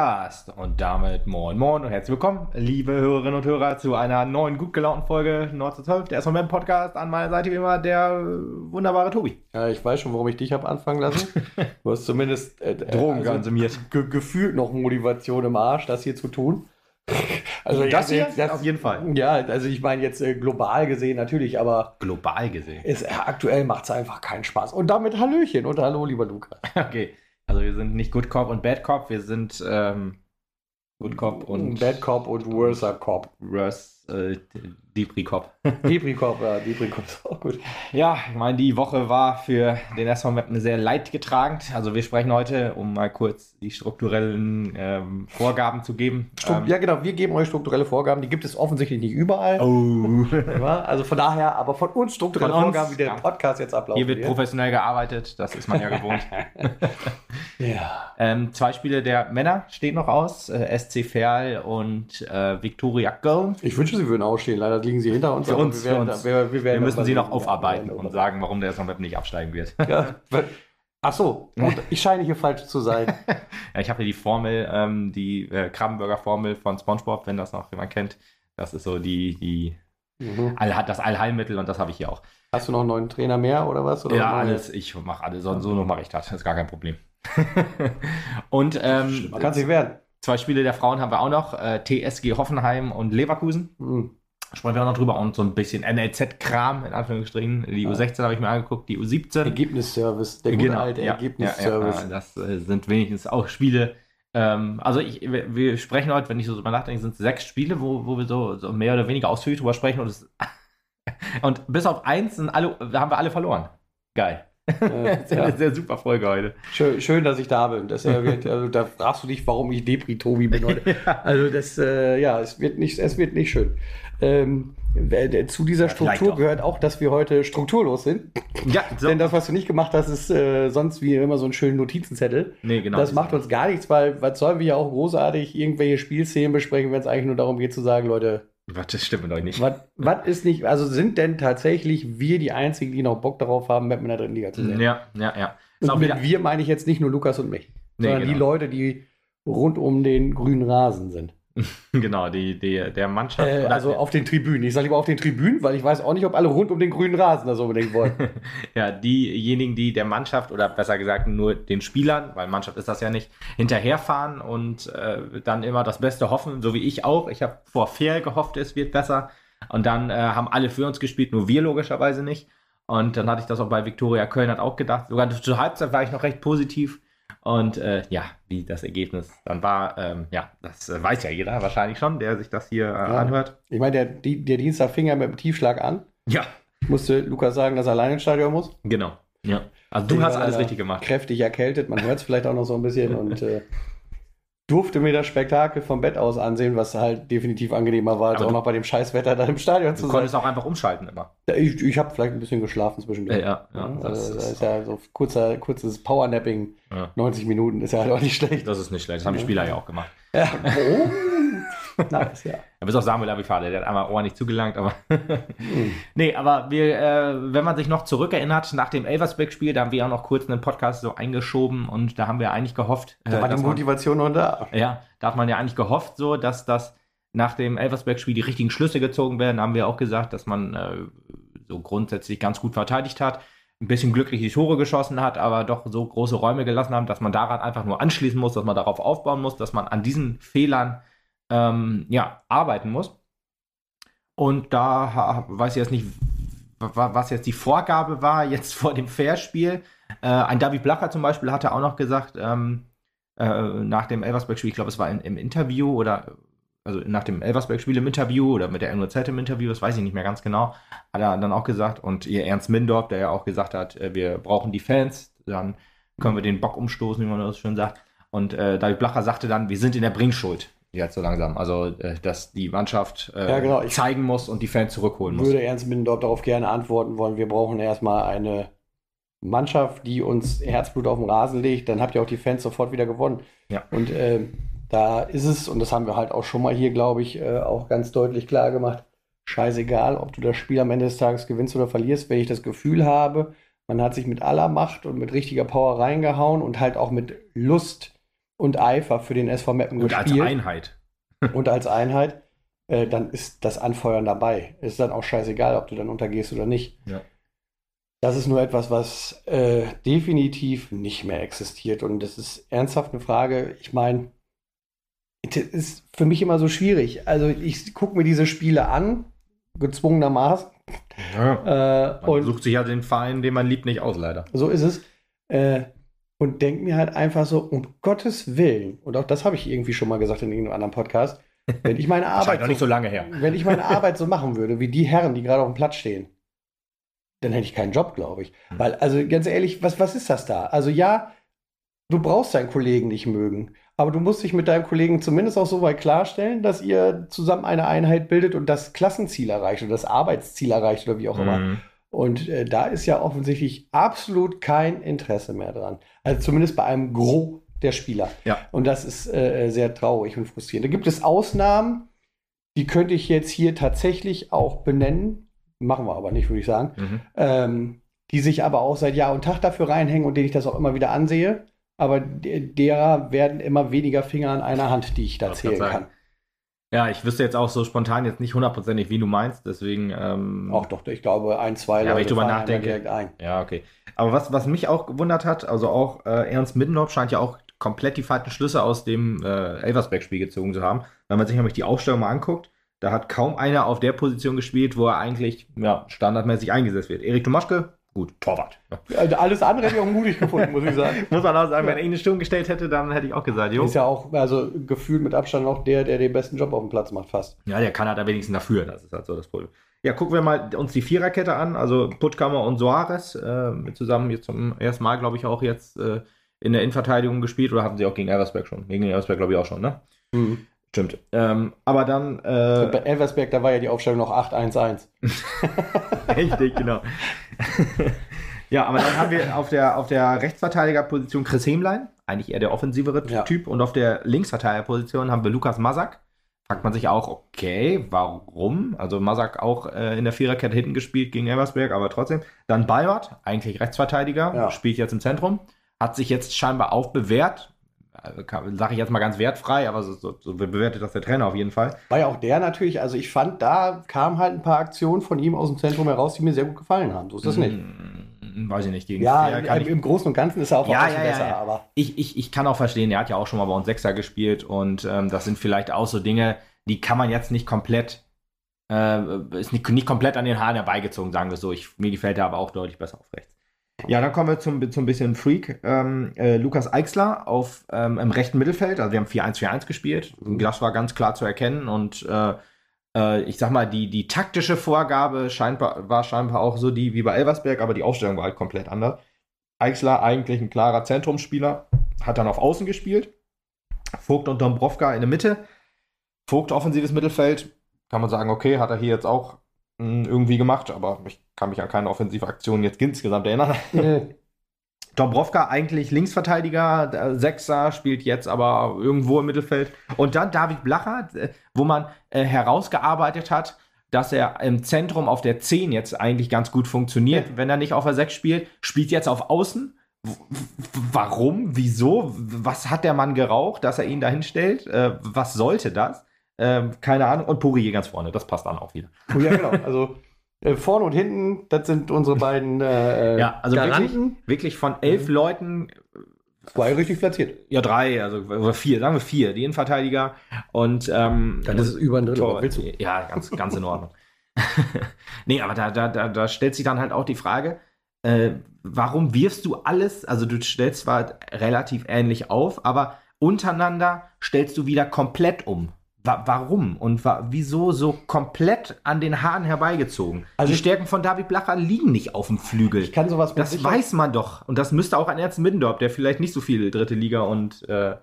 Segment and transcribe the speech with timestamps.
[0.00, 0.50] Podcast.
[0.56, 4.72] Und damit moin moin und herzlich willkommen, liebe Hörerinnen und Hörer, zu einer neuen, gut
[4.72, 6.96] gelaunten Folge Nord zu 12, der erstmal Podcast.
[6.96, 9.42] An meiner Seite wie immer der wunderbare Tobi.
[9.52, 11.28] Ja, ich weiß schon, warum ich dich habe anfangen lassen.
[11.84, 13.78] Du hast zumindest äh, Drogen also, konsumiert.
[13.90, 16.66] Ge gefühlt noch Motivation im Arsch, das hier zu tun.
[17.62, 19.02] Also das hier jetzt, das, auf jeden Fall.
[19.14, 22.82] Ja, also ich meine jetzt äh, global gesehen natürlich, aber global gesehen.
[22.84, 24.72] Ist, äh, aktuell macht es einfach keinen Spaß.
[24.72, 26.58] Und damit Hallöchen und hallo, lieber Lukas.
[26.74, 27.14] Okay,
[27.50, 30.18] also wir sind nicht Good Cop und Bad Cop, wir sind ähm,
[31.00, 33.28] Good Cop und Bad Cop und Worser Cop.
[33.40, 34.38] Worse äh,
[34.96, 35.50] Depri-Cop.
[35.84, 37.58] Depri-Cop, ja, Depri-Cop ist auch gut.
[37.92, 41.74] Ja, ich meine, die Woche war für den SV Meppen sehr leidgetragend.
[41.74, 46.30] Also wir sprechen heute, um mal kurz die strukturellen ähm, Vorgaben zu geben.
[46.38, 48.22] Stru ähm, ja, genau, wir geben euch strukturelle Vorgaben.
[48.22, 49.60] Die gibt es offensichtlich nicht überall.
[49.60, 50.26] Oh.
[50.64, 53.14] also von daher, aber von uns strukturelle von uns, Vorgaben, wie der ja.
[53.14, 53.98] Podcast jetzt abläuft.
[53.98, 56.26] Hier wird professionell gearbeitet, das ist man ja gewohnt.
[57.58, 58.12] ja.
[58.18, 60.48] Ähm, zwei Spiele der Männer stehen noch aus.
[60.48, 63.56] Äh, SC Verl und äh, Viktoria Köln.
[63.62, 64.58] Ich wünsche, sie würden ausstehen.
[64.58, 65.48] Leider liegen sie hinter uns.
[65.48, 66.24] Für uns, wir, werden, für uns.
[66.24, 69.74] wir, wir, wir müssen sie noch aufarbeiten und sagen, warum der Songweb nicht absteigen wird.
[69.88, 70.16] Ja,
[71.02, 71.54] Ach so,
[71.90, 73.06] ich scheine hier falsch zu sein.
[73.74, 77.70] ja, ich habe hier die Formel, ähm, die äh, Krabbenburger-Formel von SpongeBob, wenn das noch
[77.70, 78.18] jemand kennt.
[78.56, 79.76] Das ist so die, die
[80.18, 80.54] mhm.
[80.56, 82.22] All, das Allheilmittel und das habe ich hier auch.
[82.52, 84.04] Hast du noch einen neuen Trainer mehr oder was?
[84.04, 84.68] Oder ja, alles.
[84.68, 85.44] Ich mache alles.
[85.44, 86.26] So, so noch mache ich das.
[86.26, 86.96] Das ist gar kein Problem.
[88.50, 89.98] und ähm, kann sich werden.
[90.20, 91.54] Zwei Spiele der Frauen haben wir auch noch.
[91.54, 93.74] Äh, TSG Hoffenheim und Leverkusen.
[93.78, 94.19] Mhm.
[94.52, 97.66] Sprechen wir auch noch drüber und so ein bisschen NLZ-Kram, in Anführungsstrichen.
[97.68, 97.90] Die ja.
[97.90, 99.44] U16 habe ich mir angeguckt, die U17.
[99.44, 101.96] Ergebnisservice, der genau, alte ja, Ergebnisservice.
[101.96, 103.94] Ja, ja, das äh, sind wenigstens auch Spiele.
[104.34, 107.80] Ähm, also ich, wir, sprechen heute, wenn ich so drüber nachdenke, sind es sechs Spiele,
[107.80, 110.00] wo, wo wir so, so, mehr oder weniger ausführlich drüber sprechen.
[110.00, 110.28] Und, das,
[111.42, 113.68] und bis auf eins sind alle, haben wir alle verloren.
[114.14, 114.44] Geil.
[114.80, 115.50] Äh, ist ja.
[115.50, 116.54] sehr super Folge heute.
[116.72, 117.88] Schön, schön dass ich da bin.
[117.88, 120.96] Das, äh, wird, also, da fragst du dich, warum ich Depri-Tobi bin heute.
[121.24, 123.76] Also das, äh, ja, es wird nicht, es wird nicht schön.
[124.20, 124.74] Ähm,
[125.46, 128.32] zu dieser Struktur gehört auch, dass wir heute strukturlos sind.
[128.66, 129.06] Ja, so.
[129.08, 131.76] Denn das, was du nicht gemacht hast, ist äh, sonst wie immer so ein schönen
[131.76, 132.56] Notizenzettel.
[132.62, 132.98] Nee, genau.
[132.98, 136.92] Das macht uns gar nichts, weil was sollen wir ja auch großartig irgendwelche Spielszenen besprechen,
[136.92, 139.60] wenn es eigentlich nur darum geht zu sagen, Leute, was, das stimmt mit euch nicht.
[139.60, 143.68] Was, was ist nicht, also sind denn tatsächlich wir die Einzigen, die noch Bock darauf
[143.68, 144.80] haben, Batman in der dritten Liga zu sehen?
[144.80, 145.56] Ja, ja, ja.
[145.80, 148.32] und mit wir meine ich jetzt nicht nur Lukas und mich, nee, sondern genau.
[148.32, 149.06] die Leute, die
[149.46, 151.34] rund um den grünen Rasen sind.
[151.92, 153.48] genau, die, die, der Mannschaft.
[153.48, 154.62] Äh, also auf den Tribünen.
[154.62, 156.78] Ich sage lieber auf den Tribünen, weil ich weiß auch nicht, ob alle rund um
[156.78, 158.12] den grünen Rasen das unbedingt wollen.
[158.74, 163.00] ja, diejenigen, die der Mannschaft oder besser gesagt nur den Spielern, weil Mannschaft ist das
[163.00, 167.28] ja nicht, hinterherfahren und äh, dann immer das Beste hoffen, so wie ich auch.
[167.28, 169.30] Ich habe vor fair gehofft, es wird besser.
[169.68, 172.48] Und dann äh, haben alle für uns gespielt, nur wir logischerweise nicht.
[172.86, 175.10] Und dann hatte ich das auch bei Viktoria Köln hat auch gedacht.
[175.10, 177.00] Sogar zur Halbzeit war ich noch recht positiv
[177.42, 181.62] und äh, ja, wie das Ergebnis dann war, ähm, ja, das äh, weiß ja jeder
[181.62, 183.18] wahrscheinlich schon, der sich das hier äh, ja.
[183.18, 183.58] anhört.
[183.70, 186.04] Ich meine, der, der Dienstag fing ja mit dem Tiefschlag an.
[186.28, 186.46] Ja.
[186.88, 188.76] Musste Lukas sagen, dass er alleine ins Stadion muss?
[188.82, 189.16] Genau.
[189.44, 189.62] Ja.
[189.90, 191.02] Also du hast alles richtig gemacht.
[191.02, 193.62] Kräftig erkältet, man hört es vielleicht auch noch so ein bisschen und äh,
[194.70, 198.52] durfte mir das Spektakel vom Bett aus ansehen, was halt definitiv angenehmer war, als auch
[198.52, 200.08] noch bei dem Scheißwetter da im Stadion zu sein.
[200.08, 201.32] Du konntest auch einfach umschalten immer.
[201.46, 203.40] Ich ich habe vielleicht ein bisschen geschlafen zwischendurch.
[203.40, 203.80] Ja, ja.
[203.80, 207.10] ja also, das, ist ja so kurzer, kurzes Powernapping, ja.
[207.16, 208.66] 90 Minuten, ist ja halt auch nicht schlecht.
[208.66, 210.10] Das ist nicht schlecht, das haben die Spieler ja auch gemacht.
[210.32, 210.48] Ja.
[212.10, 212.52] Nice, ja.
[212.52, 214.92] Ja, bis auf Samuel Abifade, der hat einmal ordentlich zugelangt, aber.
[215.08, 215.92] mhm.
[216.14, 220.04] Nee, aber wir, äh, wenn man sich noch zurückerinnert, nach dem Elversberg-Spiel, da haben wir
[220.04, 223.18] auch noch kurz einen Podcast so eingeschoben und da haben wir eigentlich gehofft.
[223.24, 224.68] Äh, da war die Motivation noch da.
[224.72, 226.96] Ja, da hat man ja eigentlich gehofft, so, dass das
[227.32, 229.58] nach dem Elversberg-Spiel die richtigen Schlüsse gezogen werden.
[229.58, 230.96] Da haben wir auch gesagt, dass man äh,
[231.68, 233.40] so grundsätzlich ganz gut verteidigt hat
[233.80, 237.20] ein bisschen glücklich die Tore geschossen hat, aber doch so große Räume gelassen haben, dass
[237.20, 240.38] man daran einfach nur anschließen muss, dass man darauf aufbauen muss, dass man an diesen
[240.40, 241.00] Fehlern
[241.50, 243.16] ähm, ja, arbeiten muss.
[244.36, 246.06] Und da weiß ich jetzt nicht,
[246.78, 249.82] was jetzt die Vorgabe war, jetzt vor dem Fairspiel.
[250.22, 252.86] Äh, ein David Blacher zum Beispiel hatte auch noch gesagt, ähm,
[253.36, 256.36] äh, nach dem Elversberg-Spiel, ich glaube, es war in, im Interview oder
[256.82, 260.02] also nach dem Elversberg-Spiel im Interview oder mit der NOZ im Interview, das weiß ich
[260.02, 260.74] nicht mehr ganz genau,
[261.12, 264.14] hat er dann auch gesagt, und ihr Ernst Mindorf, der ja auch gesagt hat, äh,
[264.14, 265.76] wir brauchen die Fans, dann
[266.20, 268.00] können wir den Bock umstoßen, wie man das schön sagt.
[268.30, 271.56] Und äh, David Blacher sagte dann, wir sind in der Bringschuld jetzt so langsam.
[271.56, 273.82] Also, äh, dass die Mannschaft äh, ja, genau.
[273.84, 275.48] zeigen muss und die Fans zurückholen muss.
[275.48, 277.36] Ich würde Ernst Middendorf darauf gerne antworten wollen.
[277.36, 278.70] Wir brauchen erstmal eine
[279.40, 281.88] Mannschaft, die uns Herzblut auf den Rasen legt.
[281.88, 283.40] Dann habt ihr auch die Fans sofort wieder gewonnen.
[283.70, 283.84] Ja.
[283.90, 284.48] Und äh,
[284.88, 287.58] da ist es, und das haben wir halt auch schon mal hier, glaube ich, äh,
[287.58, 289.04] auch ganz deutlich klar gemacht.
[289.48, 292.62] Scheißegal, ob du das Spiel am Ende des Tages gewinnst oder verlierst, wenn ich das
[292.62, 293.54] Gefühl habe,
[293.88, 297.34] man hat sich mit aller Macht und mit richtiger Power reingehauen und halt auch mit
[297.54, 298.14] Lust
[298.60, 300.40] und Eifer für den SV Meppen Und gespielt.
[300.40, 300.98] als Einheit.
[301.54, 302.42] und als Einheit,
[302.88, 304.76] äh, dann ist das Anfeuern dabei.
[304.80, 306.98] Ist dann auch scheißegal, ob du dann untergehst oder nicht.
[307.06, 307.22] Ja.
[308.22, 312.02] Das ist nur etwas, was äh, definitiv nicht mehr existiert.
[312.02, 313.76] Und das ist ernsthaft eine Frage.
[313.80, 314.30] Ich meine,
[315.42, 317.26] das ist für mich immer so schwierig.
[317.26, 319.24] Also ich gucke mir diese Spiele an,
[319.78, 320.68] gezwungenermaßen.
[321.34, 322.18] Ja.
[322.18, 324.44] Äh, Man und sucht sich ja den Verein, den man liebt, nicht aus, leider.
[324.52, 325.02] so ist es.
[325.48, 325.84] Äh,
[326.40, 329.92] und denke mir halt einfach so, um Gottes Willen, und auch das habe ich irgendwie
[329.92, 331.38] schon mal gesagt in irgendeinem anderen Podcast,
[331.82, 333.26] wenn ich meine Arbeit so lange her.
[333.30, 335.96] wenn ich meine Arbeit so machen würde, wie die Herren, die gerade auf dem Platz
[335.96, 336.30] stehen,
[337.42, 338.52] dann hätte ich keinen Job, glaube ich.
[338.68, 338.78] Hm.
[338.78, 340.64] Weil, also ganz ehrlich, was, was ist das da?
[340.64, 341.32] Also ja,
[342.08, 345.66] du brauchst deinen Kollegen nicht mögen, aber du musst dich mit deinem Kollegen zumindest auch
[345.66, 350.06] so weit klarstellen, dass ihr zusammen eine Einheit bildet und das Klassenziel erreicht oder das
[350.06, 351.76] Arbeitsziel erreicht oder wie auch immer.
[352.10, 355.98] Und äh, da ist ja offensichtlich absolut kein Interesse mehr dran.
[356.24, 358.30] Also zumindest bei einem Gros der Spieler.
[358.44, 358.58] Ja.
[358.72, 360.86] Und das ist äh, sehr traurig und frustrierend.
[360.86, 362.08] Da gibt es Ausnahmen,
[362.76, 365.50] die könnte ich jetzt hier tatsächlich auch benennen.
[365.78, 366.92] Machen wir aber nicht, würde ich sagen.
[366.96, 367.20] Mhm.
[367.36, 368.02] Ähm,
[368.32, 370.76] die sich aber auch seit Jahr und Tag dafür reinhängen und denen ich das auch
[370.76, 371.66] immer wieder ansehe.
[371.96, 375.78] Aber de- derer werden immer weniger Finger an einer Hand, die ich da grad zählen
[375.78, 376.06] kann.
[376.92, 380.10] Ja, ich wüsste jetzt auch so spontan jetzt nicht hundertprozentig, wie du meinst, deswegen.
[380.10, 382.86] Ähm, Auch doch, ich glaube, ein, zwei Ja, ich drüber einem nachdenke.
[382.88, 383.30] direkt ein.
[383.40, 383.84] Ja, okay.
[384.16, 387.58] Aber was, was mich auch gewundert hat, also auch äh, Ernst Middendorf scheint ja auch
[387.78, 391.02] komplett die falschen Schlüsse aus dem äh, Elversberg-Spiel gezogen zu haben.
[391.28, 394.56] Wenn man sich nämlich die Aufstellung mal anguckt, da hat kaum einer auf der Position
[394.56, 397.22] gespielt, wo er eigentlich ja, standardmäßig eingesetzt wird.
[397.22, 398.78] Erik Tomaschke, gut, Torwart.
[399.16, 401.26] Also alles andere hätte ich auch mutig gefunden, muss ich sagen.
[401.30, 403.44] Muss man auch sagen, wenn er ihn eine Sturm gestellt hätte, dann hätte ich auch
[403.44, 403.84] gesagt, jo.
[403.84, 406.88] Ist ja auch, also gefühlt mit Abstand auch der, der den besten Job auf dem
[406.88, 407.58] Platz macht, fast.
[407.66, 409.70] Ja, der kann halt am wenigsten dafür, das ist halt so das Problem.
[410.02, 414.44] Ja, gucken wir mal uns die Viererkette an, also Puttkammer und Soares äh, zusammen jetzt
[414.44, 416.22] zum ersten Mal, glaube ich, auch jetzt äh,
[416.58, 418.88] in der Innenverteidigung gespielt oder hatten sie auch gegen Elversberg schon?
[418.88, 420.00] Gegen Elversberg, glaube ich, auch schon, ne?
[420.92, 421.18] Stimmt.
[421.32, 425.06] Ähm, aber dann, äh, Bei Elversberg, da war ja die Aufstellung noch 8-1-1.
[426.36, 427.00] richtig, genau.
[428.70, 432.72] ja, aber dann haben wir auf der, auf der Rechtsverteidigerposition Chris Hemlein, eigentlich eher der
[432.72, 433.42] offensivere Ja.
[433.42, 436.20] Typ, und auf der Linksverteidigerposition haben wir Lukas Masak.
[436.66, 438.94] Fragt man sich auch, okay, warum?
[438.98, 442.42] Also Masak auch äh, in der Viererkette hinten gespielt gegen Elversberg, aber trotzdem.
[442.68, 444.70] Dann Balwart, eigentlich Rechtsverteidiger, Ja.
[444.70, 445.58] spielt jetzt im Zentrum,
[445.98, 447.69] hat sich jetzt scheinbar auch bewährt.
[448.72, 451.54] Sage ich jetzt mal ganz wertfrei, aber so, so, so bewertet das der Trainer auf
[451.54, 451.96] jeden Fall.
[452.08, 455.38] War ja auch der natürlich, also ich fand, da kamen halt ein paar Aktionen von
[455.38, 457.30] ihm aus dem Zentrum heraus, die mir sehr gut gefallen haben.
[457.30, 457.72] So ist das nicht.
[457.72, 459.06] Hm, Weiß ich nicht.
[459.06, 461.48] Gegen Ja, im, kann ich im Großen und Ganzen ist er auch ja, ja, besser,
[461.48, 461.56] ja.
[461.56, 463.86] aber ich, ich, ich kann auch verstehen, er hat ja auch schon mal bei uns
[463.86, 466.56] Sechser gespielt und ähm, das sind vielleicht auch so Dinge,
[466.86, 468.24] die kann man jetzt nicht komplett,
[468.90, 471.72] äh, ist nicht, nicht komplett an den Haaren herbeigezogen, sagen wir so.
[471.72, 473.54] Ich, mir gefällt er aber auch deutlich besser auf rechts.
[474.08, 475.80] Ja, dann kommen wir zum, zum bisschen Freak.
[475.82, 480.34] Ähm, äh, Lukas Eichsler auf, ähm, im rechten Mittelfeld, also wir haben 4-1-4-1 gespielt.
[480.40, 482.54] Das war ganz klar zu erkennen und äh,
[483.16, 487.22] äh, ich sag mal, die, die taktische Vorgabe scheinbar, war scheinbar auch so die wie
[487.22, 489.20] bei Elversberg, aber die Aufstellung war halt komplett anders.
[489.78, 491.88] Eichsler eigentlich ein klarer Zentrumsspieler,
[492.22, 493.32] hat dann auf Außen gespielt.
[494.18, 495.64] Vogt und Dombrovka in der Mitte.
[496.48, 497.70] Vogt offensives Mittelfeld,
[498.10, 499.59] kann man sagen, okay, hat er hier jetzt auch
[500.00, 503.74] irgendwie gemacht, aber ich kann mich an keine offensive Aktion jetzt insgesamt erinnern.
[505.16, 509.92] Dombrovka eigentlich Linksverteidiger, Sechser, spielt jetzt aber irgendwo im Mittelfeld.
[510.16, 513.76] Und dann David Blacher, äh, wo man äh, herausgearbeitet hat,
[514.12, 517.56] dass er im Zentrum auf der 10 jetzt eigentlich ganz gut funktioniert, Ja.
[517.56, 519.96] wenn er nicht auf der 6 spielt, spielt jetzt auf Außen.
[520.22, 520.34] W-
[521.12, 521.76] warum?
[521.76, 522.32] Wieso?
[522.36, 524.86] Was hat der Mann geraucht, dass er ihn dahin stellt?
[524.86, 526.24] Äh, was sollte das?
[526.60, 527.46] Ähm, keine Ahnung.
[527.46, 529.08] Und Pourier ganz vorne, das passt dann auch wieder.
[529.34, 529.70] Oh, ja, genau.
[529.84, 530.16] Also
[530.60, 534.36] äh, vorne und hinten, das sind unsere beiden äh, Ja, also wirklich, Garanten.
[534.46, 535.88] wirklich von elf Leuten
[536.66, 537.58] Zwei richtig platziert.
[537.68, 540.34] Ja, drei, also oder vier, sagen wir vier, die Innenverteidiger
[540.72, 542.42] und ähm, Dann ist es über ein Drittel.
[542.42, 542.82] Tor, willst du?
[542.98, 544.10] Ja, ganz, ganz in Ordnung.
[545.46, 547.80] nee, aber da, da, da, da stellt sich dann halt auch die Frage,
[548.22, 548.50] äh,
[548.82, 554.86] warum wirfst du alles, also du stellst zwar relativ ähnlich auf, aber untereinander stellst du
[554.86, 555.92] wieder komplett um.
[556.22, 560.44] Wa warum und wa wieso so komplett an den Haaren herbeigezogen?
[560.58, 563.02] Also die Stärken von David Blacher liegen nicht auf dem Flügel.
[563.02, 564.66] Ich kann sowas Das weiß man doch.
[564.68, 567.88] Und das müsste auch ein Ernst Middendorf, der vielleicht nicht so viel dritte Liga und
[567.88, 568.16] äh,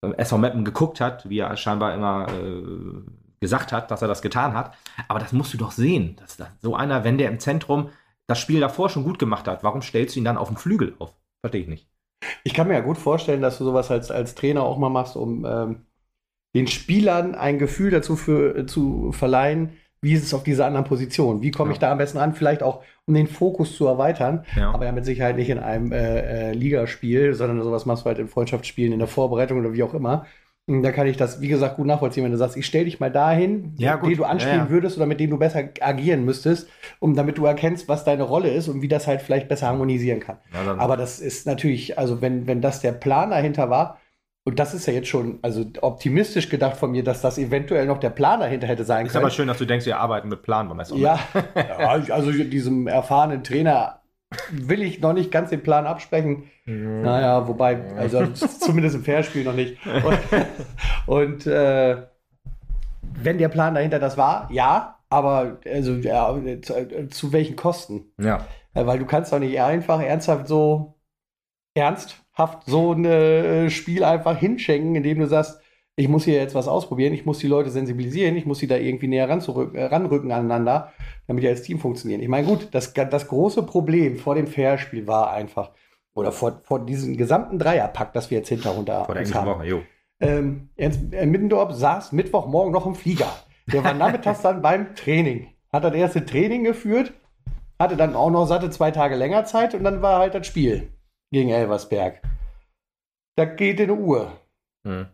[0.00, 3.02] SV Meppen geguckt hat, wie er scheinbar immer äh,
[3.40, 4.74] gesagt hat, dass er das getan hat.
[5.08, 6.16] Aber das musst du doch sehen.
[6.16, 7.90] Dass, dass so einer, wenn der im Zentrum
[8.26, 10.94] das Spiel davor schon gut gemacht hat, warum stellst du ihn dann auf dem Flügel
[10.98, 11.12] auf?
[11.40, 11.88] Verstehe ich nicht.
[12.44, 15.16] Ich kann mir ja gut vorstellen, dass du sowas als, als Trainer auch mal machst,
[15.16, 15.86] um ähm,
[16.54, 19.72] den Spielern ein Gefühl dazu für, zu verleihen,
[20.02, 21.42] wie ist es auf dieser anderen Position?
[21.42, 22.34] Wie komme ich da am besten an?
[22.34, 24.70] Vielleicht auch, um den Fokus zu erweitern, ja.
[24.70, 28.18] aber ja mit Sicherheit nicht in einem äh, äh, Ligaspiel, sondern sowas machst du halt
[28.18, 30.26] in Freundschaftsspielen, in der Vorbereitung oder wie auch immer.
[30.68, 33.10] Da kann ich das, wie gesagt, gut nachvollziehen, wenn du sagst, ich stelle dich mal
[33.10, 34.70] dahin, ja, den du anspielen ja.
[34.70, 38.50] würdest oder mit dem du besser agieren müsstest, um damit du erkennst, was deine Rolle
[38.50, 40.38] ist und wie das halt vielleicht besser harmonisieren kann.
[40.78, 44.00] Aber das ist natürlich, also wenn, wenn das der Plan dahinter war,
[44.46, 47.98] und das ist ja jetzt schon also optimistisch gedacht von mir, dass das eventuell noch
[47.98, 49.22] der Plan dahinter hätte sein ist können.
[49.22, 50.94] Ist aber schön, dass du denkst, wir arbeiten mit Plan beim Messer.
[50.94, 51.18] Ja,
[52.10, 54.02] also diesem erfahrenen Trainer
[54.52, 56.44] will ich noch nicht ganz den Plan absprechen.
[56.64, 57.02] Mhm.
[57.02, 59.78] Naja, wobei, also zumindest im Fairspiel noch nicht.
[59.84, 60.18] Und,
[61.06, 62.02] und äh,
[63.02, 68.12] wenn der Plan dahinter das war, ja, aber also ja, zu, zu, welchen Kosten?
[68.20, 68.46] Ja.
[68.74, 70.94] Weil du kannst doch nicht einfach ernsthaft so
[72.36, 75.60] ernsthaft so ein äh, Spiel einfach hinschenken, indem du sagst,
[75.98, 78.76] ich muss hier jetzt was ausprobieren, ich muss die Leute sensibilisieren, ich muss sie da
[78.76, 80.92] irgendwie näher äh, ranrücken aneinander,
[81.26, 82.20] damit die als Team funktionieren.
[82.20, 85.70] Ich meine, gut, das, das große Problem vor dem Fairspiel war einfach,
[86.14, 89.46] oder vor, vor diesem gesamten Dreierpack, das wir jetzt hinter unter vor der haben.
[89.46, 89.82] Woche, jo.
[90.20, 93.30] Ähm, Ernst äh, Middendorf saß Mittwochmorgen noch im Flieger.
[93.70, 95.48] Der war nachmittags dann beim Training.
[95.72, 97.12] Hat das erste Training geführt,
[97.78, 100.90] hatte dann auch noch satte zwei Tage länger Zeit und dann war halt das Spiel
[101.30, 102.22] gegen Elversberg.
[103.36, 104.40] Da geht in eine Uhr.
[104.86, 105.06] Hm.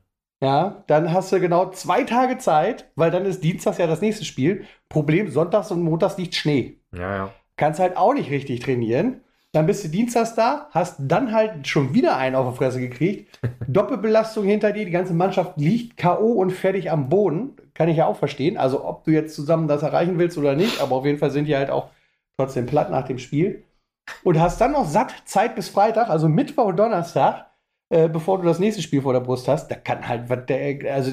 [0.43, 4.25] Ja, dann hast du genau zwei Tage Zeit, weil dann ist Dienstags ja das nächste
[4.25, 4.65] Spiel.
[4.89, 6.79] Problem, Sonntags und Montags liegt Schnee.
[6.93, 7.33] Ja, ja.
[7.57, 9.21] Kannst halt auch nicht richtig trainieren.
[9.53, 13.39] Dann bist du Dienstags da, hast dann halt schon wieder einen auf die Fresse gekriegt.
[13.69, 16.33] Doppelbelastung hinter dir, die ganze Mannschaft liegt K.O.
[16.33, 17.57] und fertig am Boden.
[17.75, 18.57] Kann ich ja auch verstehen.
[18.57, 21.45] Also, ob du jetzt zusammen das erreichen willst oder nicht, aber auf jeden Fall sind
[21.45, 21.91] die halt auch
[22.37, 23.63] trotzdem platt nach dem Spiel.
[24.25, 27.47] Und hast dann noch satt Zeit bis Freitag, also Mittwoch und Donnerstag,
[27.91, 30.31] äh, bevor du das nächste Spiel vor der Brust hast, da kann halt,
[30.87, 31.13] also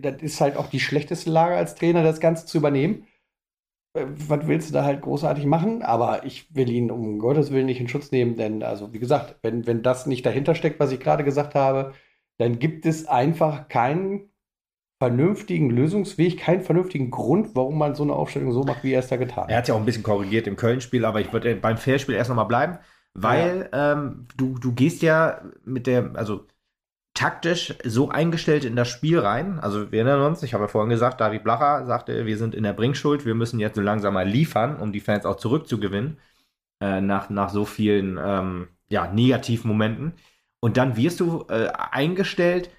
[0.00, 3.06] das ist halt auch die schlechteste Lage als Trainer, das Ganze zu übernehmen.
[3.94, 5.82] Äh, was willst du da halt großartig machen?
[5.82, 9.36] Aber ich will ihn um Gottes Willen nicht in Schutz nehmen, denn, also wie gesagt,
[9.42, 11.94] wenn, wenn das nicht dahinter steckt, was ich gerade gesagt habe,
[12.38, 14.30] dann gibt es einfach keinen
[14.98, 19.08] vernünftigen Lösungsweg, keinen vernünftigen Grund, warum man so eine Aufstellung so macht, wie er es
[19.08, 19.50] da getan hat.
[19.50, 22.30] Er hat ja auch ein bisschen korrigiert im Köln-Spiel, aber ich würde beim Fairspiel erst
[22.30, 22.78] nochmal bleiben.
[23.14, 23.92] Weil ja.
[23.92, 26.46] ähm, du, du gehst ja mit der, also
[27.14, 29.58] taktisch so eingestellt in das Spiel rein.
[29.58, 32.62] Also wir erinnern uns, ich habe ja vorhin gesagt, David Blacher sagte, wir sind in
[32.62, 36.18] der Bringschuld, wir müssen jetzt so langsam mal liefern, um die Fans auch zurückzugewinnen,
[36.80, 40.12] äh, nach, nach so vielen ähm, ja, Negativmomenten.
[40.60, 42.70] Und dann wirst du äh, eingestellt,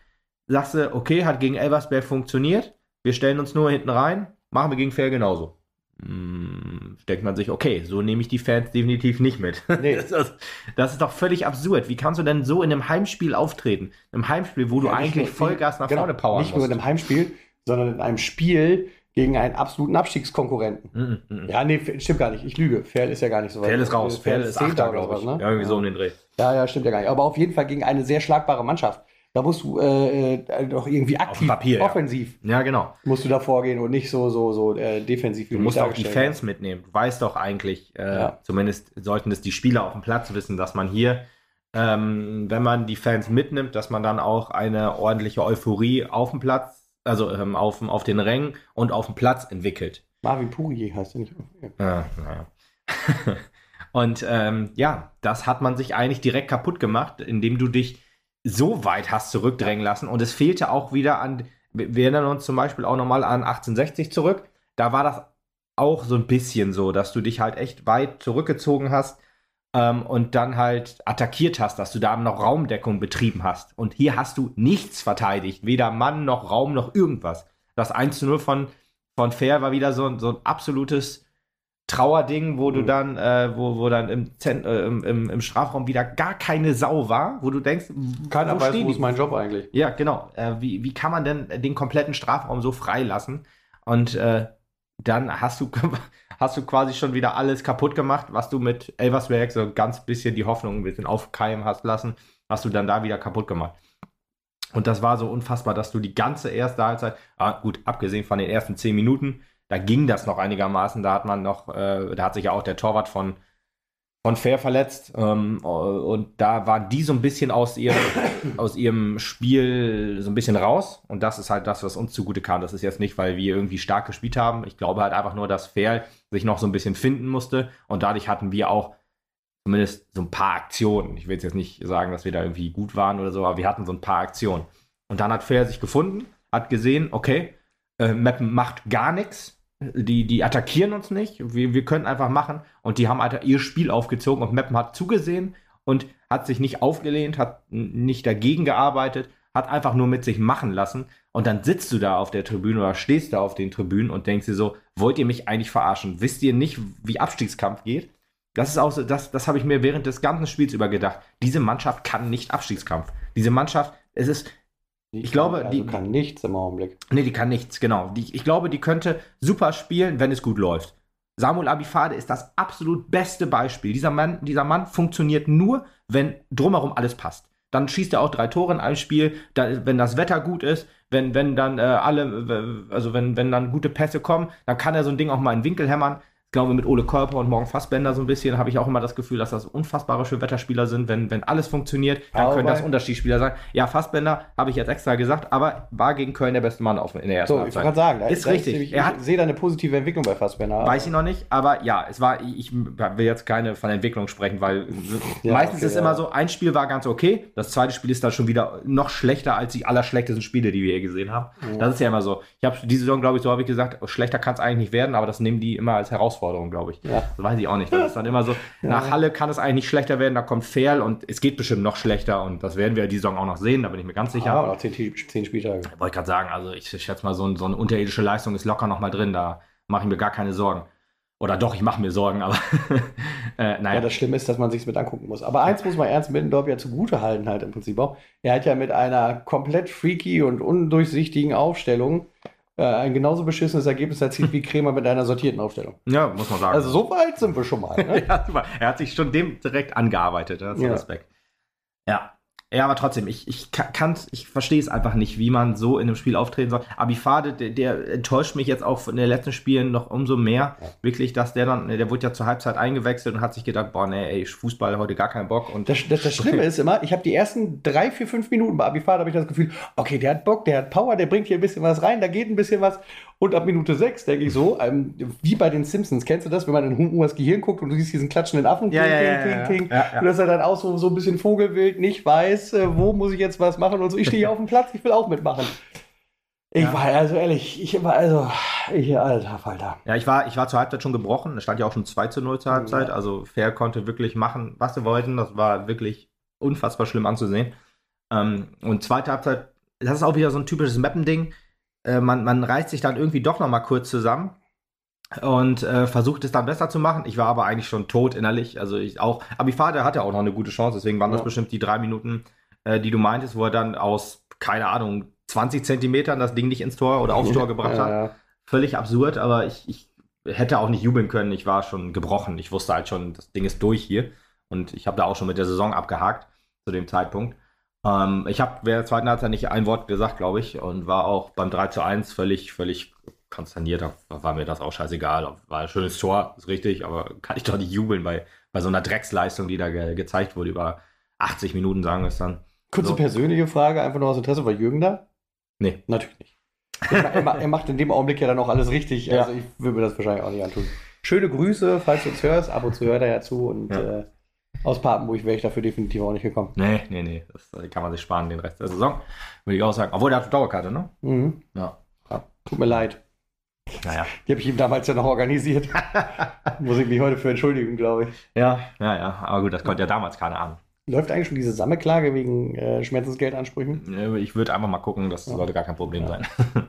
[0.50, 4.76] sagst du, okay, hat gegen Elversberg funktioniert, wir stellen uns nur hinten rein, machen wir
[4.76, 5.56] gegen Fair genauso.
[6.02, 9.64] Hm, denkt man sich, okay, so nehme ich die Fans definitiv nicht mit.
[9.82, 9.96] Nee.
[9.96, 10.34] Das, ist,
[10.76, 11.90] das, ist doch völlig absurd.
[11.90, 13.92] Wie kannst du denn so in einem Heimspiel auftreten?
[14.12, 16.58] Im Heimspiel, wo du ja, eigentlich nur, Vollgas nach genau, vorne powern Nicht musst.
[16.58, 17.32] nur in einem Heimspiel,
[17.66, 20.90] sondern in einem Spiel gegen einen absoluten Abstiegskonkurrenten.
[20.94, 21.50] Mm, mm, mm.
[21.50, 22.46] Ja, nee, stimmt gar nicht.
[22.46, 22.86] Ich lüge.
[22.86, 23.70] Ferl ist ja gar nicht so weit.
[23.70, 24.18] Ferl ist raus.
[24.18, 25.26] Ferl ist Achter, glaube ich.
[25.26, 25.38] Ne?
[25.42, 25.68] Ja, irgendwie ja.
[25.68, 26.12] so um den Dreh.
[26.38, 27.10] Ja, ja, stimmt ja gar nicht.
[27.10, 29.02] Aber auf jeden Fall gegen eine sehr schlagbare Mannschaft.
[29.34, 32.40] Da musst du äh, äh, doch irgendwie aktiv, Papier, offensiv.
[32.42, 32.52] Ja.
[32.52, 32.62] ja.
[32.64, 32.96] genau.
[33.04, 35.50] Musst du da vorgehen und nicht so, so, so äh, defensiv.
[35.50, 36.84] Du musst auch die Fans mitnehmen.
[36.84, 38.40] Du weißt doch eigentlich, äh, ja.
[38.42, 41.26] zumindest sollten es die Spieler auf dem Platz wissen, dass man hier,
[41.74, 46.40] ähm, wenn man die Fans mitnimmt, dass man dann auch eine ordentliche Euphorie auf dem
[46.40, 50.04] Platz, also ähm, auf, auf den Rängen und auf dem Platz entwickelt.
[50.24, 51.36] Marvin Puri heißt er nicht.
[51.80, 52.48] Ja, naja.
[53.92, 58.04] und ähm, ja, das hat man sich eigentlich direkt kaputt gemacht, indem du dich
[58.44, 60.08] so weit hast zurückdrängen lassen.
[60.08, 64.12] Und es fehlte auch wieder an, wir erinnern uns zum Beispiel auch nochmal an 1860
[64.12, 64.50] zurück.
[64.76, 65.22] Da war das
[65.76, 69.20] auch so ein bisschen so, dass du dich halt echt weit zurückgezogen hast
[69.74, 73.78] ähm, und dann halt attackiert hast, dass du da noch Raumdeckung betrieben hast.
[73.78, 77.48] Und hier hast du nichts verteidigt, weder Mann noch Raum noch irgendwas.
[77.76, 78.68] Das 1 zu 0 von,
[79.16, 81.26] von Fair war wieder so, so ein absolutes
[81.90, 82.86] Trauerding, wo du mhm.
[82.86, 86.76] dann, äh, wo, wo dann im, Zent äh, im, im, im, Strafraum wieder gar keine
[86.76, 87.86] Sau war, wo du denkst,
[88.30, 89.70] keiner wo weiß, wo ist mein Job eigentlich.
[89.72, 90.30] Ja, genau.
[90.36, 93.48] Äh, wie, wie kann man denn den kompletten Strafraum so freilassen?
[93.86, 94.48] Und äh,
[95.00, 95.72] dann hast du,
[96.40, 100.36] hast du quasi schon wieder alles kaputt gemacht, was du mit Elversberg so ganz bisschen
[100.36, 102.16] die Hoffnung ein bisschen aufkeimen hast lassen,
[102.48, 103.74] hast du dann da wieder kaputt gemacht.
[104.74, 108.38] Und das war so unfassbar, dass du die ganze erste Halbzeit, ah, gut, abgesehen von
[108.38, 111.04] den ersten zehn Minuten, da ging das noch einigermaßen.
[111.04, 113.36] Da hat man noch, äh, da hat sich ja auch der Torwart von,
[114.26, 115.14] von Fair verletzt.
[115.16, 117.98] Ähm, und da waren die so ein bisschen aus ihrem,
[118.58, 121.04] aus ihrem Spiel so ein bisschen raus.
[121.08, 122.62] Und das ist halt das, was uns zugute kam.
[122.62, 124.66] Das ist jetzt nicht, weil wir irgendwie stark gespielt haben.
[124.66, 127.70] Ich glaube halt einfach nur, dass Fair sich noch so ein bisschen finden musste.
[127.88, 128.96] Und dadurch hatten wir auch
[129.64, 131.16] zumindest so ein paar Aktionen.
[131.16, 133.68] Ich will jetzt nicht sagen, dass wir da irgendwie gut waren oder so, aber wir
[133.68, 134.66] hatten so ein paar Aktionen.
[135.10, 137.54] Und dann hat Fair sich gefunden, hat gesehen, okay,
[138.00, 142.62] äh, Mappen macht gar nichts die, die attackieren uns nicht, wir, wir können einfach machen
[142.82, 145.56] und die haben halt ihr Spiel aufgezogen und Meppen hat zugesehen
[145.86, 150.72] und hat sich nicht aufgelehnt, hat nicht dagegen gearbeitet, hat einfach nur mit sich machen
[150.72, 154.12] lassen und dann sitzt du da auf der Tribüne oder stehst da auf den Tribünen
[154.12, 156.20] und denkst dir so, wollt ihr mich eigentlich verarschen?
[156.20, 158.10] Wisst ihr nicht, wie Abstiegskampf geht?
[158.54, 161.20] Das ist auch so, das, das habe ich mir während des ganzen Spiels über gedacht.
[161.42, 163.14] Diese Mannschaft kann nicht Abstiegskampf.
[163.36, 164.52] Diese Mannschaft, es ist,
[165.12, 166.98] Die Ich glaube, kann, die- also kann nichts im Augenblick.
[167.12, 168.10] Nee, die kann nichts, genau.
[168.10, 170.96] Die, ich glaube, die könnte super spielen, wenn es gut läuft.
[171.38, 173.94] Samuel Abifade ist das absolut beste Beispiel.
[173.94, 177.48] Dieser Mann, dieser Mann funktioniert nur, wenn drumherum alles passt.
[177.72, 180.88] Dann schießt er auch drei Tore in einem Spiel, da, wenn das Wetter gut ist,
[181.12, 185.04] wenn, wenn dann äh, alle, also wenn, wenn dann gute Pässe kommen, dann kann er
[185.04, 186.22] so ein Ding auch mal in den Winkel hämmern.
[186.50, 189.00] Ich glaube, mit Ole Körper und Morgen Fassbender so ein bisschen habe ich auch immer
[189.00, 191.08] das Gefühl, dass das unfassbare Schönwetterspieler sind.
[191.08, 193.52] Wenn, wenn alles funktioniert, dann Aber können das Unterschiedsspieler sein.
[193.72, 197.14] Ja, Fassbender habe ich jetzt extra gesagt, aber war gegen Köln der beste Mann auf,
[197.14, 198.92] in der ersten So, ich gerade sagen, Ist da richtig.
[198.94, 200.88] Er ich hat- sehe da eine positive Entwicklung bei Fassbender.
[200.88, 204.60] Weiß ich noch nicht, aber ja, es war, ich will jetzt keine von Entwicklung sprechen,
[204.60, 204.88] weil
[205.44, 206.02] Ja, meistens okay, ist ja.
[206.02, 209.12] immer so, ein Spiel war ganz okay, das zweite Spiel ist dann schon wieder noch
[209.12, 211.52] schlechter als die allerschlechtesten Spiele, die wir hier gesehen haben.
[211.78, 212.42] Das ist ja immer so.
[212.60, 214.94] Ich habe diese Saison, glaube ich, so habe ich gesagt, schlechter kann es eigentlich nicht
[214.94, 216.39] werden, aber das nehmen die immer als Herausforderung,
[216.70, 217.04] glaube ich.
[217.04, 217.24] Ja.
[217.36, 217.92] Das weiß ich auch nicht.
[217.94, 220.64] Das ist dann immer so, nach Halle kann es eigentlich nicht schlechter werden, da kommt
[220.66, 223.58] Ferl und es geht bestimmt noch schlechter und das werden wir die Saison auch noch
[223.58, 224.48] sehen, da bin ich mir ganz sicher.
[224.48, 225.82] Ja, noch zehn, zehn Spieltage.
[225.98, 228.66] Wollte ich gerade sagen, also ich schätze mal, so, ein, so eine unterirdische Leistung ist
[228.66, 229.34] locker noch mal drin.
[229.34, 230.84] Da mache ich mir gar keine Sorgen.
[231.42, 232.56] Oder doch, ich mache mir Sorgen, aber
[233.58, 234.02] äh, Ja, naja.
[234.02, 235.42] das Schlimme ist, dass man sich mit angucken muss.
[235.42, 238.18] Aber eins muss man Ernst Middendorf ja zugute halten, halt im Prinzip auch.
[238.42, 242.28] Er hat ja mit einer komplett freaky und undurchsichtigen Aufstellung
[242.80, 246.00] äh, ein genauso beschissenes Ergebnis erzielt wie Kremer mit einer sortierten Aufstellung.
[246.08, 246.76] ja, muss man sagen.
[246.76, 247.96] Also so weit sind wir schon mal.
[248.04, 248.26] Ne?
[248.28, 248.64] ja, super.
[248.80, 250.62] Er hat sich schon dem direkt angearbeitet.
[250.62, 250.92] Das ist Ja.
[250.92, 251.28] Respekt.
[252.08, 252.34] Ja.
[252.72, 256.08] Ja, aber trotzdem, ich, ich kann ich verstehe es einfach nicht, wie man so in
[256.08, 256.82] einem Spiel auftreten soll.
[256.98, 260.76] Abifade, der, der enttäuscht mich jetzt auch in den letzten Spielen noch umso mehr.
[261.02, 264.06] Wirklich, dass der dann, der wurde ja zur Halbzeit eingewechselt und hat sich gedacht, boah,
[264.06, 265.74] nee, ey, Fußball heute gar keinen Bock.
[265.74, 268.78] Und Das, das, das Schlimme ist immer, ich habe die ersten drei, vier, fünf Minuten
[268.78, 271.48] bei Abifahrt, habe ich das Gefühl, okay, der hat Bock, der hat Power, der bringt
[271.48, 273.00] hier ein bisschen was rein, da geht ein bisschen was.
[273.42, 276.68] Und ab Minute sechs denke ich so, ähm, wie bei den Simpsons, kennst du das,
[276.68, 279.18] wenn man in Humus Gehirn guckt und du siehst diesen klatschenden Affen, Ja, ting, ja,
[279.20, 280.20] ting, ja, ting, ja, ting, ja, ja.
[280.20, 283.32] und dass er dann auch so, so ein bisschen Vogelwild nicht weiß, äh, wo muss
[283.32, 284.18] ich jetzt was machen und so.
[284.18, 285.66] Ich stehe hier auf dem Platz, ich will auch mitmachen.
[286.72, 286.94] Ich Ja.
[286.94, 288.52] war also ehrlich, ich war also,
[288.94, 289.98] ich, alter Falter.
[290.06, 291.58] Ja, ich war, ich war zur Halbzeit schon gebrochen.
[291.58, 293.08] Es stand ja auch schon 2 zu 0 zur Halbzeit.
[293.08, 293.14] Ja.
[293.16, 295.38] Also Fair konnte wirklich machen, was sie wollten.
[295.38, 297.74] Das war wirklich unfassbar schlimm anzusehen.
[298.32, 301.54] Ähm, und zweite Halbzeit, das ist auch wieder so ein typisches Mappen-Ding.
[302.04, 304.56] Äh, man, man reißt sich dann irgendwie doch noch mal kurz zusammen
[305.42, 307.24] und äh, versucht es dann besser zu machen.
[307.26, 308.80] Ich war aber eigentlich schon tot innerlich.
[308.80, 309.44] Also ich auch.
[309.58, 311.46] Abifade hatte auch noch eine gute Chance, deswegen waren das Ja.
[311.46, 312.46] bestimmt die drei Minuten,
[312.84, 316.82] äh, die du meintest, wo er dann aus, keine Ahnung, 20 Zentimetern das Ding nicht
[316.82, 318.36] ins Tor oder aufs Tor gebracht hat Ja,
[318.66, 320.10] völlig absurd, aber ich, ich
[320.46, 321.52] hätte auch nicht jubeln können.
[321.52, 322.58] Ich war schon gebrochen.
[322.58, 324.32] Ich wusste halt schon, das Ding ist durch hier.
[324.70, 326.48] Und ich habe da auch schon mit der Saison abgehakt
[326.86, 327.56] zu dem Zeitpunkt.
[328.06, 331.26] Ähm, ich habe während der zweiten Halbzeit nicht ein Wort gesagt, glaube ich, und war
[331.26, 333.14] auch beim 3 zu 1 völlig, völlig
[333.50, 334.02] konsterniert.
[334.02, 335.58] Da war mir das auch scheißegal.
[335.68, 338.88] War ein schönes Tor, ist richtig, aber kann ich doch nicht jubeln bei, bei so
[338.88, 341.00] einer Drecksleistung, die da ge gezeigt wurde über
[341.40, 342.64] 80 Minuten, sagen wir es dann.
[342.92, 343.16] Kurze So.
[343.16, 345.28] persönliche Frage, einfach nur aus Interesse, war Jürgen da?
[345.80, 346.04] Nee.
[346.08, 346.58] Natürlich nicht.
[347.12, 349.28] Er, ma- macht in dem Augenblick ja dann auch alles richtig.
[349.28, 349.42] Ja.
[349.44, 350.86] Also ich würde mir das wahrscheinlich auch nicht antun.
[351.22, 352.70] Schöne Grüße, falls du uns hörst.
[352.70, 353.68] Ab und zu hört er ja zu.
[353.68, 354.20] Und Ja.
[354.20, 354.26] äh,
[354.84, 356.72] aus Papenburg wäre ich dafür definitiv auch nicht gekommen.
[356.76, 357.44] Nee, nee, nee.
[357.52, 359.20] Das äh, kann man sich sparen den Rest der Saison.
[359.66, 360.14] Würde ich auch sagen.
[360.14, 361.10] Obwohl, der hat Dauerkarte, ne?
[361.22, 361.62] Mhm.
[361.74, 361.98] Ja.
[362.30, 363.22] Ja, tut mir leid.
[364.06, 364.26] Naja.
[364.48, 365.90] Die habe ich ihm damals ja noch organisiert.
[366.80, 368.30] Muss ich mich heute für entschuldigen, glaube ich.
[368.56, 369.40] Ja, ja, ja.
[369.44, 370.78] Aber gut, das konnte ja damals keiner ahnen.
[371.08, 374.14] Läuft eigentlich schon diese Sammelklage wegen äh, Schmerzensgeldansprüchen?
[374.16, 375.56] Äh, Ich würde einfach mal gucken, das Ja.
[375.56, 376.28] sollte gar kein Problem Ja.
[376.30, 376.48] sein.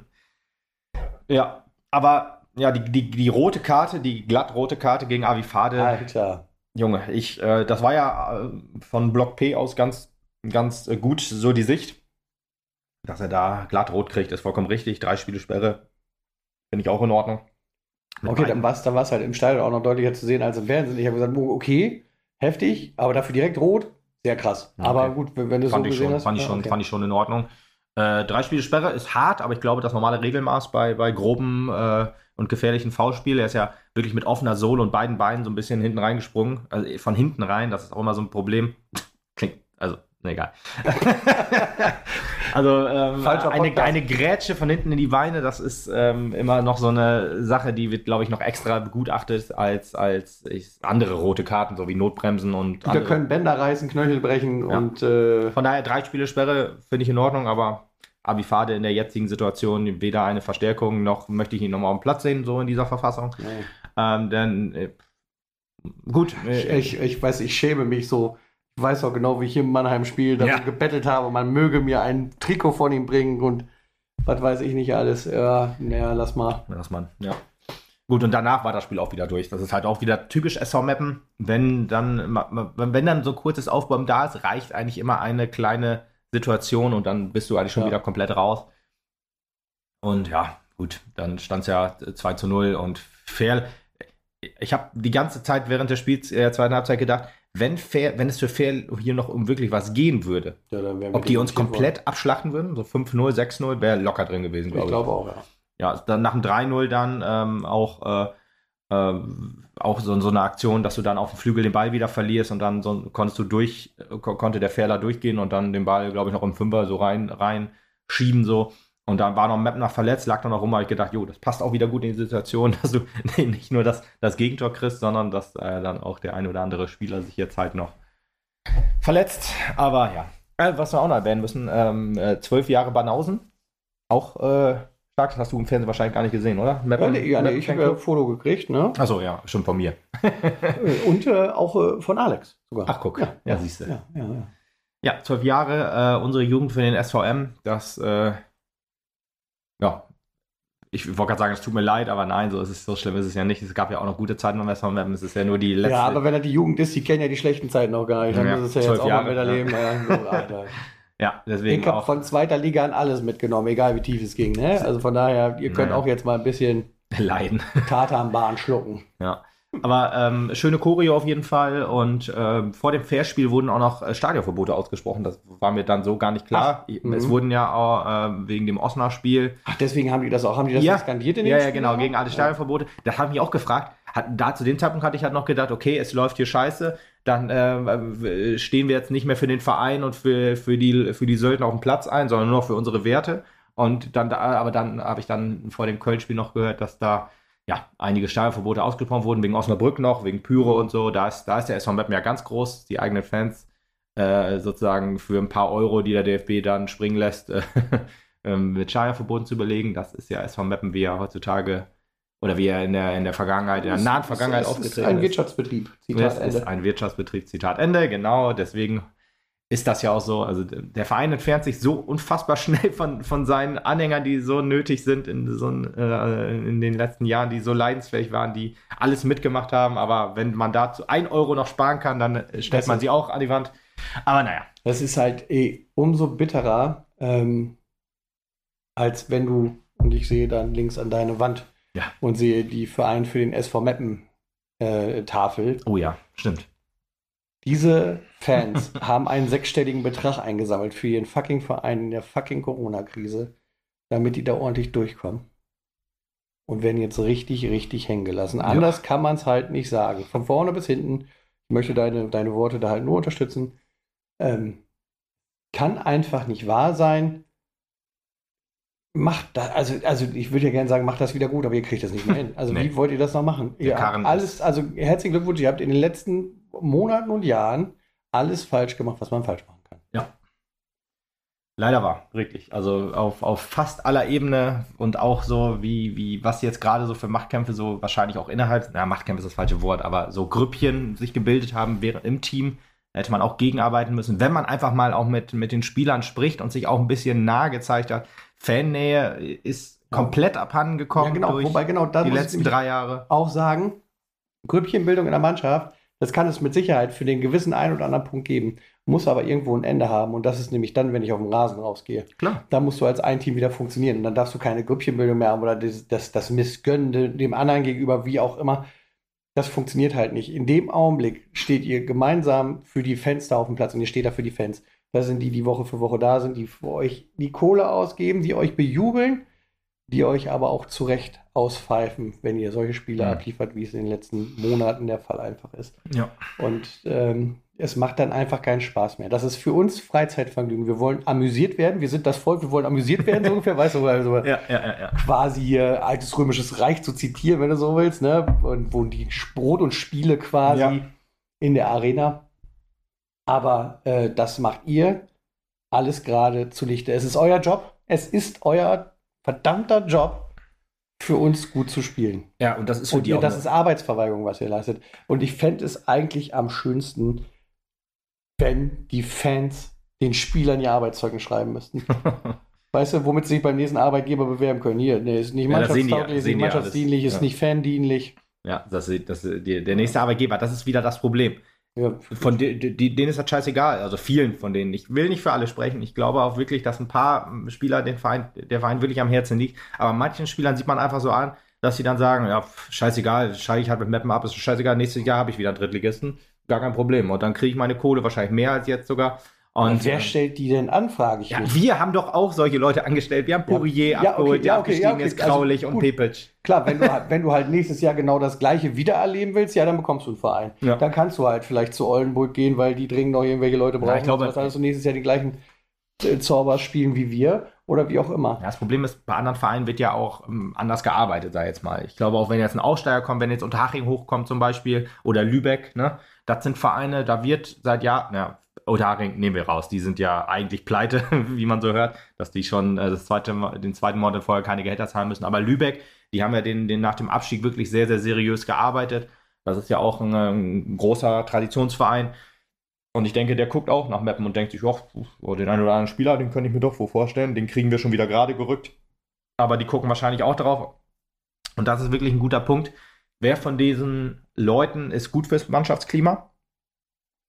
[1.28, 6.48] ja, aber ja, die, die, die rote Karte, die glattrote Karte gegen Avifade, Alter.
[6.74, 10.12] Junge, ich, äh, das war ja äh, von Block P aus ganz,
[10.48, 12.00] ganz äh, gut so die Sicht.
[13.02, 15.00] Dass er da glattrot kriegt, ist vollkommen richtig.
[15.00, 15.88] Drei Spiele Sperre,
[16.70, 17.40] finde ich auch in Ordnung.
[18.22, 20.42] Mit Okay, dann war es dann war's halt im Stadion auch noch deutlicher zu sehen
[20.42, 20.98] als im Fernsehen.
[20.98, 22.04] Ich habe gesagt, okay,
[22.38, 23.90] heftig, aber dafür direkt rot,
[24.24, 24.74] sehr krass.
[24.78, 25.14] Ja, Aber okay.
[25.14, 26.24] gut, wenn, du fand so gesehen schon, hast.
[26.24, 26.68] fand ich schon, okay.
[26.68, 27.48] fand ich schon in Ordnung.
[28.00, 31.68] Äh, drei Spiele Sperre ist hart, aber ich glaube, das normale Regelmaß bei, bei groben
[31.68, 35.50] äh, und gefährlichen Foulspiel, er ist ja wirklich mit offener Sohle und beiden Beinen so
[35.50, 38.74] ein bisschen hinten reingesprungen, also von hinten rein, das ist auch immer so ein Problem.
[39.36, 40.52] Klingt, also, ne, egal.
[42.54, 46.78] also, ähm, eine, eine Grätsche von hinten in die Beine, das ist ähm, immer noch
[46.78, 51.44] so eine Sache, die wird, glaube ich, noch extra begutachtet als, als ich, andere rote
[51.44, 53.04] Karten, so wie Notbremsen und Wir andere.
[53.04, 54.78] können Bänder reißen, Knöchel brechen Ja.
[54.78, 57.89] und äh, Von daher drei Spiele Sperre finde ich in Ordnung, aber
[58.30, 62.02] Abifade in der jetzigen Situation weder eine Verstärkung noch möchte ich ihn nochmal auf dem
[62.02, 63.34] Platz sehen, so in dieser Verfassung.
[63.38, 63.64] Nee.
[63.96, 64.90] Ähm, denn äh,
[66.10, 66.34] gut.
[66.46, 68.36] Äh, ich, ich, ich, weiß, ich schäme mich so.
[68.76, 70.56] Ich weiß auch genau, wie ich hier in Mannheim spiele, dass ja.
[70.56, 73.64] ich gebettelt habe, man möge mir ein Trikot von ihm bringen und
[74.24, 75.24] was weiß ich nicht alles.
[75.24, 76.64] Ja, naja, lass mal.
[76.68, 77.34] Lass mal, ja.
[78.10, 79.50] Gut, und danach war das Spiel auch wieder durch.
[79.50, 81.22] Das ist halt auch wieder typisch SV-Mappen.
[81.38, 82.36] Wenn dann,
[82.74, 87.32] wenn dann so kurzes Aufbäumen da ist, reicht eigentlich immer eine kleine Situation und dann
[87.32, 87.88] bist du eigentlich schon ja.
[87.88, 88.64] wieder komplett raus.
[90.02, 93.68] Und ja, gut, dann stand es ja 2 zu 0 und fair.
[94.58, 98.28] Ich habe die ganze Zeit während des Spiels der zweiten Halbzeit gedacht, wenn, fair, wenn
[98.28, 100.80] es für fair hier noch um wirklich was gehen würde, ja,
[101.12, 102.06] ob die uns komplett worden.
[102.06, 104.84] abschlachten würden, so 5-0, 6-0, wäre locker drin gewesen, glaube ich.
[104.84, 105.44] Ich glaube auch, ja.
[105.80, 108.32] Ja, dann nach dem 3-0 dann ähm, auch, äh,
[108.90, 109.14] äh,
[109.80, 112.50] auch so, so eine Aktion, dass du dann auf dem Flügel den Ball wieder verlierst
[112.52, 116.30] und dann so, konntest du durch, konnte der Fehler durchgehen und dann den Ball, glaube
[116.30, 117.70] ich, noch im Fünfer so rein, rein
[118.10, 118.72] schieben so.
[119.06, 121.38] Und dann war noch Mapner verletzt, lag dann noch rum, habe ich gedacht, jo, das
[121.38, 123.00] passt auch wieder gut in die Situation, dass du
[123.36, 126.86] nicht nur das, das Gegentor kriegst, sondern dass äh, dann auch der ein oder andere
[126.88, 127.92] Spieler sich jetzt halt noch
[129.00, 129.52] verletzt.
[129.76, 130.26] Aber ja,
[130.58, 133.40] äh, was wir auch noch erwähnen müssen, ähm, äh, zwölf Jahre Banausen,
[134.08, 134.76] auch äh,
[135.12, 136.82] stark, das hast du im Fernsehen wahrscheinlich gar nicht gesehen, oder?
[136.84, 138.92] Map ja, nee, ja, nee, ich habe ja ein Foto gekriegt, ne?
[138.98, 139.94] Achso, ja, schon von mir.
[141.06, 142.86] Und äh, auch äh, von Alex sogar.
[142.88, 143.84] Ach, guck, ja, ja siehst du.
[143.84, 144.46] Ja, ja, ja.
[145.02, 148.00] ja, zwölf Jahre, äh, unsere Jugend für den SVM, das
[149.82, 150.04] ja,
[150.92, 153.16] ich wollte gerade sagen, es tut mir leid, aber nein, so ist es so schlimm
[153.16, 153.62] ist es ja nicht.
[153.62, 155.14] Es gab ja auch noch gute Zeiten beim SV Meppen.
[155.14, 155.92] Es ist ja nur die letzte.
[155.92, 158.26] Ja, aber wenn er die Jugend ist, die kennen ja die schlechten Zeiten noch gar
[158.26, 158.36] nicht.
[158.36, 159.72] Dann ja, muss es ja jetzt auch Jahre, mal miterleben.
[159.72, 160.64] Ja.
[161.20, 161.82] ja, deswegen.
[161.82, 164.52] Ich habe von zweiter Liga an alles mitgenommen, egal wie tief es ging.
[164.52, 164.80] Ne?
[164.82, 165.96] Also von daher, ihr könnt ja.
[165.96, 166.84] auch jetzt mal ein bisschen
[167.18, 167.62] leiden.
[167.88, 169.04] Tatanbahn schlucken.
[169.20, 169.44] Ja.
[169.82, 171.84] Aber ähm, schöne Choreo auf jeden Fall.
[171.84, 175.22] Und ähm, vor dem Fairspiel wurden auch noch äh, Stadionverbote ausgesprochen.
[175.22, 176.86] Das war mir dann so gar nicht klar.
[176.86, 177.28] Ach, es mhm.
[177.28, 179.56] wurden ja auch äh, wegen dem Osnabrück-Spiel.
[179.64, 180.98] Ach, deswegen haben die das auch, haben die das ja.
[180.98, 182.86] skandiert in dem Ja, ja, genau, gegen alle Stadionverbote.
[183.04, 183.94] Das habe ich mich auch gefragt.
[184.12, 186.98] Hat, da zu dem Zeitpunkt hatte ich halt noch gedacht, okay, es läuft hier scheiße.
[187.24, 191.26] Dann äh, stehen wir jetzt nicht mehr für den Verein und für, für, die, für
[191.26, 193.44] die Söldner auf dem Platz ein, sondern nur noch für unsere Werte.
[193.74, 197.30] Und dann, aber dann habe ich dann vor dem Köln-Spiel noch gehört, dass da
[197.66, 201.10] ja, einige Stadionverbote ausgesprochen wurden, wegen Osnabrück noch, wegen Pyro und so.
[201.10, 203.68] Da ist, da ist der SV Meppen ja ganz groß, die eigenen Fans
[204.16, 207.50] äh, sozusagen für ein paar Euro, die der DFB dann springen lässt,
[208.44, 209.94] äh, mit Stadionverboten zu überlegen.
[209.94, 211.86] Das ist ja SV Meppen, wie er heutzutage
[212.40, 215.06] oder wie er in der, in der Vergangenheit, in der nahen Vergangenheit aufgetreten ist.
[215.06, 216.56] Ein Wirtschaftsbetrieb, Zitat Ende.
[216.56, 218.52] ist ein Wirtschaftsbetrieb, Zitat Ende, genau.
[218.52, 219.02] Deswegen
[219.68, 220.42] ist das ja auch so.
[220.42, 225.04] Also der Verein entfernt sich so unfassbar schnell von, von seinen Anhängern, die so nötig
[225.04, 229.72] sind in, so, äh, in den letzten Jahren, die so leidensfähig waren, die alles mitgemacht
[229.72, 229.96] haben.
[229.96, 233.40] Aber wenn man dazu ein Euro noch sparen kann, dann stellt man sie auch an
[233.40, 233.70] die Wand.
[234.24, 234.62] Aber naja.
[234.82, 237.76] Das ist halt eh umso bitterer, ähm,
[238.94, 242.12] als wenn du, und ich sehe dann links an deine Wand ja.
[242.20, 244.28] und sehe die Verein für den SV Meppen
[244.80, 245.80] äh, Tafel.
[245.86, 246.68] Oh ja, stimmt.
[247.64, 253.54] Diese Fans haben einen sechsstelligen Betrag eingesammelt für ihren fucking Verein in der fucking Corona-Krise,
[254.08, 255.44] damit die da ordentlich durchkommen.
[256.66, 258.60] Und werden jetzt richtig, richtig hängen gelassen.
[258.60, 259.02] Anders ja.
[259.02, 260.24] kann man es halt nicht sagen.
[260.24, 261.22] Von vorne bis hinten.
[261.68, 263.78] Ich möchte deine, deine Worte da halt nur unterstützen.
[264.40, 264.84] Ähm,
[265.72, 267.44] kann einfach nicht wahr sein.
[269.12, 271.82] Macht das, also, also ich würde ja gerne sagen, macht das wieder gut, aber ihr
[271.82, 272.52] kriegt das nicht mehr hin.
[272.56, 272.84] Also nee.
[272.84, 273.74] wie wollt ihr das noch machen?
[273.78, 277.94] Ihr alles, also herzlichen Glückwunsch, ihr habt in den letzten Monaten und Jahren
[278.32, 279.98] alles falsch gemacht, was man falsch machen kann.
[280.12, 280.28] Ja.
[281.76, 282.72] Leider war, wirklich.
[282.72, 287.14] Also auf, auf fast aller Ebene und auch so, wie, wie, was jetzt gerade so
[287.14, 291.16] für Machtkämpfe so wahrscheinlich auch innerhalb, na, Machtkämpfe ist das falsche Wort, aber so Grüppchen
[291.16, 292.78] sich gebildet haben während im Team,
[293.12, 294.38] hätte man auch gegenarbeiten müssen.
[294.38, 297.44] Wenn man einfach mal auch mit, mit den Spielern spricht und sich auch ein bisschen
[297.44, 298.28] nahe gezeigt hat,
[298.60, 301.52] Fannähe ist komplett abhanden gekommen ja, genau.
[301.52, 303.26] durch Wobei genau die letzten drei Jahre.
[303.28, 304.02] Auch sagen,
[304.66, 308.24] Grüppchenbildung in der Mannschaft das kann es mit Sicherheit für den gewissen einen oder anderen
[308.24, 310.34] Punkt geben, muss aber irgendwo ein Ende haben.
[310.34, 312.26] Und das ist nämlich dann, wenn ich auf dem Rasen rausgehe.
[312.36, 312.64] Klar.
[312.68, 314.18] Da musst du als ein Team wieder funktionieren.
[314.18, 317.84] Und dann darfst du keine Grüppchenbildung mehr haben oder das, das, das Missgönnen dem anderen
[317.84, 318.84] gegenüber, wie auch immer.
[319.54, 320.52] Das funktioniert halt nicht.
[320.52, 324.06] In dem Augenblick steht ihr gemeinsam für die Fans da auf dem Platz und ihr
[324.06, 324.82] steht da für die Fans.
[325.12, 328.42] Das sind die, die Woche für Woche da sind, die für euch die Kohle ausgeben,
[328.42, 329.46] die euch bejubeln
[330.10, 333.32] die euch aber auch zu Recht auspfeifen, wenn ihr solche Spiele ja.
[333.32, 335.94] abliefert, wie es in den letzten Monaten der Fall einfach ist.
[336.12, 336.30] Ja.
[336.58, 339.28] Und ähm, es macht dann einfach keinen Spaß mehr.
[339.28, 340.86] Das ist für uns Freizeitvergnügen.
[340.86, 342.00] Wir wollen amüsiert werden.
[342.00, 343.76] Wir sind das Volk, wir wollen amüsiert werden, so ungefähr.
[343.76, 347.76] Weißt du, also ja, ja, ja, quasi hier altes römisches Reich zu zitieren, wenn du
[347.76, 348.46] so willst, ne?
[348.62, 351.02] Und wo die Brot und Spiele quasi
[351.60, 352.49] in der Arena.
[353.50, 355.26] Aber äh, das macht ihr
[355.92, 357.12] alles gerade zunichte.
[357.12, 360.46] Es ist euer Job, es ist euer verdammter Job,
[361.22, 362.44] für uns gut zu spielen.
[362.60, 365.02] Ja, und das ist für Und die ihr, auch das ist Arbeitsverweigerung, was ihr leistet.
[365.26, 367.44] Und ich fände es eigentlich am schönsten,
[368.58, 372.04] wenn die Fans den Spielern ihr Arbeitszeugnis schreiben müssten.
[372.92, 374.98] Weißt du, womit sie sich beim nächsten Arbeitgeber bewerben können?
[374.98, 377.40] Hier, nee, ist nicht Ja, die- mannschaftstauglich, ist sehen nicht die mannschaftsdienlich, ist Ja.
[377.40, 378.36] nicht fandienlich.
[378.66, 381.56] Ja, das, das, die, der nächste Arbeitgeber, das ist wieder das Problem.
[381.96, 384.94] Ja, Von de, de, de- denen ist das scheißegal, also vielen von denen.
[384.94, 386.00] Ich will nicht für alle sprechen.
[386.02, 389.58] Ich glaube auch wirklich, dass ein paar Spieler den Verein, der Verein wirklich am Herzen
[389.58, 389.78] liegt.
[389.98, 393.82] Aber manchen Spielern sieht man einfach so an, dass sie dann sagen, ja, scheißegal, steige
[393.82, 396.38] ich halt mit Mappen ab, ist scheißegal, nächstes Jahr habe ich wieder einen Drittligisten.
[396.68, 397.30] Gar kein Problem.
[397.30, 399.40] Und dann kriege ich meine Kohle wahrscheinlich mehr als jetzt sogar.
[399.72, 401.74] Und Und wer äh, stellt die denn an, frage ich ja, mich.
[401.74, 403.46] wir haben doch auch solche Leute angestellt.
[403.46, 403.78] Wir haben Ja.
[403.78, 405.24] Poirier Ja, okay, abgeholt, der ja, okay, abgestiegen ja, okay.
[405.26, 406.00] ist, Also, Kraulich und gut.
[406.02, 406.48] Pepic.
[406.64, 409.76] Klar, wenn du, halt- wenn du halt nächstes Jahr genau das Gleiche wieder erleben willst,
[409.76, 410.72] ja, dann bekommst du einen Verein.
[410.80, 410.96] Ja.
[410.96, 414.16] Dann kannst du halt vielleicht zu Oldenburg gehen, weil die dringend noch irgendwelche Leute brauchen.
[414.18, 415.58] ich glaube- und dann du nächstes Jahr die gleichen
[416.24, 418.58] äh, Zauber spielen wie wir oder wie auch immer.
[418.60, 421.68] Ja, das Problem ist, bei anderen Vereinen wird ja auch ähm, anders gearbeitet, sag ich
[421.68, 422.04] jetzt mal.
[422.06, 425.42] Ich glaube auch, wenn jetzt ein Aussteiger kommt, wenn jetzt Unterhaching hochkommt zum Beispiel oder
[425.44, 430.00] Lübeck, ne, das sind Vereine, da wird seit Jahren, ja, Unterhaching nehmen wir raus, die
[430.00, 433.94] sind ja eigentlich pleite, wie man so hört, dass die schon äh, das zweite, den
[433.94, 435.44] zweiten Monat vorher keine Gehälter zahlen müssen.
[435.44, 439.28] Aber Lübeck, die haben ja den, den nach dem Abstieg wirklich sehr, sehr seriös gearbeitet.
[439.64, 442.34] Das ist ja auch ein, ein großer Traditionsverein.
[443.12, 445.02] Und ich denke, der guckt auch nach Mappen und denkt sich, "Och,
[445.40, 447.90] oh, den einen oder anderen Spieler, den könnte ich mir doch wo vorstellen, den kriegen
[447.90, 448.92] wir schon wieder gerade gerückt.
[449.56, 450.94] Aber die gucken wahrscheinlich auch drauf.
[451.76, 452.92] Und das ist wirklich ein guter Punkt.
[453.40, 456.49] Wer von diesen Leuten ist gut fürs Mannschaftsklima?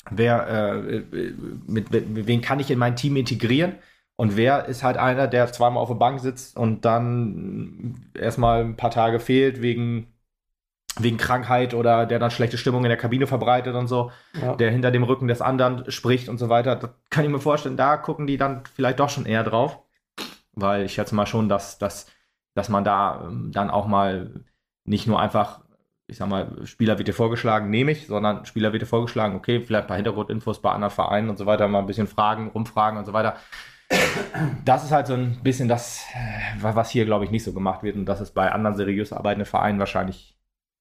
[0.10, 1.04] Wer, äh,
[1.68, 3.76] mit, mit wen kann ich in mein Team integrieren?
[4.16, 8.78] Und wer ist halt einer, der zweimal auf der Bank sitzt und dann erstmal ein
[8.78, 10.08] paar Tage fehlt wegen,
[11.00, 14.56] wegen Krankheit oder der dann schlechte Stimmung in der Kabine verbreitet und so Ja.
[14.56, 16.76] der hinter dem Rücken des anderen spricht und so weiter.
[16.76, 19.80] Das kann ich mir vorstellen, da gucken die dann vielleicht doch schon eher drauf.
[20.54, 22.08] Weil ich schätze mal schon, dass, dass,
[22.54, 24.44] dass man da ähm, dann auch mal
[24.84, 25.62] nicht nur einfach,
[26.12, 29.62] ich sag mal, Spieler wird dir vorgeschlagen, nehme ich, sondern Spieler wird dir vorgeschlagen, okay,
[29.62, 33.00] vielleicht ein paar Hintergrundinfos bei anderen Vereinen und so weiter, mal ein bisschen fragen, rumfragen
[33.00, 33.38] und so weiter.
[34.64, 37.84] Das ist halt so ein bisschen das, äh, was hier, glaube ich, nicht so gemacht
[37.84, 37.96] wird.
[37.96, 40.38] Und das ist bei anderen seriös arbeitenden Vereinen wahrscheinlich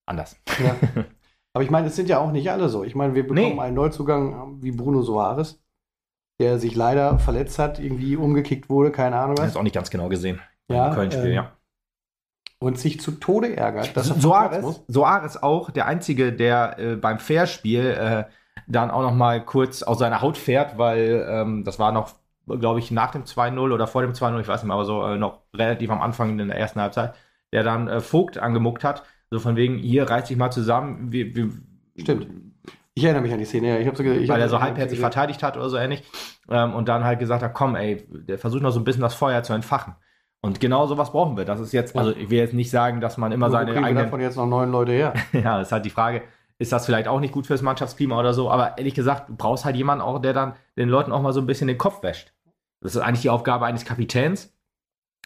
[0.06, 0.36] anders.
[0.62, 0.76] Ja.
[1.52, 2.84] Aber ich meine, es sind ja auch nicht alle so.
[2.84, 3.60] Ich meine, wir bekommen Nee.
[3.60, 5.60] einen Neuzugang wie Bruno Soares,
[6.40, 9.50] der sich leider verletzt hat, irgendwie umgekickt wurde, keine Ahnung Das was.
[9.52, 10.40] ist auch nicht ganz genau gesehen.
[10.68, 11.52] Ja, Im Köln-Spiel, ähm, ja.
[12.60, 13.96] Und sich zu Tode ärgert.
[13.96, 14.82] dass Soares.
[14.86, 18.24] Soares auch der Einzige, der äh, beim Fairspiel äh,
[18.66, 22.12] dann auch noch mal kurz aus seiner Haut fährt, weil ähm, das war noch,
[22.46, 25.02] glaube ich, nach dem 2-0 oder vor dem 2-0, ich weiß nicht mehr, aber so
[25.04, 27.14] äh, noch relativ am Anfang in der ersten Halbzeit,
[27.52, 29.04] der dann äh, Vogt angemuckt hat.
[29.30, 31.12] So von wegen, hier reiß dich mal zusammen.
[31.12, 31.50] Wir, wir,
[31.96, 32.26] Stimmt.
[32.94, 33.78] Ich erinnere mich an die Szene, ja.
[33.78, 36.02] Ich hab's, ich weil er so halbherzig verteidigt hat oder so ähnlich.
[36.50, 39.14] Ähm, und dann halt gesagt hat, komm, ey, der versucht noch so ein bisschen das
[39.14, 39.94] Feuer zu entfachen.
[40.42, 41.44] Und genau sowas brauchen wir.
[41.44, 43.84] Das ist jetzt, also ich will jetzt nicht sagen, dass man immer Wo seine wir
[43.84, 45.12] eigenen davon jetzt noch neun Leute her?
[45.32, 46.22] Ja, ist halt die Frage,
[46.58, 48.50] ist das vielleicht auch nicht gut fürs Mannschaftsklima oder so?
[48.50, 51.40] Aber ehrlich gesagt, du brauchst halt jemanden auch, der dann den Leuten auch mal so
[51.40, 52.32] ein bisschen den Kopf wäscht.
[52.80, 54.54] Das ist eigentlich die Aufgabe eines Kapitäns.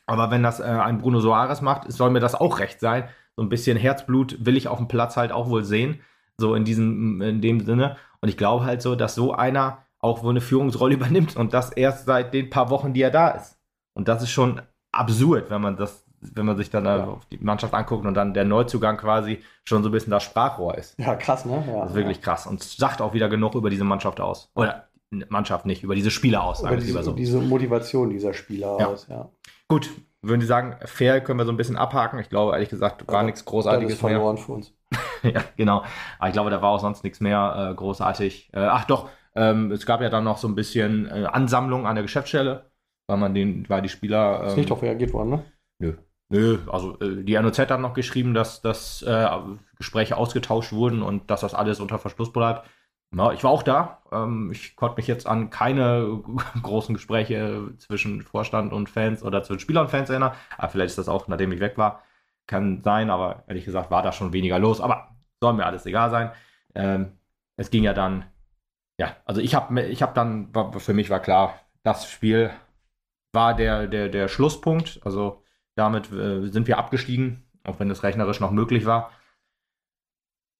[0.06, 3.08] Aber wenn das äh, ein Bruno Soares macht, soll mir das auch recht sein.
[3.36, 6.00] So ein bisschen Herzblut will ich auf dem Platz halt auch wohl sehen.
[6.36, 7.96] So in diesem, in dem Sinne.
[8.20, 11.70] Und ich glaube halt so, dass so einer auch wohl eine Führungsrolle übernimmt und das
[11.72, 13.58] erst seit den paar Wochen, die er da ist.
[13.94, 14.60] Und das ist schon
[14.98, 17.04] absurd, wenn man das, wenn man sich dann Ja.
[17.04, 20.76] auf die Mannschaft anguckt und dann der Neuzugang quasi schon so ein bisschen das Sprachrohr
[20.76, 20.98] ist.
[20.98, 21.62] Ja, krass, ne?
[21.66, 24.50] Ja, Das ist wirklich krass und sagt auch wieder genug über diese Mannschaft aus.
[24.54, 24.88] Oder
[25.28, 27.12] Mannschaft nicht, über diese Spieler aus, Über diese, so.
[27.12, 28.86] diese Motivation dieser Spieler Ja.
[28.88, 29.28] aus, ja.
[29.68, 29.90] Gut,
[30.22, 32.18] würden Sie sagen, fair können wir so ein bisschen abhaken.
[32.18, 34.12] Ich glaube, ehrlich gesagt, war Also, nichts Großartiges ist mehr.
[34.12, 34.72] verloren für uns.
[35.22, 35.84] ja, genau.
[36.18, 38.50] Aber ich glaube, da war auch sonst nichts mehr äh, großartig.
[38.54, 41.94] Äh, ach doch, ähm, es gab ja dann noch so ein bisschen äh, Ansammlung an
[41.94, 42.70] der Geschäftsstelle,
[43.06, 44.44] weil man den, weil die Spieler.
[44.44, 45.44] Ist ähm, nicht darauf reagiert worden, ne?
[45.78, 45.94] Nö.
[46.30, 49.28] Nö, also äh, die NOZ hat noch geschrieben, dass, dass äh,
[49.76, 52.66] Gespräche ausgetauscht wurden und dass das alles unter Verschluss bleibt.
[53.14, 54.02] Ja, ich war auch da.
[54.10, 56.22] Ähm, ich konnte mich jetzt an keine
[56.62, 60.32] großen Gespräche zwischen Vorstand und Fans oder zwischen Spielern und Fans erinnern.
[60.56, 62.02] Aber vielleicht ist das auch, nachdem ich weg war.
[62.46, 64.80] Kann sein, aber ehrlich gesagt war da schon weniger los.
[64.80, 66.32] Aber soll mir alles egal sein.
[66.74, 67.12] Ähm,
[67.56, 68.24] es ging ja dann,
[68.98, 72.50] ja, also ich habe ich hab dann, für mich war klar, das Spiel
[73.34, 75.00] war der, der, der Schlusspunkt.
[75.04, 75.42] Also
[75.74, 79.10] damit äh, sind wir abgestiegen, auch wenn es rechnerisch noch möglich war.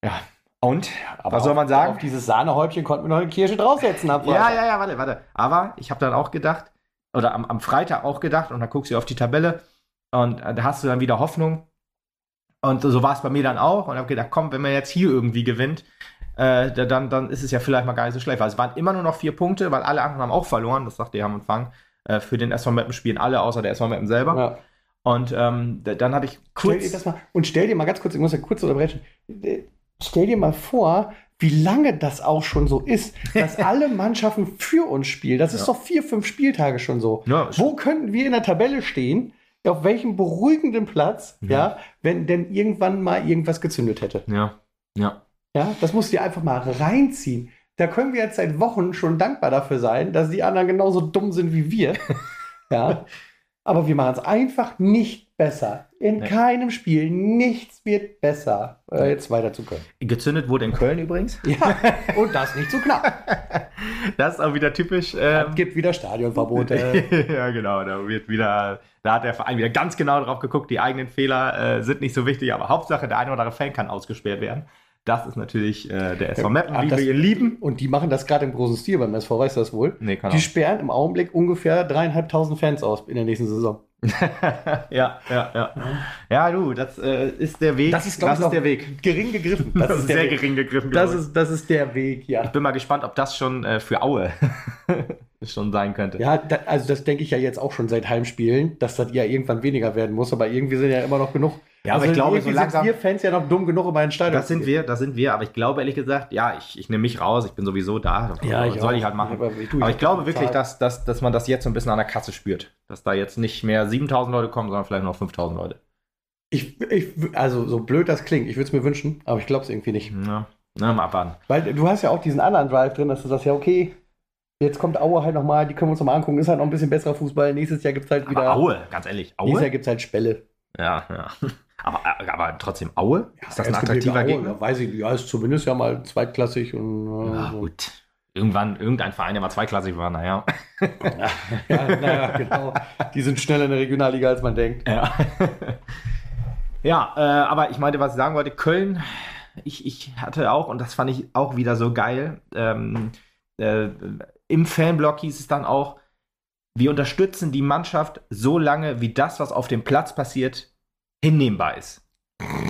[0.03, 0.19] Ja,
[0.59, 0.89] und
[1.23, 1.93] was soll man sagen?
[1.93, 4.09] Auf dieses Sahnehäubchen konnten wir noch eine Kirsche draufsetzen.
[4.09, 5.21] Ab Ja, ja, ja, warte, warte.
[5.33, 6.71] Aber ich habe dann auch gedacht,
[7.13, 9.61] oder am, am Freitag auch gedacht, und dann guckst du auf die Tabelle
[10.11, 11.67] und äh, da hast du dann wieder Hoffnung.
[12.61, 13.87] Und so war es bei mir dann auch.
[13.87, 15.83] Und habe gedacht, komm, wenn man jetzt hier irgendwie gewinnt,
[16.35, 18.39] äh, da- dann, dann ist es ja vielleicht mal gar nicht so schlecht.
[18.39, 20.85] Weil es waren immer nur noch vier Punkte, weil alle anderen haben auch verloren.
[20.85, 21.71] Das sagte ihr am Anfang.
[22.05, 24.37] Äh, für den SV Meppen spielen alle außer der SV Meppen selber.
[24.37, 24.57] Ja.
[25.03, 26.77] Und ähm, dann hatte ich kurz.
[26.77, 29.01] Stell dir das mal, und stell dir mal ganz kurz, ich muss ja kurz unterbrechen.
[30.01, 34.89] Stell dir mal vor, wie lange das auch schon so ist, dass alle Mannschaften für
[34.89, 35.37] uns spielen.
[35.37, 35.73] Das ist ja.
[35.73, 37.23] doch vier, fünf Spieltage schon so.
[37.27, 39.33] Ja, Wo könnten wir in der Tabelle stehen?
[39.63, 41.49] Auf welchem beruhigenden Platz, ja.
[41.49, 44.23] ja, wenn denn irgendwann mal irgendwas gezündet hätte?
[44.27, 44.59] Ja,
[44.95, 45.23] ja.
[45.55, 47.49] Ja, das musst du dir einfach mal reinziehen.
[47.77, 51.31] Da können wir jetzt seit Wochen schon dankbar dafür sein, dass die anderen genauso dumm
[51.31, 51.93] sind wie wir.
[52.71, 53.05] ja.
[53.67, 55.89] Aber wir machen es einfach nicht besser.
[55.99, 56.27] In nee.
[56.27, 57.09] keinem Spiel.
[57.09, 59.81] Nichts wird besser, äh, jetzt weiter zu können.
[59.99, 61.39] Gezündet wurde in Köln übrigens.
[61.45, 61.75] Ja,
[62.15, 63.27] und das nicht so knapp.
[64.17, 65.15] das ist auch wieder typisch.
[65.19, 67.05] Ähm, es gibt wieder Stadionverbote.
[67.27, 67.83] ja, genau.
[67.83, 70.69] Da wird wieder, da hat der Verein wieder ganz genau drauf geguckt.
[70.69, 73.73] Die eigenen Fehler äh, sind nicht so wichtig, aber Hauptsache, der eine oder andere Fan
[73.73, 74.65] kann ausgesperrt werden.
[75.05, 77.57] Das ist natürlich äh, der SV Meppen, wie wir ihn lieben.
[77.59, 79.95] Und die machen das gerade im großen Stil beim SV, weißt du das wohl?
[79.99, 80.41] Nee, kann Die auch.
[80.41, 83.81] sperren im Augenblick ungefähr dreieinhalbtausend Fans aus in der nächsten Saison.
[84.89, 85.69] ja, ja, ja.
[86.29, 87.91] Ja, du, das äh, ist der Weg.
[87.91, 89.01] Das ist, das ist der Weg.
[89.03, 89.71] Gering gegriffen.
[89.75, 90.29] Das, das ist sehr Weg.
[90.31, 90.91] gering gegriffen.
[90.91, 92.43] Das ist, das ist der Weg, ja.
[92.43, 94.31] Ich bin mal gespannt, ob das schon äh, für Aue
[95.43, 96.17] schon sein könnte.
[96.19, 99.23] Ja, da, also das denke ich ja jetzt auch schon seit Heimspielen, dass das ja
[99.23, 102.13] irgendwann weniger werden muss, aber irgendwie sind ja immer noch genug ja, aber also ich
[102.13, 102.83] glaube, so langsam.
[102.83, 105.15] Sind wir Fans ja noch dumm genug, um einen Stadion Das sind wir, das sind
[105.15, 105.33] wir.
[105.33, 107.45] Aber ich glaube ehrlich gesagt, ja, ich, ich nehme mich raus.
[107.45, 108.33] Ich bin sowieso da.
[108.43, 108.97] Ja, ich soll auch.
[108.97, 109.33] ich halt machen.
[109.35, 111.91] Aber ich, aber ich glaube wirklich, dass, dass, dass man das jetzt so ein bisschen
[111.91, 112.75] an der Kasse spürt.
[112.87, 115.79] Dass da jetzt nicht mehr 7000 Leute kommen, sondern vielleicht noch 5000 Leute.
[116.49, 119.63] Ich, ich, also so blöd das klingt, ich würde es mir wünschen, aber ich glaube
[119.63, 120.13] es irgendwie nicht.
[120.25, 120.45] Ja,
[120.79, 121.35] na, mal abwarten.
[121.47, 123.95] Weil du hast ja auch diesen anderen Drive drin, dass du sagst, ja, okay,
[124.61, 126.37] Jetzt kommt Aue halt nochmal, die können wir uns nochmal angucken.
[126.37, 127.53] Ist halt noch ein bisschen besserer Fußball.
[127.53, 128.41] Nächstes Jahr gibt es halt wieder.
[128.41, 129.33] Aber Aue, ganz ehrlich.
[129.37, 129.47] Aue?
[129.47, 130.47] Nächstes Jahr gibt es halt Spälle.
[130.77, 131.31] Ja, ja.
[131.85, 132.01] Aber,
[132.33, 133.31] aber trotzdem Aue?
[133.41, 134.59] Ja, ist das ein attraktiver Aue, Gegner?
[134.59, 134.93] weiß ich.
[134.95, 136.73] Ja, ist zumindest ja mal zweitklassig.
[136.73, 137.59] Und, äh, ja, so.
[137.59, 137.91] gut.
[138.33, 140.43] Irgendwann, irgendein Verein, der mal zweiklassig war, naja.
[140.81, 141.29] ja,
[141.69, 142.73] ja, naja, genau.
[143.13, 144.87] Die sind schneller in der Regionalliga, als man denkt.
[144.89, 145.13] Ja,
[146.83, 149.03] ja äh, aber ich meinte, was ich sagen wollte, Köln,
[149.63, 153.11] ich, ich hatte auch, und das fand ich auch wieder so geil, ähm,
[153.57, 153.89] äh,
[154.47, 155.99] im Fanblock hieß es dann auch,
[156.73, 160.74] wir unterstützen die Mannschaft so lange, wie das, was auf dem Platz passiert,
[161.23, 162.01] hinnehmbar ist.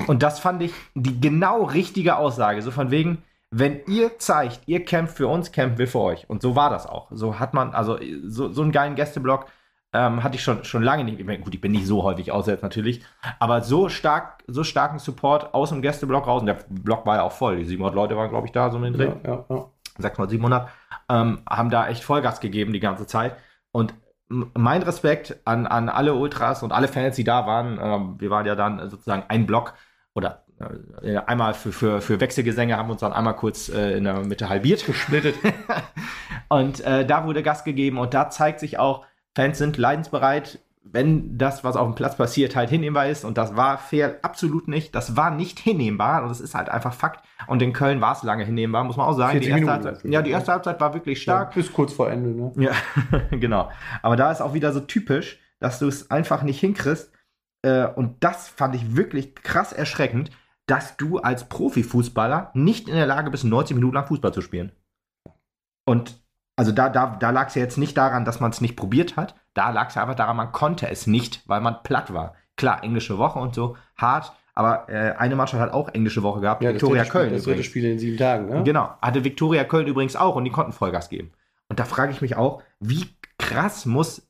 [0.07, 2.61] Und das fand ich die genau richtige Aussage.
[2.61, 6.29] So von wegen, wenn ihr zeigt, ihr kämpft für uns, kämpfen wir für euch.
[6.29, 7.07] Und so war das auch.
[7.11, 9.47] So hat man, also so, so einen geilen Gästeblock
[9.93, 11.19] ähm, hatte ich schon, schon lange nicht.
[11.19, 13.01] Ich meine, gut, ich bin nicht so häufig auswärts natürlich,
[13.39, 16.41] aber so stark, so starken Support aus dem Gästeblock raus.
[16.41, 17.57] Und der Block war ja auch voll.
[17.57, 19.13] Die 700 Leute waren, glaube ich, da so mit drin.
[19.23, 19.65] Ja, ja, ja.
[19.97, 20.69] 600, 700.
[21.07, 23.37] Ähm, haben da echt Vollgas gegeben die ganze Zeit.
[23.71, 23.93] Und
[24.27, 27.79] mein Respekt an, an alle Ultras und alle Fans, die da waren.
[27.81, 29.73] Ähm, wir waren ja dann sozusagen ein Block
[30.13, 30.45] oder
[31.01, 34.25] äh, einmal für, für, für Wechselgesänge haben wir uns dann einmal kurz äh, in der
[34.25, 34.85] Mitte halbiert.
[34.85, 35.35] Gesplittet.
[36.49, 40.59] und äh, da wurde Gas gegeben und da zeigt sich auch, Fans sind leidensbereit,
[40.91, 43.25] wenn das, was auf dem Platz passiert, halt hinnehmbar ist.
[43.25, 44.93] Und das war fair absolut nicht.
[44.93, 46.23] Das war nicht hinnehmbar.
[46.23, 47.25] Und das ist halt einfach Fakt.
[47.47, 49.39] Und in Köln war es lange hinnehmbar, muss man auch sagen.
[49.39, 51.55] Die erste, Halbzeit, ja, die erste Halbzeit war wirklich stark.
[51.55, 52.51] Ja, bis kurz vor Ende, ne?
[52.55, 52.71] Ja,
[53.31, 53.71] genau.
[54.03, 57.11] Aber da ist auch wieder so typisch, dass du es einfach nicht hinkriegst.
[57.63, 60.29] Äh, und das fand ich wirklich krass erschreckend,
[60.67, 64.71] dass du als Profifußballer nicht in der Lage bist, 90 Minuten lang Fußball zu spielen.
[65.85, 66.23] Und
[66.55, 69.17] also da, da, da lag es ja jetzt nicht daran, dass man es nicht probiert
[69.17, 69.35] hat.
[69.55, 72.35] Da lag es einfach daran, man konnte es nicht, weil man platt war.
[72.57, 74.33] Klar, englische Woche und so, hart.
[74.53, 77.33] Aber äh, eine Mannschaft hat auch englische Woche gehabt, ja, Viktoria Köln.
[77.33, 78.63] das dritte Spiel in sieben Tagen, ne?
[78.63, 81.31] Genau, hatte Viktoria Köln übrigens auch und die konnten Vollgas geben.
[81.67, 84.29] Und da frage ich mich auch, wie krass muss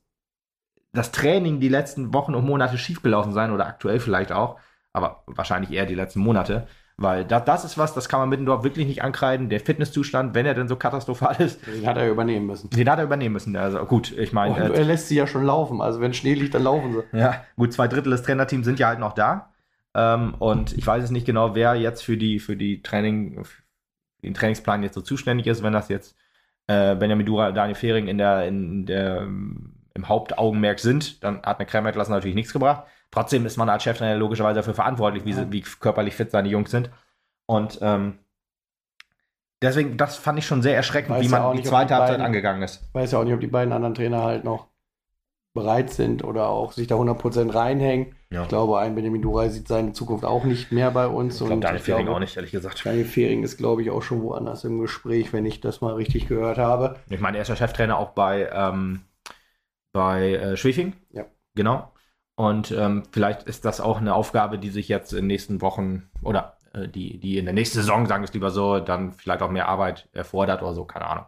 [0.92, 4.58] das Training die letzten Wochen und Monate schiefgelaufen sein oder aktuell vielleicht auch,
[4.92, 6.66] aber wahrscheinlich eher die letzten Monate,
[6.98, 9.50] weil da, das ist was, das kann man Mittendorf wirklich nicht ankreiden.
[9.50, 11.60] Der Fitnesszustand, wenn er denn so katastrophal ist.
[11.66, 12.70] Den hat er übernehmen müssen.
[12.70, 13.54] Den hat er übernehmen müssen.
[13.56, 14.70] Also gut, ich meine.
[14.70, 15.82] Oh, er lässt sie ja schon laufen.
[15.82, 17.18] Also wenn Schnee liegt, dann laufen sie.
[17.18, 19.52] Ja, gut, zwei Drittel des Trainerteams sind ja halt noch da.
[19.94, 23.62] Ähm, und ich weiß es nicht genau, wer jetzt für die, für die Training, für
[24.22, 26.16] den Trainingsplan jetzt so zuständig ist, wenn das jetzt
[26.66, 29.26] äh, Benjamin Dura, Daniel Fehring in der, in der,
[29.96, 32.84] im Hauptaugenmerk sind, dann hat eine Kremmerklasse natürlich nichts gebracht.
[33.10, 36.70] Trotzdem ist man als Cheftrainer logischerweise dafür verantwortlich, wie, sie, wie körperlich fit seine Jungs
[36.70, 36.90] sind.
[37.46, 38.18] Und ähm,
[39.62, 42.20] deswegen, das fand ich schon sehr erschreckend, weiß wie man ja die zweite die Halbzeit
[42.20, 42.88] angegangen ist.
[42.92, 44.68] Weiß ja auch nicht, ob die beiden anderen Trainer halt noch
[45.54, 48.14] bereit sind oder auch sich da 100% reinhängen.
[48.30, 48.42] Ja.
[48.42, 51.40] Ich glaube, ein Benjamin Duray sieht seine Zukunft auch nicht mehr bei uns.
[51.40, 52.84] Ich glaube, Daniel Fehring auch nicht, ehrlich gesagt.
[52.84, 56.28] Daniel Fehring ist, glaube ich, auch schon woanders im Gespräch, wenn ich das mal richtig
[56.28, 56.96] gehört habe.
[57.08, 59.00] Ich meine, er ist ja Cheftrainer auch bei, ähm,
[59.96, 60.92] bei äh, Schwefing.
[61.10, 61.24] Ja.
[61.54, 61.90] Genau.
[62.34, 66.10] Und ähm, vielleicht ist das auch eine Aufgabe, die sich jetzt in den nächsten Wochen
[66.22, 69.40] oder äh, die, die in der nächsten Saison, sagen wir es lieber so, dann vielleicht
[69.40, 71.24] auch mehr Arbeit erfordert oder so, keine Ahnung.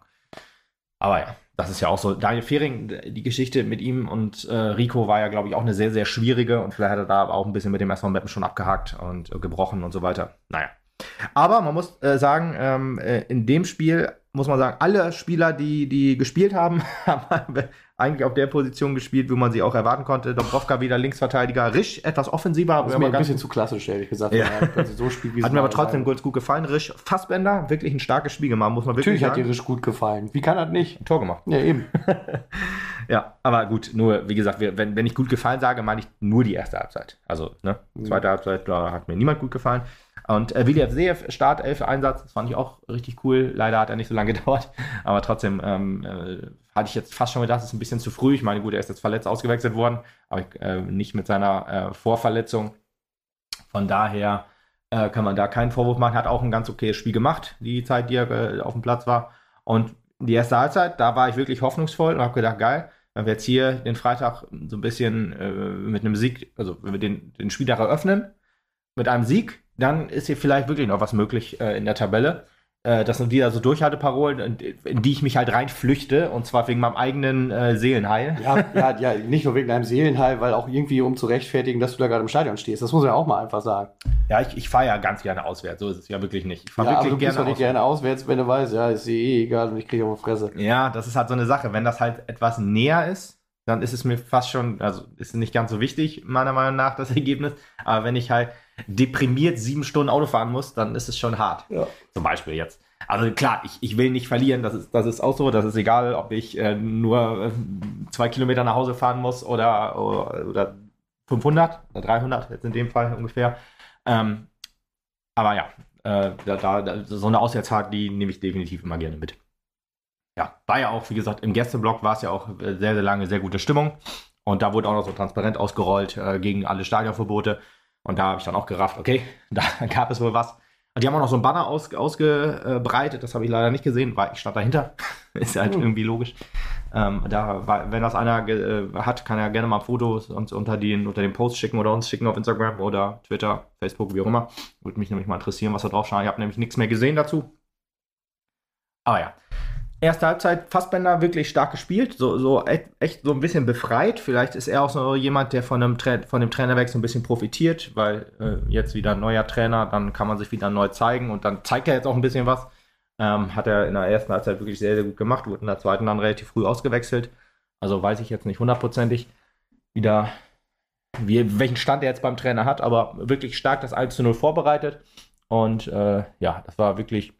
[0.98, 2.12] Aber ja, das ist ja auch so.
[2.12, 5.72] Daniel Fehring, die Geschichte mit ihm und äh, Rico war ja, glaube ich, auch eine
[5.72, 8.28] sehr, sehr schwierige und vielleicht hat er da auch ein bisschen mit dem SV Meppen
[8.28, 10.36] schon abgehakt und äh, gebrochen und so weiter.
[10.50, 10.68] Naja.
[11.34, 15.52] Aber man muss äh, sagen, ähm, äh, in dem Spiel muss man sagen, alle Spieler,
[15.52, 17.64] die, die gespielt haben, haben
[17.96, 20.34] eigentlich auf der Position gespielt, wo man sie auch erwarten konnte.
[20.34, 22.82] Dobrovka wieder Linksverteidiger, Risch etwas offensiver.
[22.84, 24.34] Das ist mir ein bisschen zu klassisch, ehrlich gesagt.
[24.34, 24.46] Ja.
[24.84, 26.64] so spielt, wie hat mir aber trotzdem ganz gut gefallen.
[26.64, 29.32] Risch Fassbender, wirklich ein starkes Spiel gemacht, muss man wirklich Natürlich sagen.
[29.32, 30.30] hat dir Risch gut gefallen.
[30.32, 31.00] Wie kann das nicht?
[31.00, 31.42] Ein Tor gemacht.
[31.46, 31.86] Ja, eben.
[33.08, 36.44] ja, aber gut, nur, wie gesagt, wenn, wenn ich gut gefallen sage, meine ich nur
[36.44, 37.18] die erste Halbzeit.
[37.26, 38.04] Also, ne, mhm.
[38.04, 39.82] zweite Halbzeit, da hat mir niemand gut gefallen.
[40.28, 43.50] Und äh, Willi Seev, Startelf-Einsatz, das fand ich auch richtig cool.
[43.54, 44.70] Leider hat er nicht so lange gedauert,
[45.02, 48.10] aber trotzdem ähm, äh, hatte ich jetzt fast schon gedacht, es ist ein bisschen zu
[48.10, 48.34] früh.
[48.34, 51.94] Ich meine, gut, er ist jetzt verletzt ausgewechselt worden, aber äh, nicht mit seiner äh,
[51.94, 52.74] Vorverletzung.
[53.70, 54.44] Von daher
[54.90, 56.14] äh, kann man da keinen Vorwurf machen.
[56.14, 59.06] Hat auch ein ganz okayes Spiel gemacht, die Zeit, die er äh, auf dem Platz
[59.06, 59.32] war.
[59.64, 63.32] Und die erste Halbzeit, da war ich wirklich hoffnungsvoll und habe gedacht, geil, wenn wir
[63.32, 67.50] jetzt hier den Freitag so ein bisschen mit einem Sieg, also wenn wir den, den
[67.50, 68.32] Spieltag eröffnen,
[68.96, 72.46] mit einem Sieg, dann ist hier vielleicht wirklich noch was möglich äh, in der Tabelle.
[72.84, 76.80] Äh, das sind wieder so Durchhalteparolen, in die ich mich halt reinflüchte, und zwar wegen
[76.80, 78.36] meinem eigenen äh, Seelenheil.
[78.42, 81.92] Ja, ja, ja, nicht nur wegen deinem Seelenheil, weil auch irgendwie, um zu rechtfertigen, dass
[81.92, 82.82] du da gerade im Stadion stehst.
[82.82, 83.90] Das muss man ja auch mal einfach sagen.
[84.28, 86.68] Ja, ich, ich fahre ja ganz gerne auswärts, so ist es ja wirklich nicht.
[86.68, 87.58] Ich fahre ja, wirklich du gerne, auswärts.
[87.58, 90.50] gerne auswärts, wenn du weißt, ja, ist eh egal und ich kriege auf die Fresse.
[90.56, 91.72] Ja, das ist halt so eine Sache.
[91.72, 95.52] Wenn das halt etwas näher ist, dann ist es mir fast schon, also ist nicht
[95.52, 97.52] ganz so wichtig, meiner Meinung nach, das Ergebnis.
[97.84, 98.50] Aber wenn ich halt
[98.86, 101.64] deprimiert sieben Stunden Auto fahren muss, dann ist es schon hart.
[101.68, 101.86] Ja.
[102.14, 102.80] Zum Beispiel jetzt.
[103.06, 105.50] Also klar, ich, ich will nicht verlieren, das ist, das ist auch so.
[105.50, 107.50] Das ist egal, ob ich äh, nur äh,
[108.10, 110.74] zwei Kilometer nach Hause fahren muss oder, oder, oder
[111.28, 113.56] 500 oder 300, jetzt in dem Fall ungefähr.
[114.04, 114.48] Ähm,
[115.34, 115.68] aber ja,
[116.04, 119.36] äh, da, da, so eine Auswärtsfahrt, die nehme ich definitiv immer gerne mit.
[120.36, 123.02] Ja, war ja auch, wie gesagt, im Gästeblock war es ja auch äh, sehr, sehr
[123.02, 123.98] lange sehr gute Stimmung.
[124.44, 127.60] Und da wurde auch noch so transparent ausgerollt äh, gegen alle Stadionverbote.
[128.08, 130.56] Und da habe ich dann auch gerafft, okay, da gab es wohl was.
[130.94, 133.84] Und die haben auch noch so ein Banner aus, ausgebreitet, das habe ich leider nicht
[133.84, 134.94] gesehen, weil ich stand dahinter.
[135.34, 135.82] ist halt mhm.
[135.82, 136.34] irgendwie logisch.
[136.92, 141.06] Ähm, da, wenn das einer äh, hat, kann er gerne mal Fotos uns unter den,
[141.06, 144.48] unter den Post schicken oder uns schicken auf Instagram oder Twitter, Facebook, wie auch immer.
[144.80, 146.22] Würde mich nämlich mal interessieren, was da drauf steht.
[146.22, 147.52] Ich habe nämlich nichts mehr gesehen dazu.
[149.04, 149.34] Aber ja,
[150.00, 154.20] erste Halbzeit Fassbender wirklich stark gespielt, so, so echt so ein bisschen befreit.
[154.20, 157.22] Vielleicht ist er auch so jemand, der von, einem Tra von dem Trainerwechsel ein bisschen
[157.22, 161.30] profitiert, weil äh, jetzt wieder ein neuer Trainer, dann kann man sich wieder neu zeigen
[161.30, 162.66] und dann zeigt er jetzt auch ein bisschen was.
[163.20, 165.78] Ähm, hat er in der ersten Halbzeit wirklich sehr, sehr gut gemacht, wurde in der
[165.78, 167.30] zweiten dann relativ früh ausgewechselt.
[167.80, 169.28] Also weiß ich jetzt nicht hundertprozentig
[169.94, 170.30] wieder,
[171.20, 174.34] wie, welchen Stand er jetzt beim Trainer hat, aber wirklich stark das 1 zu 0
[174.34, 175.00] vorbereitet.
[175.48, 177.32] Und äh, ja, das war wirklich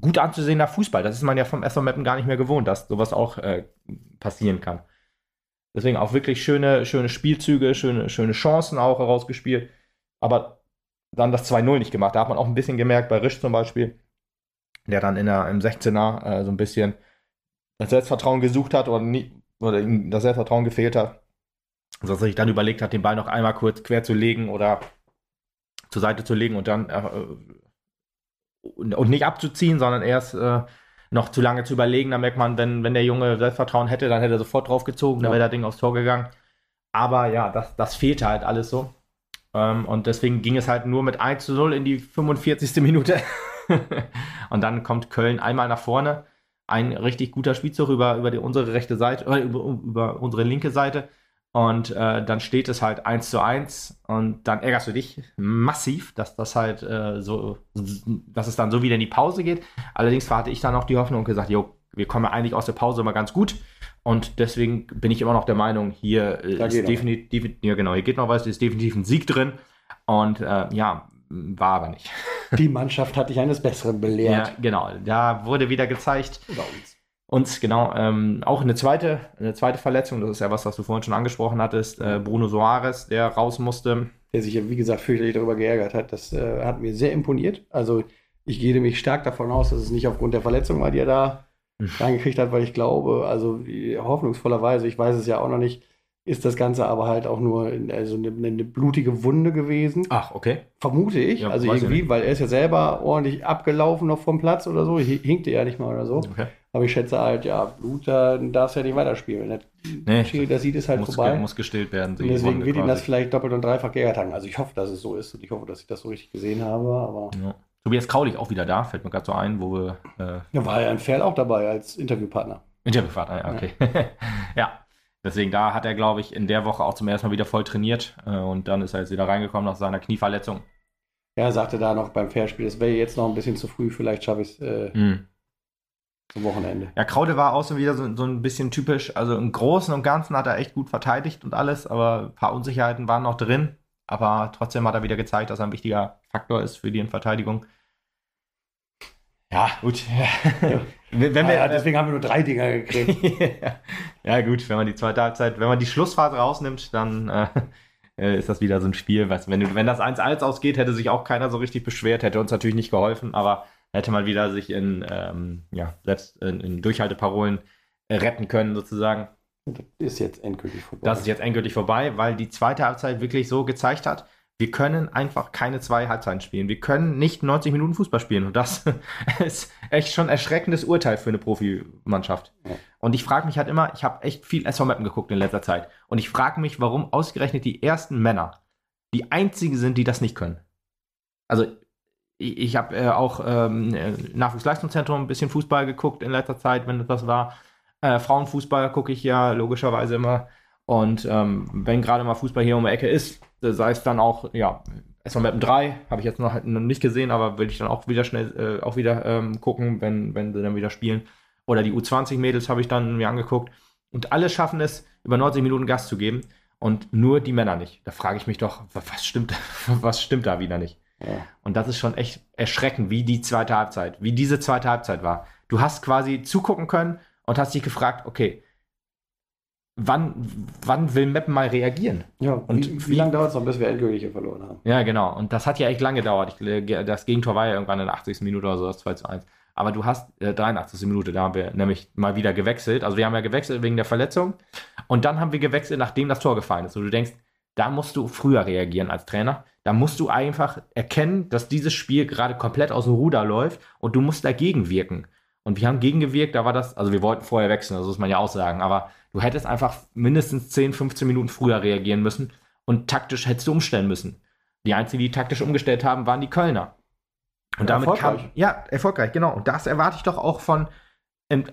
[0.00, 1.02] gut anzusehener Fußball.
[1.02, 3.64] Das ist man ja vom SV Mappen gar nicht mehr gewohnt, dass sowas auch äh,
[4.18, 4.82] passieren kann.
[5.74, 9.70] Deswegen auch wirklich schöne, schöne Spielzüge, schöne, schöne Chancen auch herausgespielt.
[10.20, 10.62] Aber
[11.12, 12.14] dann das 2-0 nicht gemacht.
[12.14, 13.98] Da hat man auch ein bisschen gemerkt, bei Risch zum Beispiel,
[14.86, 16.94] der dann in der, im 16er äh, so ein bisschen
[17.78, 21.22] das Selbstvertrauen gesucht hat oder, nie, oder ihm das Selbstvertrauen gefehlt hat.
[22.00, 24.80] Dass er sich dann überlegt hat, den Ball noch einmal kurz quer zu legen oder
[25.90, 27.10] zur Seite zu legen und dann äh,
[28.62, 30.62] und nicht abzuziehen, sondern erst äh,
[31.10, 32.10] noch zu lange zu überlegen.
[32.10, 35.24] Da merkt man, wenn, wenn der Junge Selbstvertrauen hätte, dann hätte er sofort draufgezogen, ja.
[35.24, 36.28] dann wäre das Ding aufs Tor gegangen.
[36.92, 38.92] Aber ja, das, das fehlte halt alles so.
[39.54, 42.82] Ähm, und deswegen ging es halt nur mit 1 zu 0 in die 45.
[42.82, 43.20] Minute.
[44.50, 46.24] und dann kommt Köln einmal nach vorne.
[46.66, 50.70] Ein richtig guter Spielzug über, über die, unsere rechte Seite, äh, über, über unsere linke
[50.70, 51.08] Seite.
[51.52, 56.14] Und äh, dann steht es halt 1 zu 1 und dann ärgerst du dich massiv,
[56.14, 59.64] dass das halt äh, so, dass es dann so wieder in die Pause geht.
[59.94, 62.66] Allerdings hatte ich dann auch die Hoffnung und gesagt, jo, wir kommen ja eigentlich aus
[62.66, 63.56] der Pause immer ganz gut.
[64.04, 68.02] Und deswegen bin ich immer noch der Meinung, hier äh, ist definitiv, ja genau, hier
[68.02, 69.54] geht noch was, ist definitiv ein Sieg drin.
[70.06, 72.08] Und äh, ja, war aber nicht.
[72.58, 74.48] Die Mannschaft hat dich eines Besseren belehrt.
[74.48, 74.90] Ja, genau.
[75.04, 76.40] Da wurde wieder gezeigt,
[77.30, 80.82] uns genau, ähm, auch eine zweite, eine zweite Verletzung, das ist ja was, was du
[80.82, 84.10] vorhin schon angesprochen hattest, äh, Bruno Soares, der raus musste.
[84.32, 86.12] Der sich ja, wie gesagt, fürchterlich darüber geärgert hat.
[86.12, 87.64] Das äh, hat mir sehr imponiert.
[87.70, 88.02] Also
[88.44, 91.06] ich gehe nämlich stark davon aus, dass es nicht aufgrund der Verletzung war, die er
[91.06, 91.48] da
[91.80, 91.88] hm.
[92.00, 93.60] reingekriegt hat, weil ich glaube, also
[93.98, 95.84] hoffnungsvollerweise, ich weiß es ja auch noch nicht,
[96.24, 100.04] ist das Ganze aber halt auch nur also eine, eine blutige Wunde gewesen.
[100.10, 100.58] Ach, okay.
[100.78, 101.40] Vermute ich.
[101.40, 104.98] Ja, also irgendwie, weil er ist ja selber ordentlich abgelaufen noch vom Platz oder so.
[104.98, 106.16] Hinkte er nicht mal oder so.
[106.16, 106.48] Okay.
[106.72, 109.60] Aber ich schätze halt, ja, Blut, da darfst du ja nicht weiterspielen.
[110.06, 111.36] Nee, das sieht es halt muss, vorbei.
[111.36, 112.16] Muss gestillt werden.
[112.16, 114.32] Und deswegen wird ihm das vielleicht doppelt und dreifach geärgert haben.
[114.32, 116.30] Also ich hoffe, dass es so ist und ich hoffe, dass ich das so richtig
[116.30, 116.88] gesehen habe.
[116.88, 117.54] Aber ja.
[117.82, 119.96] Tobias Kraulich auch wieder da, fällt mir gerade so ein, wo wir.
[120.18, 122.62] Äh ja, war ja ein Pferd auch dabei als Interviewpartner.
[122.84, 123.72] In Tierbeck ah, okay.
[123.80, 124.04] Ja.
[124.56, 124.78] ja.
[125.22, 127.64] Deswegen, da hat er, glaube ich, in der Woche auch zum ersten Mal wieder voll
[127.64, 128.16] trainiert.
[128.26, 130.62] Äh, und dann ist er jetzt wieder reingekommen nach seiner Knieverletzung.
[131.36, 133.90] Ja, er sagte da noch beim Fairspiel, das wäre jetzt noch ein bisschen zu früh,
[133.90, 135.28] vielleicht schaffe ich es äh, mm.
[136.32, 136.92] Zum Wochenende.
[136.96, 139.16] Ja, Kraude war auch so wieder so, so, ein bisschen typisch.
[139.16, 142.54] Also im Großen und Ganzen hat er echt gut verteidigt und alles, aber ein paar
[142.54, 143.76] Unsicherheiten waren noch drin.
[144.06, 147.66] Aber trotzdem hat er wieder gezeigt, dass er ein wichtiger Faktor ist für die Verteidigung.
[149.52, 150.02] Ja, gut.
[150.62, 150.80] Ja.
[151.18, 153.42] wenn wir, ja, deswegen haben wir nur drei Dinger gekriegt.
[154.22, 157.46] ja, gut, wenn man die zweite Halbzeit, wenn man die Schlussphase rausnimmt, dann äh,
[158.16, 159.28] äh ist das wieder so ein Spiel.
[159.28, 162.52] Was, wenn, wenn das 1-1 ausgeht, hätte sich auch keiner so richtig beschwert, hätte uns
[162.52, 167.60] natürlich nicht geholfen, aber hätte man wieder sich in, ähm, ja, selbst in, in Durchhalteparolen
[168.08, 169.28] äh, retten können, sozusagen.
[169.66, 171.04] Das ist jetzt endgültig vorbei.
[171.04, 174.26] Das ist jetzt endgültig vorbei, weil die zweite Halbzeit wirklich so gezeigt hat,
[174.60, 176.68] wir können einfach keine zwei Halbzeiten spielen.
[176.68, 178.44] Wir können nicht 90 Minuten Fußball spielen.
[178.44, 178.84] Und das
[179.38, 182.52] ist echt schon ein erschreckendes Urteil für eine Profimannschaft.
[182.68, 182.76] Ja.
[182.98, 185.62] Und ich frage mich halt immer, ich habe echt viel SV Mappen geguckt in letzter
[185.62, 185.88] Zeit.
[186.08, 188.60] Und ich frage mich, warum ausgerechnet die ersten Männer
[189.14, 190.60] die einzigen sind, die das nicht können.
[191.48, 191.66] Also
[192.40, 193.94] ich, ich habe äh, auch ähm,
[194.34, 197.54] Nachwuchsleistungszentrum ein bisschen Fußball geguckt in letzter Zeit, wenn das war.
[198.00, 200.48] Äh, Frauenfußball gucke ich ja logischerweise immer.
[200.86, 204.52] Und ähm, wenn gerade mal Fußball hier um die Ecke ist, sei es dann auch,
[204.54, 204.82] ja,
[205.22, 208.08] SV Mappen 3, habe ich jetzt noch, noch nicht gesehen, aber will ich dann auch
[208.08, 211.28] wieder schnell äh, auch wieder ähm, gucken, wenn, wenn sie dann wieder spielen.
[211.66, 213.70] Oder die U20-Mädels habe ich dann mir angeguckt.
[214.10, 216.40] Und alle schaffen es, über 90 Minuten Gas zu geben
[216.78, 218.00] und nur die Männer nicht.
[218.04, 219.54] Da frage ich mich doch, was stimmt,
[219.86, 220.99] was stimmt da wieder nicht?
[221.20, 221.46] Ja.
[221.62, 225.46] Und das ist schon echt erschreckend, wie die zweite Halbzeit, wie diese zweite Halbzeit war.
[225.68, 228.62] Du hast quasi zugucken können und hast dich gefragt, okay,
[229.96, 232.24] wann, wann will Meppen mal reagieren?
[232.38, 234.80] Ja, und wie, wie, wie lange dauert es noch, bis wir endgültig hier verloren haben?
[234.84, 235.36] Ja, genau.
[235.36, 236.56] Und das hat ja echt lange gedauert.
[236.58, 238.40] Ich, das Gegentor war ja irgendwann in der 80.
[238.40, 239.46] Minute oder so, das 2 zu 1.
[239.74, 241.06] Aber du hast äh, 83.
[241.06, 243.04] Minute, da haben wir nämlich mal wieder gewechselt.
[243.04, 244.54] Also wir haben ja gewechselt wegen der Verletzung.
[245.06, 246.96] Und dann haben wir gewechselt, nachdem das Tor gefallen ist.
[246.96, 247.32] Und du denkst,
[247.74, 249.64] da musst du früher reagieren als Trainer.
[249.82, 254.14] Da musst du einfach erkennen, dass dieses Spiel gerade komplett aus dem Ruder läuft und
[254.14, 255.26] du musst dagegen wirken.
[255.62, 258.30] Und wir haben gegengewirkt, da war das, also wir wollten vorher wechseln, das muss man
[258.30, 262.52] ja auch sagen, aber du hättest einfach mindestens 10, 15 Minuten früher reagieren müssen
[262.84, 264.40] und taktisch hättest du umstellen müssen.
[264.86, 266.96] Die einzigen, die taktisch umgestellt haben, waren die Kölner.
[267.78, 268.42] Und ja, damit erfolgreich.
[268.42, 269.54] kam, ja, erfolgreich, genau.
[269.54, 270.88] Und das erwarte ich doch auch von,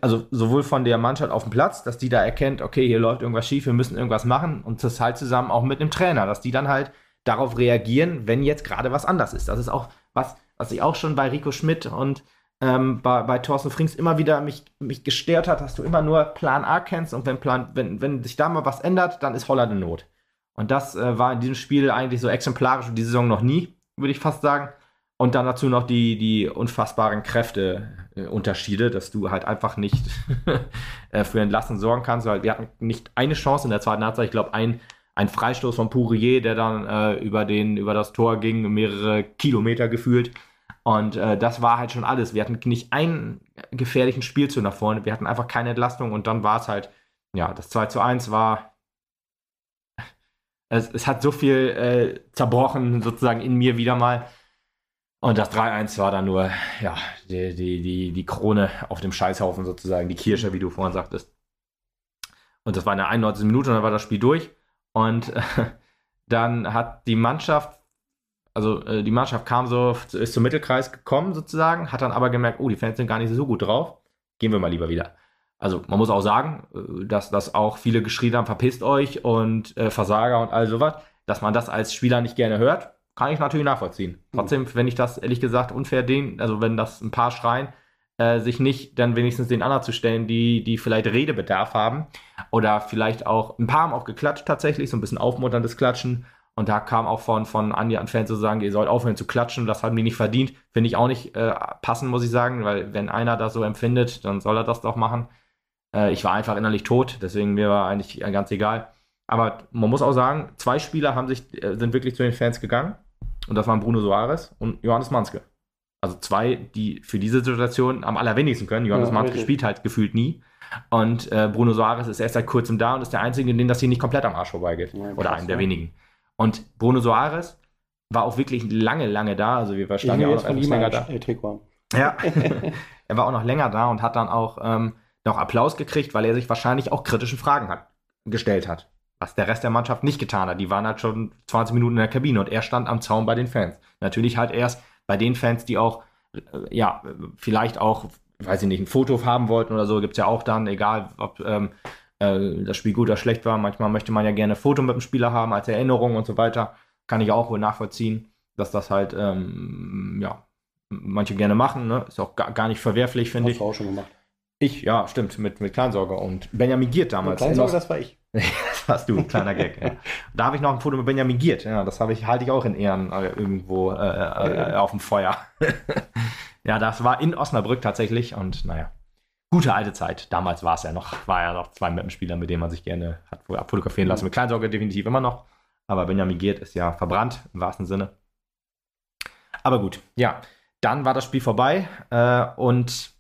[0.01, 3.21] also sowohl von der Mannschaft auf dem Platz, dass die da erkennt, okay, hier läuft
[3.21, 6.41] irgendwas schief, wir müssen irgendwas machen und das halt zusammen auch mit dem Trainer, dass
[6.41, 6.91] die dann halt
[7.27, 9.47] darauf reagieren, wenn jetzt gerade was anders ist.
[9.47, 12.23] Das ist auch was, was ich auch schon bei Rico Schmidt und
[12.59, 16.23] ähm, bei, bei Thorsten Frings immer wieder mich, mich gestört hat, dass du immer nur
[16.23, 19.47] Plan A kennst und wenn, Plan, wenn, wenn sich da mal was ändert, dann ist
[19.47, 20.07] Holland in Not.
[20.55, 23.77] Und das äh, war in diesem Spiel eigentlich so exemplarisch für die Saison noch nie,
[23.95, 24.69] würde ich fast sagen.
[25.17, 30.03] Und dann dazu noch die, die unfassbaren Kräfteunterschiede, äh, dass du halt einfach nicht
[31.11, 34.25] äh, für Entlassen sorgen kannst, weil wir hatten nicht eine Chance in der zweiten Halbzeit.
[34.25, 34.79] Ich glaube, ein,
[35.17, 39.87] ein Freistoß von Pourier, der dann äh, über, den, über das Tor ging, mehrere Kilometer
[39.87, 40.31] gefühlt.
[40.83, 42.35] Und äh, das war halt schon alles.
[42.35, 43.41] Wir hatten nicht einen
[43.71, 45.05] gefährlichen Spielzug nach vorne.
[45.05, 46.91] Wir hatten einfach keine Entlastung und dann war es halt,
[47.33, 48.77] ja, das 2 zu 1 war.
[50.69, 54.27] Es, es hat so viel äh, zerbrochen, sozusagen in mir wieder mal.
[55.21, 56.51] Und das 3-1 war dann nur,
[56.81, 56.97] ja,
[57.29, 61.33] die, die, die, die Krone auf dem Scheißhaufen sozusagen, die Kirsche, wie du vorhin sagtest.
[62.65, 63.45] Und das war in der 91.
[63.45, 64.51] Minute und dann war das Spiel durch.
[64.97, 65.41] Und äh,
[66.27, 67.77] dann hat die Mannschaft
[68.57, 72.59] also äh, die Mannschaft kam so, ist zum Mittelkreis gekommen sozusagen, hat dann aber gemerkt,
[72.59, 73.97] oh, die Fans sind gar nicht so gut drauf,
[74.39, 75.15] gehen wir mal lieber wieder.
[75.59, 79.77] Also man muss auch sagen, äh, dass, dass auch viele geschrien haben, verpisst euch und
[79.77, 80.95] äh, Versager und all sowas,
[81.27, 84.23] dass man das als Spieler nicht gerne hört, kann ich natürlich nachvollziehen.
[84.31, 84.37] Mhm.
[84.37, 87.67] Trotzdem, wenn ich das ehrlich gesagt unfair den, also wenn das ein paar schreien,
[88.17, 92.07] äh, sich nicht dann wenigstens den anderen zu stellen, die, die vielleicht Redebedarf haben
[92.51, 96.25] oder vielleicht auch, ein paar haben auch geklatscht tatsächlich, so ein bisschen aufmunterndes Klatschen
[96.57, 99.27] und da kam auch von, von Andi an Fans zu sagen, ihr sollt aufhören zu
[99.27, 100.53] klatschen, das haben die nicht verdient.
[100.73, 101.53] Finde ich auch nicht äh,
[101.83, 104.95] passend, muss ich sagen, weil wenn einer das so empfindet, dann soll er das doch
[104.95, 105.27] machen.
[105.95, 108.91] Äh, ich war einfach innerlich tot, deswegen mir war eigentlich ganz egal.
[109.27, 112.59] Aber man muss auch sagen, zwei Spieler haben sich, äh, sind wirklich zu den Fans
[112.59, 112.95] gegangen.
[113.47, 115.43] Und das waren Bruno Soares und Johannes Manske.
[116.01, 118.85] Also zwei, die für diese Situation am allerwenigsten können.
[118.85, 120.41] Johannes ja, Manske spielt halt gefühlt nie.
[120.89, 123.67] Und äh, Bruno Soares ist erst seit kurzem da und ist der Einzige, in dem
[123.67, 124.93] das hier nicht komplett am Arsch vorbeigeht.
[124.93, 125.93] Ja, Oder einen der wenigen.
[126.35, 127.59] Und Bruno Soares
[128.09, 129.57] war auch wirklich lange, lange da.
[129.57, 131.07] Also wir standen ja auch noch etwas länger da.
[131.93, 132.17] Ja,
[133.07, 134.95] er war auch noch länger da und hat dann auch ähm,
[135.25, 137.87] noch Applaus gekriegt, weil er sich wahrscheinlich auch kritischen Fragen hat,
[138.25, 138.89] gestellt hat.
[139.19, 140.59] Was der Rest der Mannschaft nicht getan hat.
[140.59, 143.35] Die waren halt schon 20 Minuten in der Kabine und er stand am Zaun bei
[143.35, 143.79] den Fans.
[143.99, 146.03] Natürlich halt erst bei den Fans, die auch,
[146.33, 147.01] äh, ja,
[147.37, 150.43] vielleicht auch weiß ich nicht, ein Foto haben wollten oder so, gibt es ja auch
[150.43, 151.71] dann, egal ob ähm,
[152.19, 153.57] äh, das Spiel gut oder schlecht war.
[153.57, 156.37] Manchmal möchte man ja gerne ein Foto mit dem Spieler haben als Erinnerung und so
[156.37, 156.75] weiter.
[157.07, 160.43] Kann ich auch wohl nachvollziehen, dass das halt, ähm, ja,
[160.89, 161.87] manche gerne machen.
[161.87, 162.05] Ne?
[162.07, 163.55] Ist auch gar, gar nicht verwerflich, finde ich.
[163.55, 164.11] Hast du auch schon gemacht.
[164.59, 167.37] Ich, ja, stimmt, mit, mit Kleinsorger und Benjamin Giert damals.
[167.37, 168.16] Kleinsorger, das war ich.
[168.33, 169.81] das warst du, kleiner Gag.
[169.81, 169.91] ja.
[170.33, 171.63] Da habe ich noch ein Foto mit Benjamin Giert.
[171.63, 175.37] Ja, das ich, halte ich auch in Ehren äh, irgendwo äh, äh, auf dem Feuer.
[176.63, 178.91] ja, das war in Osnabrück tatsächlich und naja.
[179.49, 180.31] Gute alte Zeit.
[180.33, 183.19] Damals war es ja noch, war ja noch zwei Mappenspieler, mit denen man sich gerne
[183.31, 184.25] hat fotografieren lassen.
[184.25, 185.45] Mit Kleinsorge definitiv immer noch.
[185.87, 188.09] Aber Benjamin Giert ist ja verbrannt, im wahrsten Sinne.
[189.63, 190.41] Aber gut, ja.
[190.81, 193.16] Dann war das Spiel vorbei äh, und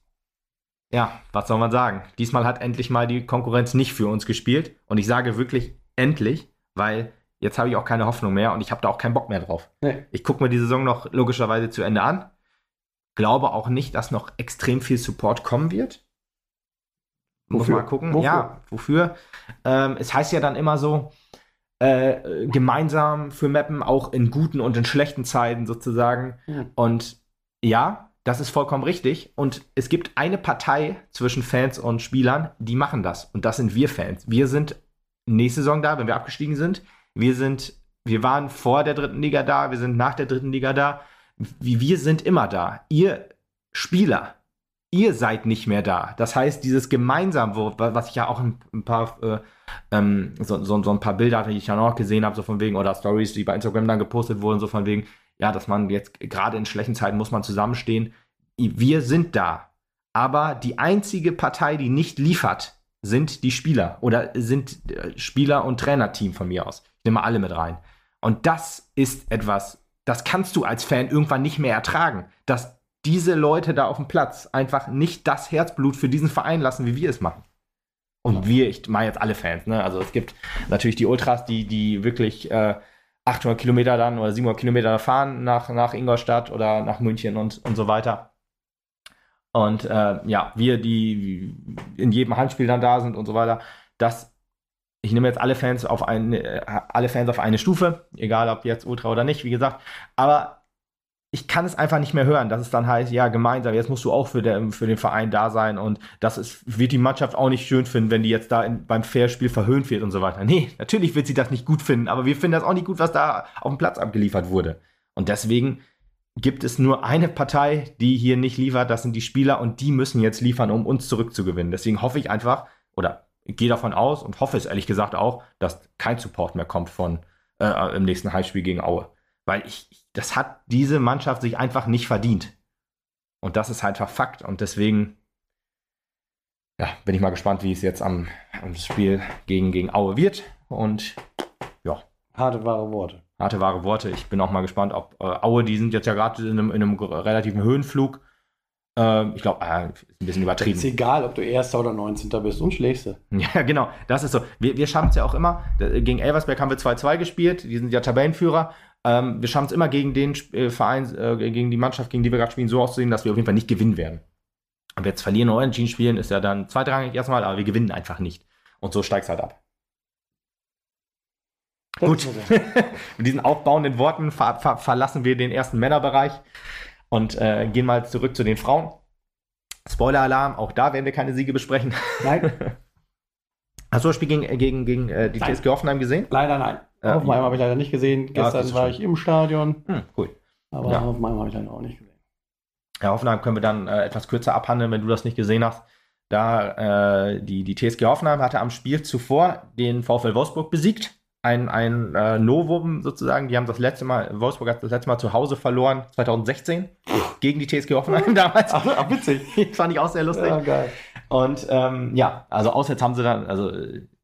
[0.91, 2.03] ja, was soll man sagen?
[2.17, 4.75] Diesmal hat endlich mal die Konkurrenz nicht für uns gespielt.
[4.85, 8.71] Und ich sage wirklich endlich, weil jetzt habe ich auch keine Hoffnung mehr und ich
[8.71, 9.69] habe da auch keinen Bock mehr drauf.
[9.81, 10.05] Nee.
[10.11, 12.29] Ich gucke mir die Saison noch logischerweise zu Ende an.
[13.15, 16.05] Glaube auch nicht, dass noch extrem viel Support kommen wird.
[17.49, 17.75] Muss wofür?
[17.75, 18.13] mal gucken.
[18.13, 18.23] Wofür?
[18.23, 19.15] Ja, wofür?
[19.63, 21.11] Ähm, es heißt ja dann immer so,
[21.79, 26.39] äh, gemeinsam für Mappen, auch in guten und in schlechten Zeiten sozusagen.
[26.47, 26.71] Mhm.
[26.75, 27.21] Und
[27.63, 29.31] ja, das ist vollkommen richtig.
[29.35, 33.23] Und es gibt eine Partei zwischen Fans und Spielern, die machen das.
[33.33, 34.25] Und das sind wir Fans.
[34.27, 34.75] Wir sind
[35.25, 36.83] nächste Saison da, wenn wir abgestiegen sind.
[37.13, 37.73] Wir sind,
[38.03, 41.01] wir waren vor der dritten Liga da, wir sind nach der dritten Liga da.
[41.37, 42.81] Wir sind immer da.
[42.89, 43.29] Ihr
[43.71, 44.35] Spieler,
[44.91, 46.13] ihr seid nicht mehr da.
[46.17, 49.39] Das heißt, dieses gemeinsam, wo, was ich ja auch ein, paar, äh,
[49.91, 52.59] ähm, so, so, so, ein paar Bilder, die ich ja noch gesehen habe, so von
[52.59, 55.07] wegen, oder Stories, die bei Instagram dann gepostet wurden, so von wegen,
[55.39, 58.13] ja, dass man jetzt gerade in schlechten Zeiten muss man zusammenstehen.
[58.57, 59.69] Wir sind da.
[60.13, 65.79] Aber die einzige Partei, die nicht liefert, sind die Spieler oder sind äh, Spieler und
[65.79, 66.83] Trainerteam von mir aus.
[66.99, 67.77] Ich nehme alle mit rein.
[68.19, 73.35] Und das ist etwas, das kannst du als Fan irgendwann nicht mehr ertragen, dass diese
[73.35, 77.09] Leute da auf dem Platz einfach nicht das Herzblut für diesen Verein lassen, wie wir
[77.09, 77.43] es machen.
[78.23, 79.81] Und wir, ich meine jetzt alle Fans, ne?
[79.81, 80.35] Also es gibt
[80.67, 82.75] natürlich die Ultras, die, die wirklich äh,
[83.27, 87.75] 800 Kilometer dann oder 700 Kilometer fahren nach, nach Ingolstadt oder nach München und, und
[87.75, 88.33] so weiter.
[89.51, 91.55] Und äh, ja, wir, die
[91.97, 93.59] in jedem Handspiel dann da sind und so weiter,
[93.97, 94.33] das,
[95.01, 98.85] ich nehme jetzt alle Fans auf eine, alle Fans auf eine Stufe, egal ob jetzt
[98.85, 99.81] Ultra oder nicht, wie gesagt,
[100.15, 100.56] aber
[101.37, 104.03] ich kann es einfach nicht mehr hören, dass es dann heißt, ja, gemeinsam, jetzt musst
[104.05, 107.35] du auch für, der, für den Verein da sein und das ist, wird die Mannschaft
[107.35, 110.21] auch nicht schön finden, wenn die jetzt da in, beim Fairspiel verhöhnt wird und so
[110.21, 110.43] weiter.
[110.43, 112.97] Nee, natürlich wird sie das nicht gut finden, aber wir finden das auch nicht gut,
[112.97, 114.81] was da auf dem Platz abgeliefert wurde.
[115.13, 115.81] Und deswegen
[116.35, 119.91] gibt es nur eine Partei, die hier nicht liefert, das sind die Spieler und die
[119.91, 121.71] müssen jetzt liefern, um uns zurückzugewinnen.
[121.71, 122.65] Deswegen hoffe ich einfach,
[122.95, 126.89] oder gehe davon aus und hoffe es ehrlich gesagt auch, dass kein Support mehr kommt
[126.89, 127.19] von
[127.59, 129.09] äh, im nächsten Heimspiel gegen Aue.
[129.47, 132.53] Weil ich, das hat diese Mannschaft sich einfach nicht verdient.
[133.39, 134.41] Und das ist einfach Fakt.
[134.41, 135.17] Und deswegen
[136.79, 138.27] ja, bin ich mal gespannt, wie es jetzt am,
[138.61, 140.43] am Spiel gegen, gegen Aue wird.
[140.67, 141.15] Und
[141.83, 142.03] ja.
[142.33, 143.23] Harte, wahre Worte.
[143.39, 144.09] Harte, wahre Worte.
[144.09, 146.71] Ich bin auch mal gespannt, ob äh, Aue, die sind jetzt ja gerade in einem,
[146.71, 148.19] in einem relativen Höhenflug.
[148.97, 150.77] Äh, ich glaube, äh, ist ein bisschen übertrieben.
[150.77, 152.29] Es ist egal, ob du Erster oder 19.
[152.43, 153.89] bist und schlägst Ja, genau.
[154.07, 154.41] Das ist so.
[154.59, 155.63] Wir, wir schaffen es ja auch immer.
[155.79, 157.63] Gegen Elversberg haben wir 2-2 gespielt.
[157.63, 158.73] Die sind ja Tabellenführer.
[159.07, 162.31] Ähm, wir schaffen es immer gegen den äh, Verein, äh, gegen die Mannschaft, gegen die
[162.31, 164.19] wir gerade spielen, so auszusehen, dass wir auf jeden Fall nicht gewinnen werden.
[164.97, 167.91] Und wir jetzt verlieren oder unentschieden spielen, ist ja dann zweitrangig erstmal, aber wir gewinnen
[167.91, 168.45] einfach nicht.
[168.81, 169.63] Und so steigt es halt ab.
[171.99, 172.27] Das Gut,
[173.17, 176.33] mit diesen aufbauenden Worten ver ver verlassen wir den ersten Männerbereich
[177.07, 178.91] und äh, gehen mal zurück zu den Frauen.
[179.89, 181.93] Spoiler-Alarm, auch da werden wir keine Siege besprechen.
[182.23, 182.51] Nein.
[183.91, 186.27] Hast du das Spiel gegen, gegen, gegen äh, die TSG Hoffenheim gesehen?
[186.29, 186.79] Leider nein.
[187.01, 188.33] Äh, Hoffenheim habe ich leider nicht gesehen.
[188.33, 189.83] Gestern ja, war ich im Stadion.
[189.85, 190.29] Hm, cool.
[190.71, 191.01] Aber ja.
[191.01, 192.13] Hoffenheim habe ich leider auch nicht gesehen.
[193.01, 195.83] Ja, Hoffenheim können wir dann äh, etwas kürzer abhandeln, wenn du das nicht gesehen hast.
[196.29, 201.16] Da äh, die, die TSG Hoffenheim hatte am Spiel zuvor den VfL Wolfsburg besiegt.
[201.43, 203.47] Ein, ein äh, Novum sozusagen.
[203.47, 206.89] Die haben das letzte Mal, Wolfsburg hat das letzte Mal zu Hause verloren, 2016,
[207.39, 208.73] gegen die TSG Hoffenheim damals.
[208.73, 209.41] Ach, ach witzig.
[209.73, 210.47] Fand ich auch sehr lustig.
[210.47, 210.91] Ja, geil.
[211.29, 213.71] Und ähm, ja, also auswärts haben sie dann, also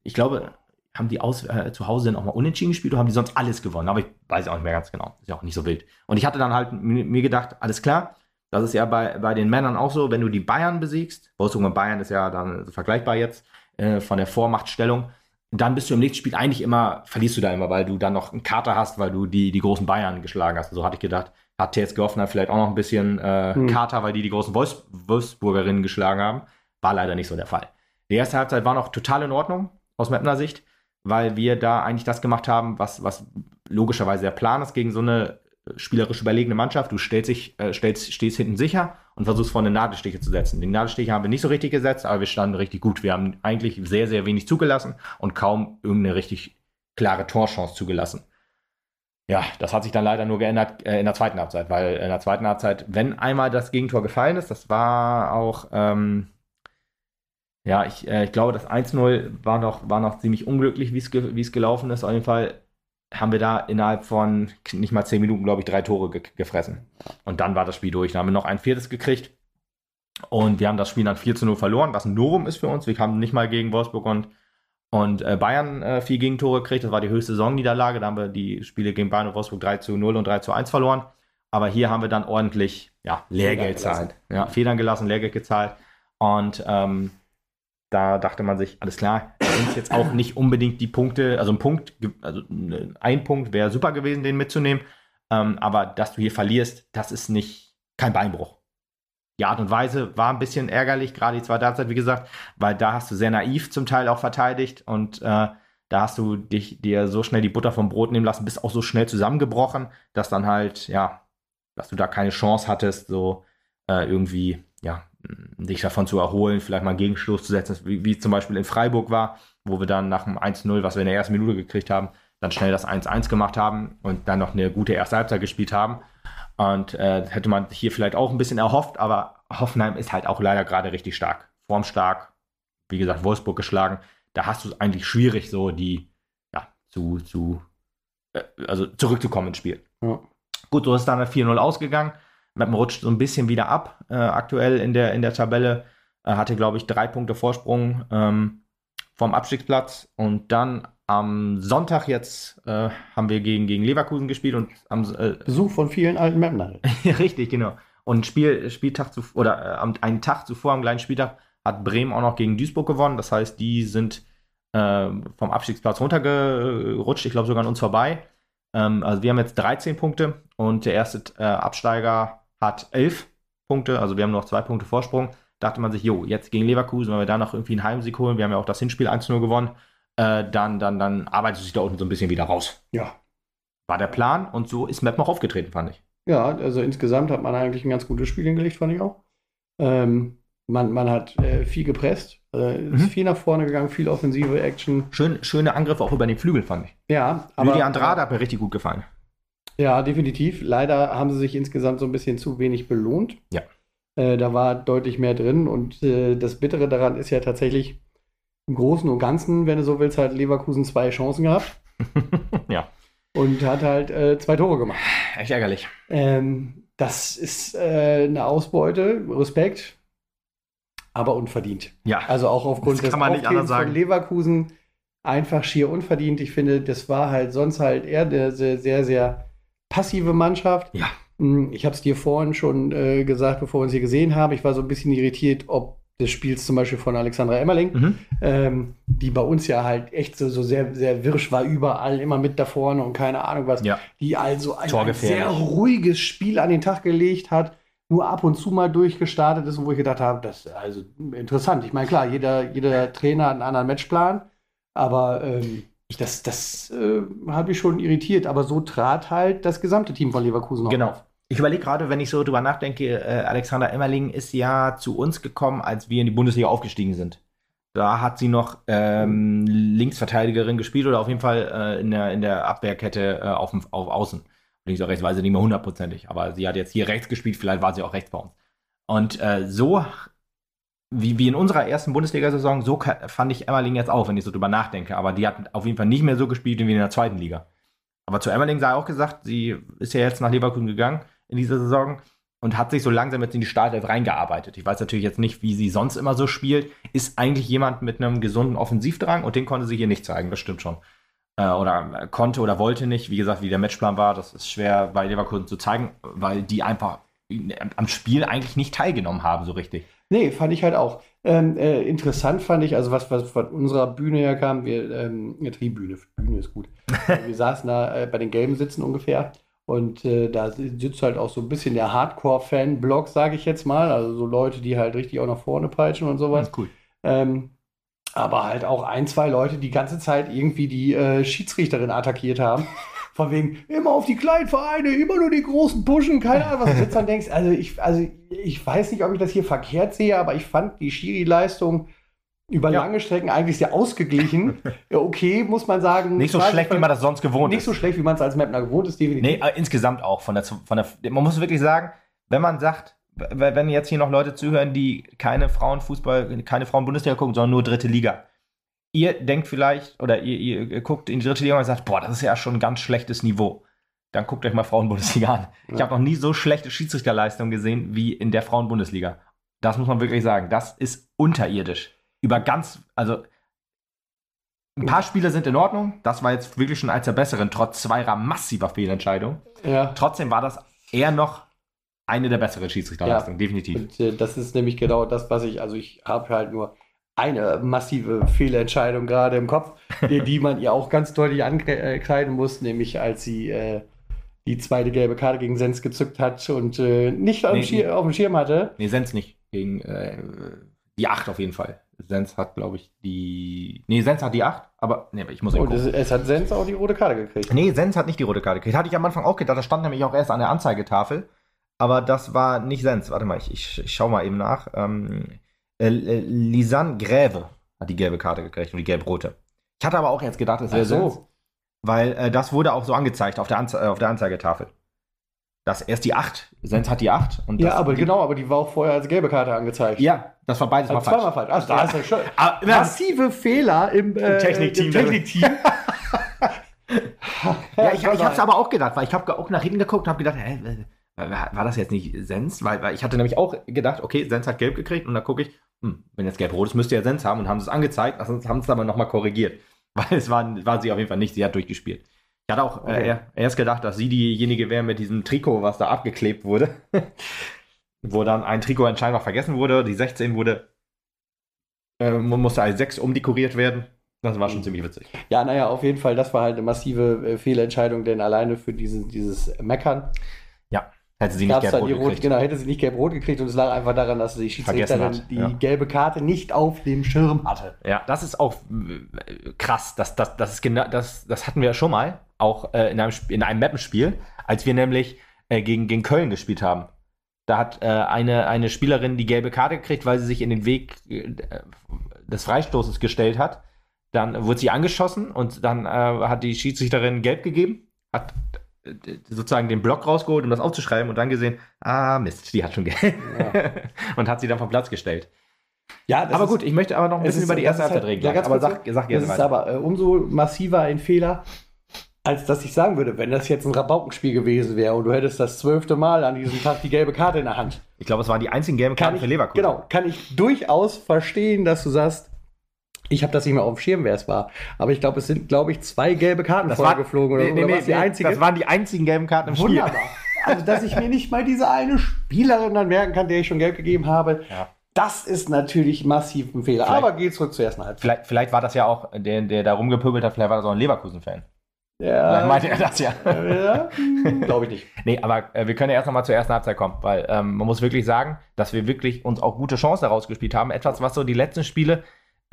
[0.02, 0.52] ich glaube,
[0.96, 3.36] haben die aus, äh, zu Hause dann auch mal unentschieden gespielt oder haben die sonst
[3.36, 3.88] alles gewonnen?
[3.88, 5.16] Aber ich weiß auch nicht mehr ganz genau.
[5.20, 5.84] Ist ja auch nicht so wild.
[6.06, 8.14] Und ich hatte dann halt mir gedacht, alles klar,
[8.50, 11.64] das ist ja bei, bei den Männern auch so, wenn du die Bayern besiegst, Wolfsburg
[11.64, 13.44] und Bayern ist ja dann vergleichbar jetzt
[13.76, 15.10] äh, von der Vormachtstellung,
[15.60, 18.12] dann bist du im nächsten Spiel eigentlich immer, verlierst du da immer, weil du dann
[18.12, 20.70] noch einen Kater hast, weil du die, die großen Bayern geschlagen hast.
[20.70, 23.66] So also hatte ich gedacht, hat TSG Hoffenheim vielleicht auch noch ein bisschen äh, hm.
[23.68, 26.42] Kater, weil die die großen Wolfs Wolfsburgerinnen geschlagen haben.
[26.80, 27.68] War leider nicht so der Fall.
[28.10, 30.62] Die erste Halbzeit war noch total in Ordnung, aus Mapner Sicht
[31.04, 33.26] weil wir da eigentlich das gemacht haben, was, was
[33.68, 35.40] logischerweise der Plan ist gegen so eine
[35.76, 36.90] spielerisch überlegene Mannschaft.
[36.90, 40.60] Du stellst dich, äh, stellst, stehst hinten sicher und versuchst vorne Nadelstiche zu setzen.
[40.60, 43.02] Die Nadelstiche haben wir nicht so richtig gesetzt, aber wir standen richtig gut.
[43.02, 46.56] Wir haben eigentlich sehr, sehr wenig zugelassen und kaum irgendeine richtig
[46.96, 48.24] klare Torchance zugelassen.
[49.26, 52.08] Ja, das hat sich dann leider nur geändert äh, in der zweiten Halbzeit, weil in
[52.08, 56.28] der zweiten Halbzeit, wenn einmal das Gegentor gefallen ist, das war auch, ähm,
[57.64, 61.40] ja, ich, äh, ich glaube, das 1-0 war noch, war noch ziemlich unglücklich, wie ge
[61.40, 62.04] es gelaufen ist.
[62.04, 62.63] Auf jeden Fall
[63.14, 66.86] haben wir da innerhalb von nicht mal zehn Minuten, glaube ich, drei Tore ge gefressen.
[67.24, 68.12] Und dann war das Spiel durch.
[68.12, 69.30] Dann haben wir noch ein viertes gekriegt.
[70.30, 72.68] Und wir haben das Spiel dann 4 zu 0 verloren, was ein Novum ist für
[72.68, 72.86] uns.
[72.86, 74.28] Wir haben nicht mal gegen Wolfsburg und
[74.90, 77.98] und äh, Bayern äh, vier Gegentore gekriegt, das war die höchste Saisonniederlage.
[77.98, 80.52] Da haben wir die Spiele gegen Bayern und Wolfsburg 3 zu 0 und 3 zu
[80.52, 81.02] 1 verloren.
[81.50, 84.14] Aber hier haben wir dann ordentlich ja, Lehrgeld gezahlt.
[84.30, 85.72] Ja, Federn gelassen, Lehrgeld gezahlt.
[86.18, 87.10] Und ähm,
[87.94, 91.58] da dachte man sich, alles klar, sind jetzt auch nicht unbedingt die Punkte, also ein
[91.58, 92.42] Punkt, also
[93.00, 94.82] ein Punkt wäre super gewesen, den mitzunehmen.
[95.30, 98.58] Ähm, aber dass du hier verlierst, das ist nicht kein Beinbruch
[99.38, 102.74] die Art und Weise war ein bisschen ärgerlich, gerade die zweite Halbzeit, wie gesagt, weil
[102.74, 105.48] da hast du sehr naiv zum Teil auch verteidigt und äh,
[105.88, 108.70] da hast du dich dir so schnell die Butter vom Brot nehmen lassen, bist auch
[108.70, 111.22] so schnell zusammengebrochen, dass dann halt, ja,
[111.74, 113.44] dass du da keine Chance hattest, so
[113.88, 115.04] äh, irgendwie, ja,
[115.58, 118.64] dich davon zu erholen, vielleicht mal einen Gegenstoß zu setzen, wie, wie zum Beispiel in
[118.64, 121.90] Freiburg war, wo wir dann nach dem 1-0, was wir in der ersten Minute gekriegt
[121.90, 122.10] haben,
[122.40, 126.00] dann schnell das 1-1 gemacht haben und dann noch eine gute erste Halbzeit gespielt haben.
[126.56, 130.40] Und äh, hätte man hier vielleicht auch ein bisschen erhofft, aber Hoffenheim ist halt auch
[130.40, 131.50] leider gerade richtig stark.
[131.68, 132.32] Formstark,
[132.90, 133.98] wie gesagt, Wolfsburg geschlagen.
[134.34, 136.10] Da hast du es eigentlich schwierig, so die,
[136.54, 137.62] ja, zu, zu,
[138.34, 139.82] äh, also zurückzukommen ins Spiel.
[140.02, 140.20] Ja.
[140.70, 142.12] Gut, so ist dann 4-0 ausgegangen.
[142.54, 145.84] Man rutscht so ein bisschen wieder ab, äh, aktuell in der, in der Tabelle.
[146.24, 148.64] Äh, hatte, glaube ich, drei Punkte Vorsprung ähm,
[149.14, 150.08] vom Abstiegsplatz.
[150.16, 155.34] Und dann am Sonntag jetzt äh, haben wir gegen, gegen Leverkusen gespielt und am äh,
[155.44, 156.80] Besuch von vielen alten Mapner.
[157.04, 157.76] Richtig, genau.
[158.04, 162.20] Und Spiel, Spieltag zu, oder äh, einen Tag zuvor, am gleichen Spieltag, hat Bremen auch
[162.20, 163.16] noch gegen Duisburg gewonnen.
[163.16, 164.24] Das heißt, die sind
[164.72, 168.26] äh, vom Abstiegsplatz runtergerutscht, ich glaube sogar an uns vorbei.
[168.74, 173.28] Ähm, also wir haben jetzt 13 Punkte und der erste äh, Absteiger hat 11
[173.68, 175.30] Punkte, also wir haben noch zwei Punkte Vorsprung.
[175.60, 178.36] Dachte man sich, jo, jetzt gegen Leverkusen, wenn wir da noch irgendwie einen Heimsieg holen,
[178.36, 179.70] wir haben ja auch das Hinspiel 1-0 gewonnen,
[180.16, 182.84] äh, dann, dann, dann arbeitet sich da unten so ein bisschen wieder raus.
[182.92, 183.14] Ja.
[183.86, 186.02] War der Plan und so ist Map noch aufgetreten, fand ich.
[186.26, 189.22] Ja, also insgesamt hat man eigentlich ein ganz gutes Spiel hingelegt, fand ich auch.
[189.78, 192.94] Ähm, man, man hat äh, viel gepresst, äh, mhm.
[192.94, 195.04] ist viel nach vorne gegangen, viel offensive Action.
[195.10, 196.96] Schön, schöne Angriffe auch über den Flügel, fand ich.
[197.08, 197.72] Ja, aber.
[197.72, 199.04] Lydia Andrade hat mir richtig gut gefallen.
[199.78, 200.62] Ja, definitiv.
[200.62, 203.36] Leider haben sie sich insgesamt so ein bisschen zu wenig belohnt.
[203.52, 203.62] Ja.
[204.16, 208.00] Äh, da war deutlich mehr drin und äh, das Bittere daran ist ja tatsächlich,
[208.66, 211.76] im Großen und Ganzen, wenn du so willst, hat Leverkusen zwei Chancen gehabt.
[212.68, 212.88] ja.
[213.36, 214.98] Und hat halt äh, zwei Tore gemacht.
[215.36, 215.88] Echt ärgerlich.
[216.08, 219.98] Ähm, das ist äh, eine Ausbeute, Respekt,
[221.12, 221.92] aber unverdient.
[222.04, 222.20] Ja.
[222.28, 224.72] Also auch aufgrund des Aufgehens von Leverkusen
[225.24, 226.40] einfach schier unverdient.
[226.40, 229.50] Ich finde, das war halt sonst halt eher eine sehr, sehr, sehr
[229.94, 230.90] passive Mannschaft.
[230.92, 231.06] Ja.
[231.38, 234.52] Hm, ich habe es dir vorhin schon äh, gesagt, bevor wir uns hier gesehen haben.
[234.52, 238.18] Ich war so ein bisschen irritiert, ob des Spiels zum Beispiel von Alexandra Emmerling, mhm.
[238.40, 242.38] ähm, die bei uns ja halt echt so, so sehr, sehr wirsch war, überall immer
[242.38, 243.98] mit da vorne und keine Ahnung was, ja.
[244.20, 247.76] die also ein, ein, sehr ruhiges Spiel an den Tag gelegt hat,
[248.08, 251.84] nur ab und zu mal durchgestartet ist wo ich gedacht habe, das ist also interessant.
[251.84, 254.42] Ich meine, klar, jeder, jeder Trainer hat einen anderen Matchplan,
[254.94, 260.12] aber ähm, das, das äh, hat mich schon irritiert, aber so trat halt das gesamte
[260.12, 261.10] Team von Leverkusen genau.
[261.10, 261.24] auf.
[261.48, 265.42] Ich überlege gerade, wenn ich so drüber nachdenke, äh, Alexander Emmerling ist ja zu uns
[265.42, 267.42] gekommen, als wir in die Bundesliga aufgestiegen sind.
[267.94, 272.40] Da hat sie noch ähm, Linksverteidigerin gespielt oder auf jeden Fall äh, in, der, in
[272.40, 274.42] der Abwehrkette äh, auf, auf Außen.
[274.86, 276.28] Links oder rechts, weiß ich nicht mehr hundertprozentig.
[276.28, 278.52] Aber sie hat jetzt hier rechts gespielt, vielleicht war sie auch rechts bei uns.
[279.06, 280.04] Und äh, so,
[281.14, 284.50] wie, wie in unserer ersten Bundesliga-Saison, so fand ich Emmerling jetzt auch, wenn ich so
[284.50, 285.16] drüber nachdenke.
[285.16, 287.66] Aber die hat auf jeden Fall nicht mehr so gespielt wie in der zweiten Liga.
[288.26, 291.78] Aber zu Emmerling sei auch gesagt, sie ist ja jetzt nach Leverkusen gegangen in dieser
[291.78, 292.20] Saison
[292.60, 294.78] und hat sich so langsam jetzt in die Startelf reingearbeitet.
[294.78, 296.90] Ich weiß natürlich jetzt nicht, wie sie sonst immer so spielt.
[297.12, 300.58] Ist eigentlich jemand mit einem gesunden Offensivdrang und den konnte sie hier nicht zeigen, das
[300.58, 300.96] stimmt schon.
[301.56, 303.30] Äh, oder konnte oder wollte nicht.
[303.30, 306.82] Wie gesagt, wie der Matchplan war, das ist schwer bei Leverkusen zu zeigen, weil die
[306.82, 307.18] einfach
[307.96, 310.06] am Spiel eigentlich nicht teilgenommen haben, so richtig.
[310.34, 311.22] Nee, fand ich halt auch.
[311.44, 315.54] Ähm, äh, interessant fand ich, also was, was von unserer Bühne her kam, wir, ähm,
[315.60, 316.88] ja, Tribüne, Bühne ist gut.
[317.46, 319.52] wir saßen da äh, bei den Gelben Sitzen ungefähr
[319.86, 324.10] und äh, da sitzt halt auch so ein bisschen der Hardcore-Fan-Blog, sage ich jetzt mal.
[324.10, 326.72] Also so Leute, die halt richtig auch nach vorne peitschen und sowas.
[326.76, 326.90] Cool.
[327.22, 327.70] Ähm,
[328.32, 332.88] aber halt auch ein, zwei Leute, die ganze Zeit irgendwie die äh, Schiedsrichterin attackiert haben.
[333.34, 336.94] Von wegen immer auf die kleinen Vereine, immer nur die großen pushen, keine Ahnung, was
[336.94, 337.48] du jetzt dann denkst.
[337.50, 341.00] Also ich, also ich weiß nicht, ob ich das hier verkehrt sehe, aber ich fand
[341.00, 342.08] die Schiri-Leistung
[342.70, 343.00] über ja.
[343.00, 344.78] lange Strecken eigentlich sehr ausgeglichen.
[345.12, 346.36] okay, muss man sagen.
[346.36, 347.88] Nicht so schlecht, wie man das sonst gewohnt nicht ist.
[347.88, 349.60] Nicht so schlecht, wie man es als Mapner gewohnt ist, definitiv.
[349.60, 350.40] Nee, insgesamt auch.
[350.40, 352.12] Von der, von der, man muss wirklich sagen,
[352.48, 357.52] wenn man sagt, wenn jetzt hier noch Leute zuhören, die keine Frauenfußball, keine Frauen-Bundesliga gucken,
[357.54, 358.44] sondern nur dritte Liga.
[359.14, 362.32] Ihr denkt vielleicht, oder ihr, ihr guckt in die dritte Liga und sagt, boah, das
[362.32, 363.84] ist ja schon ein ganz schlechtes Niveau.
[364.32, 365.68] Dann guckt euch mal Frauen-Bundesliga an.
[365.86, 365.94] Ja.
[365.94, 369.38] Ich habe noch nie so schlechte Schiedsrichterleistung gesehen wie in der Frauen-Bundesliga.
[369.80, 370.68] Das muss man wirklich sagen.
[370.68, 373.44] Das ist unterirdisch über ganz, also
[374.98, 376.20] ein paar Spiele sind in Ordnung.
[376.24, 379.62] Das war jetzt wirklich schon eins der besseren, trotz zweier massiver Fehlentscheidungen.
[379.84, 380.06] Ja.
[380.06, 380.78] Trotzdem war das
[381.12, 381.62] eher noch
[382.26, 383.64] eine der besseren Schiedsrichterleistungen, ja.
[383.64, 383.96] definitiv.
[383.96, 386.96] Und äh, das ist nämlich genau das, was ich, also ich habe halt nur
[387.36, 389.92] eine massive Fehlentscheidung gerade im Kopf,
[390.28, 394.02] die, die, man ihr auch ganz deutlich ankreiden muss, nämlich als sie äh,
[394.66, 398.06] die zweite gelbe Karte gegen Sens gezückt hat und äh, nicht nee, nee.
[398.06, 398.94] auf, dem Schirm hatte.
[398.98, 399.58] Nee, Sens nicht.
[399.72, 400.38] Gegen äh,
[401.18, 402.00] die 8 auf jeden Fall.
[402.28, 404.04] Sens hat, glaube ich, die.
[404.06, 406.86] Nee, Sens hat die 8, aber nee, ich muss Und es, es, hat Sens auch
[406.86, 407.74] die rote Karte gekriegt.
[407.74, 408.96] Nee, Sens hat nicht die rote Karte gekriegt.
[408.96, 411.48] Hatte ich am Anfang auch gedacht, das stand nämlich auch erst an der Anzeigetafel.
[411.98, 413.30] Aber das war nicht Sens.
[413.30, 414.88] Warte mal, ich, ich, ich schau mal eben nach.
[414.94, 415.60] Ähm,
[415.98, 417.70] äh, äh, Lisanne Gräve
[418.00, 419.56] hat die gelbe Karte gekriegt und die gelb-rote.
[420.00, 421.48] Ich hatte aber auch jetzt gedacht, es wäre so.
[422.02, 424.88] Weil äh, das wurde auch so angezeigt auf der, Anze äh, auf der Anzeigetafel
[425.84, 426.70] das erst die 8.
[426.82, 427.62] Sens hat die 8.
[427.66, 430.18] Und ja, aber genau, aber die war auch vorher als gelbe Karte angezeigt.
[430.18, 431.36] Ja, das war beides also mal falsch.
[431.36, 431.70] Zweimal falsch.
[431.70, 435.06] Also, da ist ja schon ah, massive Fehler im, äh, Technikteam.
[435.06, 435.62] Im Technikteam.
[437.96, 440.26] ja, ich, ich habe es aber auch gedacht, weil ich habe auch nach hinten geguckt
[440.26, 441.04] und habe gedacht, hä,
[441.36, 442.84] war das jetzt nicht Sens?
[442.84, 445.62] Weil, weil ich hatte nämlich auch gedacht, okay, Sens hat gelb gekriegt und dann gucke
[445.62, 445.70] ich,
[446.02, 448.80] hm, wenn jetzt gelb-rot ist, müsste ja Sens haben und haben es angezeigt, also haben
[448.80, 449.80] es aber nochmal korrigiert.
[450.14, 452.24] Weil es war, war sie auf jeden Fall nicht, sie hat durchgespielt.
[452.66, 453.30] Ich hatte auch äh, okay.
[453.30, 456.94] äh, erst gedacht, dass sie diejenige wäre mit diesem Trikot, was da abgeklebt wurde.
[458.22, 460.02] Wo dann ein Trikot anscheinend noch vergessen wurde.
[460.02, 460.88] Die 16 wurde,
[462.20, 464.06] äh, musste als 6 umdekoriert werden.
[464.40, 464.84] Das war schon mhm.
[464.84, 465.26] ziemlich witzig.
[465.50, 468.92] Ja, naja, auf jeden Fall, das war halt eine massive äh, Fehlentscheidung, denn alleine für
[468.92, 470.30] diese, dieses Meckern.
[471.40, 472.40] Hätte sie nicht gelb-rot gekriegt.
[472.42, 475.56] Genau, hätte sie nicht gelb-rot gekriegt und es lag einfach daran, dass die Schiedsrichterin die
[475.56, 475.68] ja.
[475.68, 477.96] gelbe Karte nicht auf dem Schirm hatte.
[478.04, 480.14] Ja, das ist auch äh, krass.
[480.14, 483.20] Das, das, das, ist genau, das, das hatten wir ja schon mal auch äh, in
[483.20, 487.08] einem, in einem Mappenspiel, als wir nämlich äh, gegen, gegen Köln gespielt haben.
[487.66, 490.84] Da hat äh, eine, eine Spielerin die gelbe Karte gekriegt, weil sie sich in den
[490.84, 491.54] Weg äh,
[492.46, 493.82] des Freistoßes gestellt hat.
[494.32, 498.54] Dann wurde sie angeschossen und dann äh, hat die Schiedsrichterin gelb gegeben, hat
[499.48, 503.04] sozusagen den Block rausgeholt, um das aufzuschreiben und dann gesehen, ah Mist, die hat schon
[503.04, 503.22] gelb.
[503.22, 503.90] Ja.
[504.36, 505.48] und hat sie dann vom Platz gestellt.
[506.26, 508.42] Ja, aber gut, ich möchte aber noch ein bisschen ist, über die erste Halbzeit reden.
[508.42, 511.64] Ja, aber sag, sag gerne Das ist aber äh, umso massiver ein Fehler,
[512.44, 515.60] als dass ich sagen würde, wenn das jetzt ein Rabaukenspiel gewesen wäre und du hättest
[515.60, 518.00] das zwölfte Mal an diesem Tag die gelbe Karte in der Hand.
[518.18, 519.82] Ich glaube, es waren die einzigen gelben Karten ich, für Leverkusen.
[519.82, 522.50] Genau, kann ich durchaus verstehen, dass du sagst,
[523.28, 524.70] ich habe das nicht mehr auf dem Schirm, wer es war.
[524.98, 527.56] Aber ich glaube, es sind, glaube ich, zwei gelbe Karten das vorher war, geflogen.
[527.56, 528.50] Oder, nee, oder nee, die einzige?
[528.50, 530.10] Das waren die einzigen gelben Karten im Wunderbar.
[530.10, 530.20] Spiel.
[530.64, 533.78] Also, dass ich mir nicht mal diese eine Spielerin dann merken kann, der ich schon
[533.78, 534.64] gelb gegeben habe.
[534.70, 534.88] Ja.
[535.14, 537.04] Das ist natürlich massiv ein Fehler.
[537.04, 538.20] Vielleicht, Aber geht zurück zur ersten Halbzeit.
[538.20, 540.92] Vielleicht, vielleicht war das ja auch, der, der da rumgepöbelt hat, vielleicht war das auch
[540.92, 541.62] ein Leverkusen-Fan.
[542.20, 542.60] Ja.
[542.60, 543.32] Dann meinte er das ja.
[543.44, 544.08] ja
[544.62, 545.06] Glaube ich nicht.
[545.24, 547.86] nee, aber äh, wir können ja erst nochmal zur ersten Halbzeit kommen, weil ähm, man
[547.86, 550.90] muss wirklich sagen, dass wir wirklich uns auch gute Chancen herausgespielt haben.
[550.90, 552.24] Etwas, was so die letzten Spiele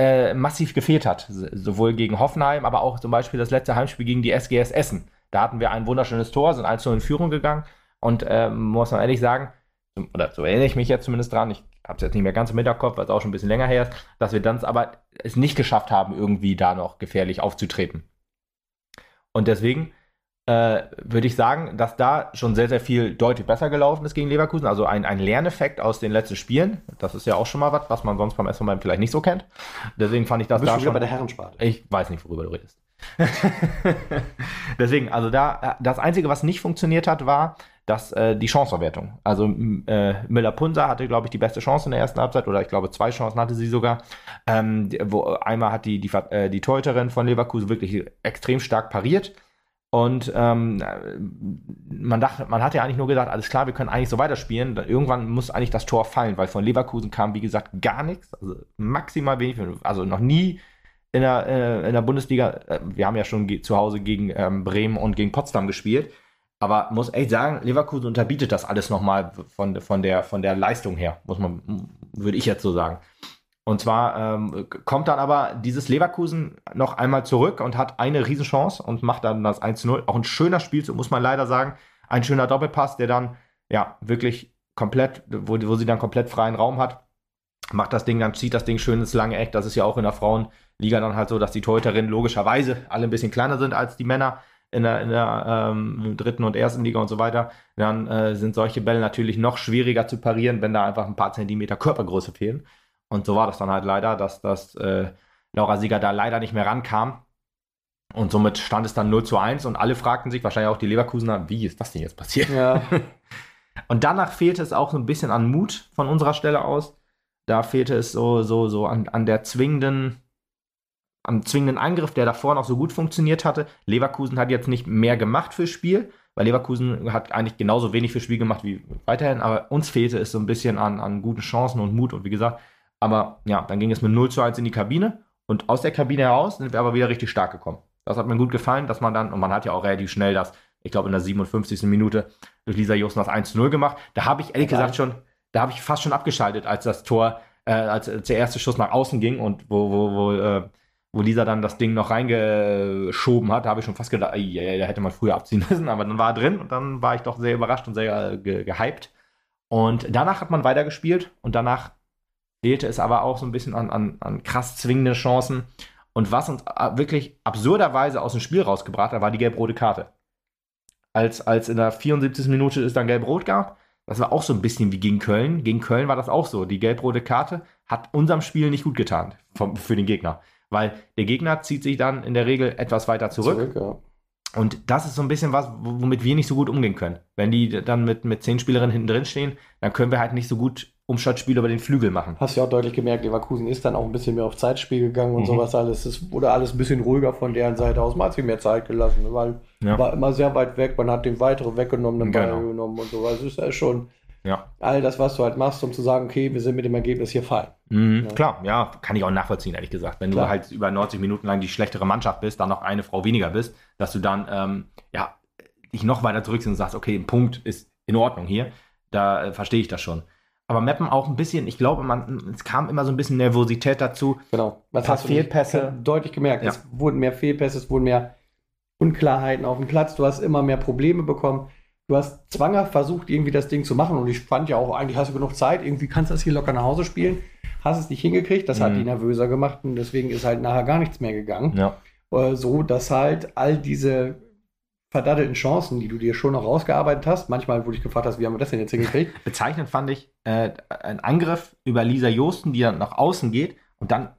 [0.02, 1.28] äh, massiv gefehlt hat.
[1.30, 5.08] Sowohl gegen Hoffenheim, aber auch zum Beispiel das letzte Heimspiel gegen die SGS Essen.
[5.30, 7.66] Da hatten wir ein wunderschönes Tor, sind 1 in Führung gegangen
[8.00, 9.54] und äh, muss man ehrlich sagen,
[10.16, 12.50] oder so erinnere ich mich jetzt zumindest dran, ich habe es jetzt nicht mehr ganz
[12.50, 15.04] im Hinterkopf, weil es auch schon ein bisschen länger her ist, dass wir dann aber
[15.24, 18.04] es nicht geschafft haben, irgendwie da noch gefährlich aufzutreten.
[19.34, 19.94] Und deswegen
[20.48, 24.30] äh, würde ich sagen, dass da schon sehr, sehr viel deutlich besser gelaufen ist gegen
[24.30, 24.66] Leverkusen.
[24.66, 26.82] Also ein, ein Lerneffekt aus den letzten Spielen.
[26.98, 29.22] Das ist ja auch schon mal was, was man sonst beim SV vielleicht nicht so
[29.22, 29.46] kennt.
[29.98, 30.94] Deswegen fand ich das da schon.
[30.94, 31.64] bei der Herrensparte.
[31.64, 32.78] Ich weiß nicht, worüber du redest.
[34.80, 39.20] Deswegen, also da, das Einzige, was nicht funktioniert hat, war, dass äh, die Chanceverwertung.
[39.24, 42.68] Also äh, Müller-Punser hatte, glaube ich, die beste Chance in der ersten Halbzeit oder ich
[42.68, 44.00] glaube zwei Chancen hatte sie sogar.
[44.48, 49.34] Ähm, wo einmal hat die, die, äh, die Torhüterin von Leverkusen wirklich extrem stark pariert.
[49.94, 50.82] Und ähm,
[51.90, 54.78] man dachte, man hat ja eigentlich nur gedacht, alles klar, wir können eigentlich so weiterspielen.
[54.78, 58.34] Irgendwann muss eigentlich das Tor fallen, weil von Leverkusen kam, wie gesagt, gar nichts.
[58.34, 60.62] Also maximal wenig, also noch nie
[61.12, 62.52] in der, äh, in der Bundesliga.
[62.68, 66.10] Äh, wir haben ja schon zu Hause gegen ähm, Bremen und gegen Potsdam gespielt.
[66.62, 70.96] Aber muss echt sagen, Leverkusen unterbietet das alles nochmal von, von, der, von der Leistung
[70.96, 71.62] her, muss man,
[72.14, 73.00] würde ich jetzt so sagen.
[73.72, 78.84] Und zwar ähm, kommt dann aber dieses Leverkusen noch einmal zurück und hat eine Riesenchance
[78.84, 80.08] und macht dann das 1-0.
[80.08, 81.76] Auch ein schöner Spielzug, muss man leider sagen.
[82.10, 83.38] Ein schöner Doppelpass, der dann
[83.70, 87.06] ja wirklich komplett, wo, wo sie dann komplett freien Raum hat.
[87.72, 89.54] Macht das Ding, dann zieht das Ding schön ins lange Eck.
[89.54, 93.06] Das ist ja auch in der Frauenliga dann halt so, dass die Torhüterinnen logischerweise alle
[93.06, 94.40] ein bisschen kleiner sind als die Männer
[94.72, 97.52] in der, in der ähm, dritten und ersten Liga und so weiter.
[97.78, 101.32] Dann äh, sind solche Bälle natürlich noch schwieriger zu parieren, wenn da einfach ein paar
[101.32, 102.66] Zentimeter Körpergröße fehlen.
[103.12, 105.12] Und so war das dann halt leider, dass das äh,
[105.52, 107.26] Laura Sieger da leider nicht mehr rankam.
[108.14, 110.88] Und somit stand es dann 0 zu 1 und alle fragten sich, wahrscheinlich auch die
[110.88, 112.50] Leverkusener, wie ist das denn jetzt passiert?
[112.50, 112.82] Ja.
[113.90, 116.98] und danach fehlte es auch so ein bisschen an Mut von unserer Stelle aus.
[117.48, 120.22] Da fehlte es so, so, so an, an der zwingenden,
[121.24, 123.68] am zwingenden Angriff, der davor noch so gut funktioniert hatte.
[123.86, 128.24] Leverkusen hat jetzt nicht mehr gemacht fürs Spiel, weil Leverkusen hat eigentlich genauso wenig fürs
[128.24, 131.82] Spiel gemacht wie weiterhin, aber uns fehlte es so ein bisschen an, an guten Chancen
[131.82, 132.62] und Mut und wie gesagt,
[133.02, 135.92] aber ja, dann ging es mit 0 zu 1 in die Kabine und aus der
[135.92, 137.80] Kabine heraus sind wir aber wieder richtig stark gekommen.
[138.06, 140.34] Das hat mir gut gefallen, dass man dann, und man hat ja auch relativ schnell
[140.34, 141.84] das, ich glaube in der 57.
[141.84, 142.30] Minute
[142.66, 143.98] durch Lisa Josten das 1 zu 0 gemacht.
[144.14, 144.76] Da habe ich ehrlich okay.
[144.76, 145.16] gesagt schon,
[145.52, 148.78] da habe ich fast schon abgeschaltet, als das Tor, äh, als, als, der erste Schuss
[148.78, 150.70] nach außen ging und wo, wo, wo, äh,
[151.12, 154.80] wo Lisa dann das Ding noch reingeschoben hat, da habe ich schon fast gedacht, ey,
[154.80, 157.22] da hätte man früher abziehen müssen, aber dann war er drin und dann war ich
[157.22, 159.12] doch sehr überrascht und sehr äh, ge gehypt.
[159.70, 161.92] Und danach hat man weitergespielt und danach
[162.64, 165.64] fehlte es aber auch so ein bisschen an, an, an krass zwingende Chancen.
[166.14, 170.10] Und was uns äh, wirklich absurderweise aus dem Spiel rausgebracht hat, war die gelb-rote Karte.
[171.14, 172.48] Als, als in der 74.
[172.48, 175.64] Minute es dann gelb-rot gab, das war auch so ein bisschen wie gegen Köln.
[175.64, 176.66] Gegen Köln war das auch so.
[176.66, 180.42] Die gelb-rote Karte hat unserem Spiel nicht gut getan vom, für den Gegner.
[180.70, 183.74] Weil der Gegner zieht sich dann in der Regel etwas weiter zurück.
[183.74, 184.60] zurück ja.
[184.60, 187.20] Und das ist so ein bisschen was, womit wir nicht so gut umgehen können.
[187.36, 190.48] Wenn die dann mit, mit zehn Spielerinnen hinten drin stehen, dann können wir halt nicht
[190.48, 192.36] so gut Umschaltspiel über den Flügel machen.
[192.40, 195.02] Hast du ja auch deutlich gemerkt, Leverkusen ist dann auch ein bisschen mehr auf Zeitspiel
[195.02, 195.48] gegangen und mhm.
[195.48, 196.06] sowas alles.
[196.06, 198.16] Es wurde alles ein bisschen ruhiger von deren Seite aus.
[198.16, 200.00] Man hat sich mehr Zeit gelassen, weil ja.
[200.00, 200.98] war immer sehr weit weg.
[200.98, 202.56] Man hat den weiteren weggenommen, den genau.
[202.56, 203.28] Ball genommen und so.
[203.28, 204.08] Also ist ja schon
[204.44, 204.72] ja.
[204.80, 207.32] all das, was du halt machst, um zu sagen, okay, wir sind mit dem Ergebnis
[207.32, 207.68] hier fein.
[207.90, 208.36] Mhm, ja.
[208.36, 210.22] Klar, ja, kann ich auch nachvollziehen, ehrlich gesagt.
[210.22, 210.46] Wenn Klar.
[210.46, 213.50] du halt über 90 Minuten lang die schlechtere Mannschaft bist, dann noch eine Frau weniger
[213.50, 215.36] bist, dass du dann, ähm, ja,
[215.94, 218.72] dich noch weiter zurückziehst und sagst, okay, ein Punkt ist in Ordnung hier.
[219.12, 220.24] Da äh, verstehe ich das schon
[220.72, 224.00] aber Mappen auch ein bisschen, ich glaube, man, es kam immer so ein bisschen Nervosität
[224.00, 224.40] dazu.
[224.52, 224.82] Genau.
[224.92, 225.94] Was hast Fehlpässe.
[226.02, 226.64] deutlich gemerkt.
[226.64, 226.72] Ja.
[226.72, 228.36] Es wurden mehr Fehlpässe, es wurden mehr
[228.98, 230.16] Unklarheiten auf dem Platz.
[230.16, 231.68] Du hast immer mehr Probleme bekommen.
[232.08, 234.18] Du hast zwanghaft versucht, irgendwie das Ding zu machen.
[234.18, 235.84] Und ich fand ja auch, eigentlich hast du genug Zeit.
[235.84, 237.40] Irgendwie kannst du das hier locker nach Hause spielen.
[237.84, 238.70] Hast es nicht hingekriegt.
[238.70, 238.84] Das mhm.
[238.84, 239.80] hat die nervöser gemacht.
[239.84, 241.76] Und deswegen ist halt nachher gar nichts mehr gegangen.
[241.76, 241.98] Ja.
[242.32, 244.36] Äh, so, dass halt all diese
[245.12, 247.50] verdattelten Chancen, die du dir schon noch rausgearbeitet hast.
[247.50, 249.32] Manchmal, wo ich gefragt hast, wie haben wir das denn jetzt hingekriegt?
[249.44, 254.12] Bezeichnend fand ich äh, ein Angriff über Lisa Josten, die dann nach außen geht und
[254.12, 254.30] dann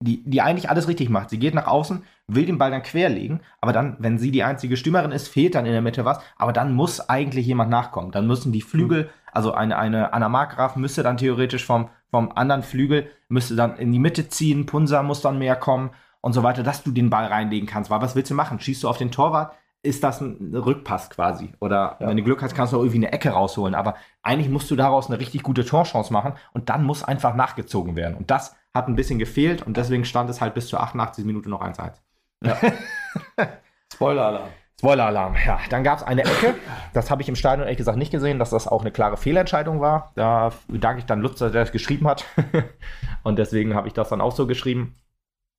[0.00, 1.30] die, die eigentlich alles richtig macht.
[1.30, 4.76] Sie geht nach außen, will den Ball dann querlegen, aber dann, wenn sie die einzige
[4.76, 8.12] Stürmerin ist, fehlt dann in der Mitte was, aber dann muss eigentlich jemand nachkommen.
[8.12, 12.62] Dann müssen die Flügel, also eine, eine Anna Markgraf müsste dann theoretisch vom, vom anderen
[12.62, 15.90] Flügel, müsste dann in die Mitte ziehen, Punsa muss dann mehr kommen
[16.20, 17.90] und so weiter, dass du den Ball reinlegen kannst.
[17.90, 18.60] Weil was willst du machen?
[18.60, 19.54] Schießt du auf den Torwart?
[19.84, 21.52] Ist das ein Rückpass quasi.
[21.60, 22.08] Oder ja.
[22.08, 23.74] wenn du Glück hast, kannst du auch irgendwie eine Ecke rausholen.
[23.74, 27.94] Aber eigentlich musst du daraus eine richtig gute Torchance machen und dann muss einfach nachgezogen
[27.94, 28.16] werden.
[28.16, 31.24] Und das hat ein bisschen gefehlt und deswegen stand es halt bis zur 88.
[31.24, 31.92] Minute noch 1-1.
[32.42, 32.56] Ja.
[33.92, 34.48] Spoiler-Alarm.
[34.78, 35.60] Spoiler-Alarm, ja.
[35.70, 36.54] Dann gab es eine Ecke.
[36.94, 39.80] Das habe ich im Stadion ehrlich gesagt nicht gesehen, dass das auch eine klare Fehlentscheidung
[39.80, 40.12] war.
[40.14, 42.24] Da danke ich dann Lutzer, der das geschrieben hat.
[43.22, 44.96] und deswegen habe ich das dann auch so geschrieben.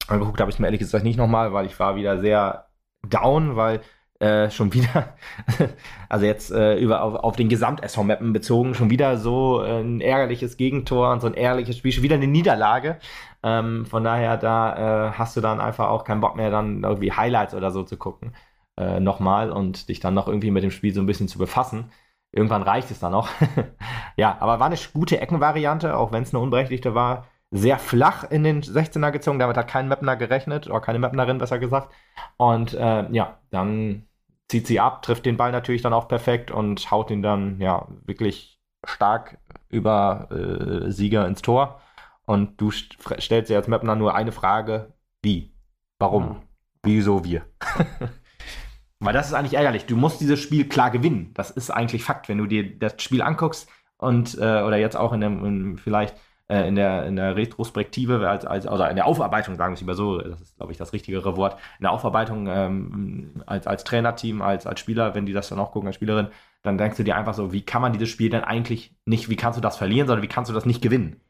[0.08, 2.68] Angeguckt habe ich es mir ehrlich gesagt nicht nochmal, weil ich war wieder sehr
[3.08, 3.82] down, weil
[4.20, 5.16] äh, schon wieder,
[6.10, 11.12] also jetzt äh, über auf, auf den Gesamt-SV-Mappen bezogen, schon wieder so ein ärgerliches Gegentor
[11.12, 12.98] und so ein ehrliches Spiel, schon wieder eine Niederlage.
[13.44, 17.12] Ähm, von daher, da äh, hast du dann einfach auch keinen Bock mehr, dann irgendwie
[17.12, 18.34] Highlights oder so zu gucken.
[18.78, 21.92] Äh, nochmal und dich dann noch irgendwie mit dem Spiel so ein bisschen zu befassen.
[22.32, 23.30] Irgendwann reicht es dann noch.
[24.18, 28.44] ja, aber war eine gute Eckenvariante, auch wenn es eine unberechtigte war sehr flach in
[28.44, 29.40] den 16er gezogen.
[29.40, 31.94] Damit hat kein Mapner gerechnet, oder keine Mapnerin besser gesagt.
[32.38, 34.08] Und äh, ja, dann
[34.50, 37.88] zieht sie ab, trifft den Ball natürlich dann auch perfekt und haut ihn dann ja
[38.06, 39.40] wirklich stark
[39.70, 41.82] über äh, Sieger ins Tor.
[42.26, 45.54] Und du st stellst dir als Mapner nur eine Frage: Wie?
[46.00, 46.24] Warum?
[46.24, 46.42] Ja.
[46.84, 47.46] Wieso wir?
[49.00, 49.86] Weil das ist eigentlich ärgerlich.
[49.86, 51.32] Du musst dieses Spiel klar gewinnen.
[51.34, 55.14] Das ist eigentlich Fakt, wenn du dir das Spiel anguckst und äh, oder jetzt auch
[55.14, 56.16] in dem in vielleicht
[56.48, 59.82] äh, in, der, in der Retrospektive, als, als, oder in der Aufarbeitung, sagen wir es
[59.82, 63.84] lieber so, das ist, glaube ich, das richtigere Wort, in der Aufarbeitung ähm, als, als
[63.84, 66.28] Trainerteam, als, als Spieler, wenn die das dann auch gucken, als Spielerin,
[66.62, 69.36] dann denkst du dir einfach so, wie kann man dieses Spiel denn eigentlich nicht, wie
[69.36, 71.22] kannst du das verlieren, sondern wie kannst du das nicht gewinnen?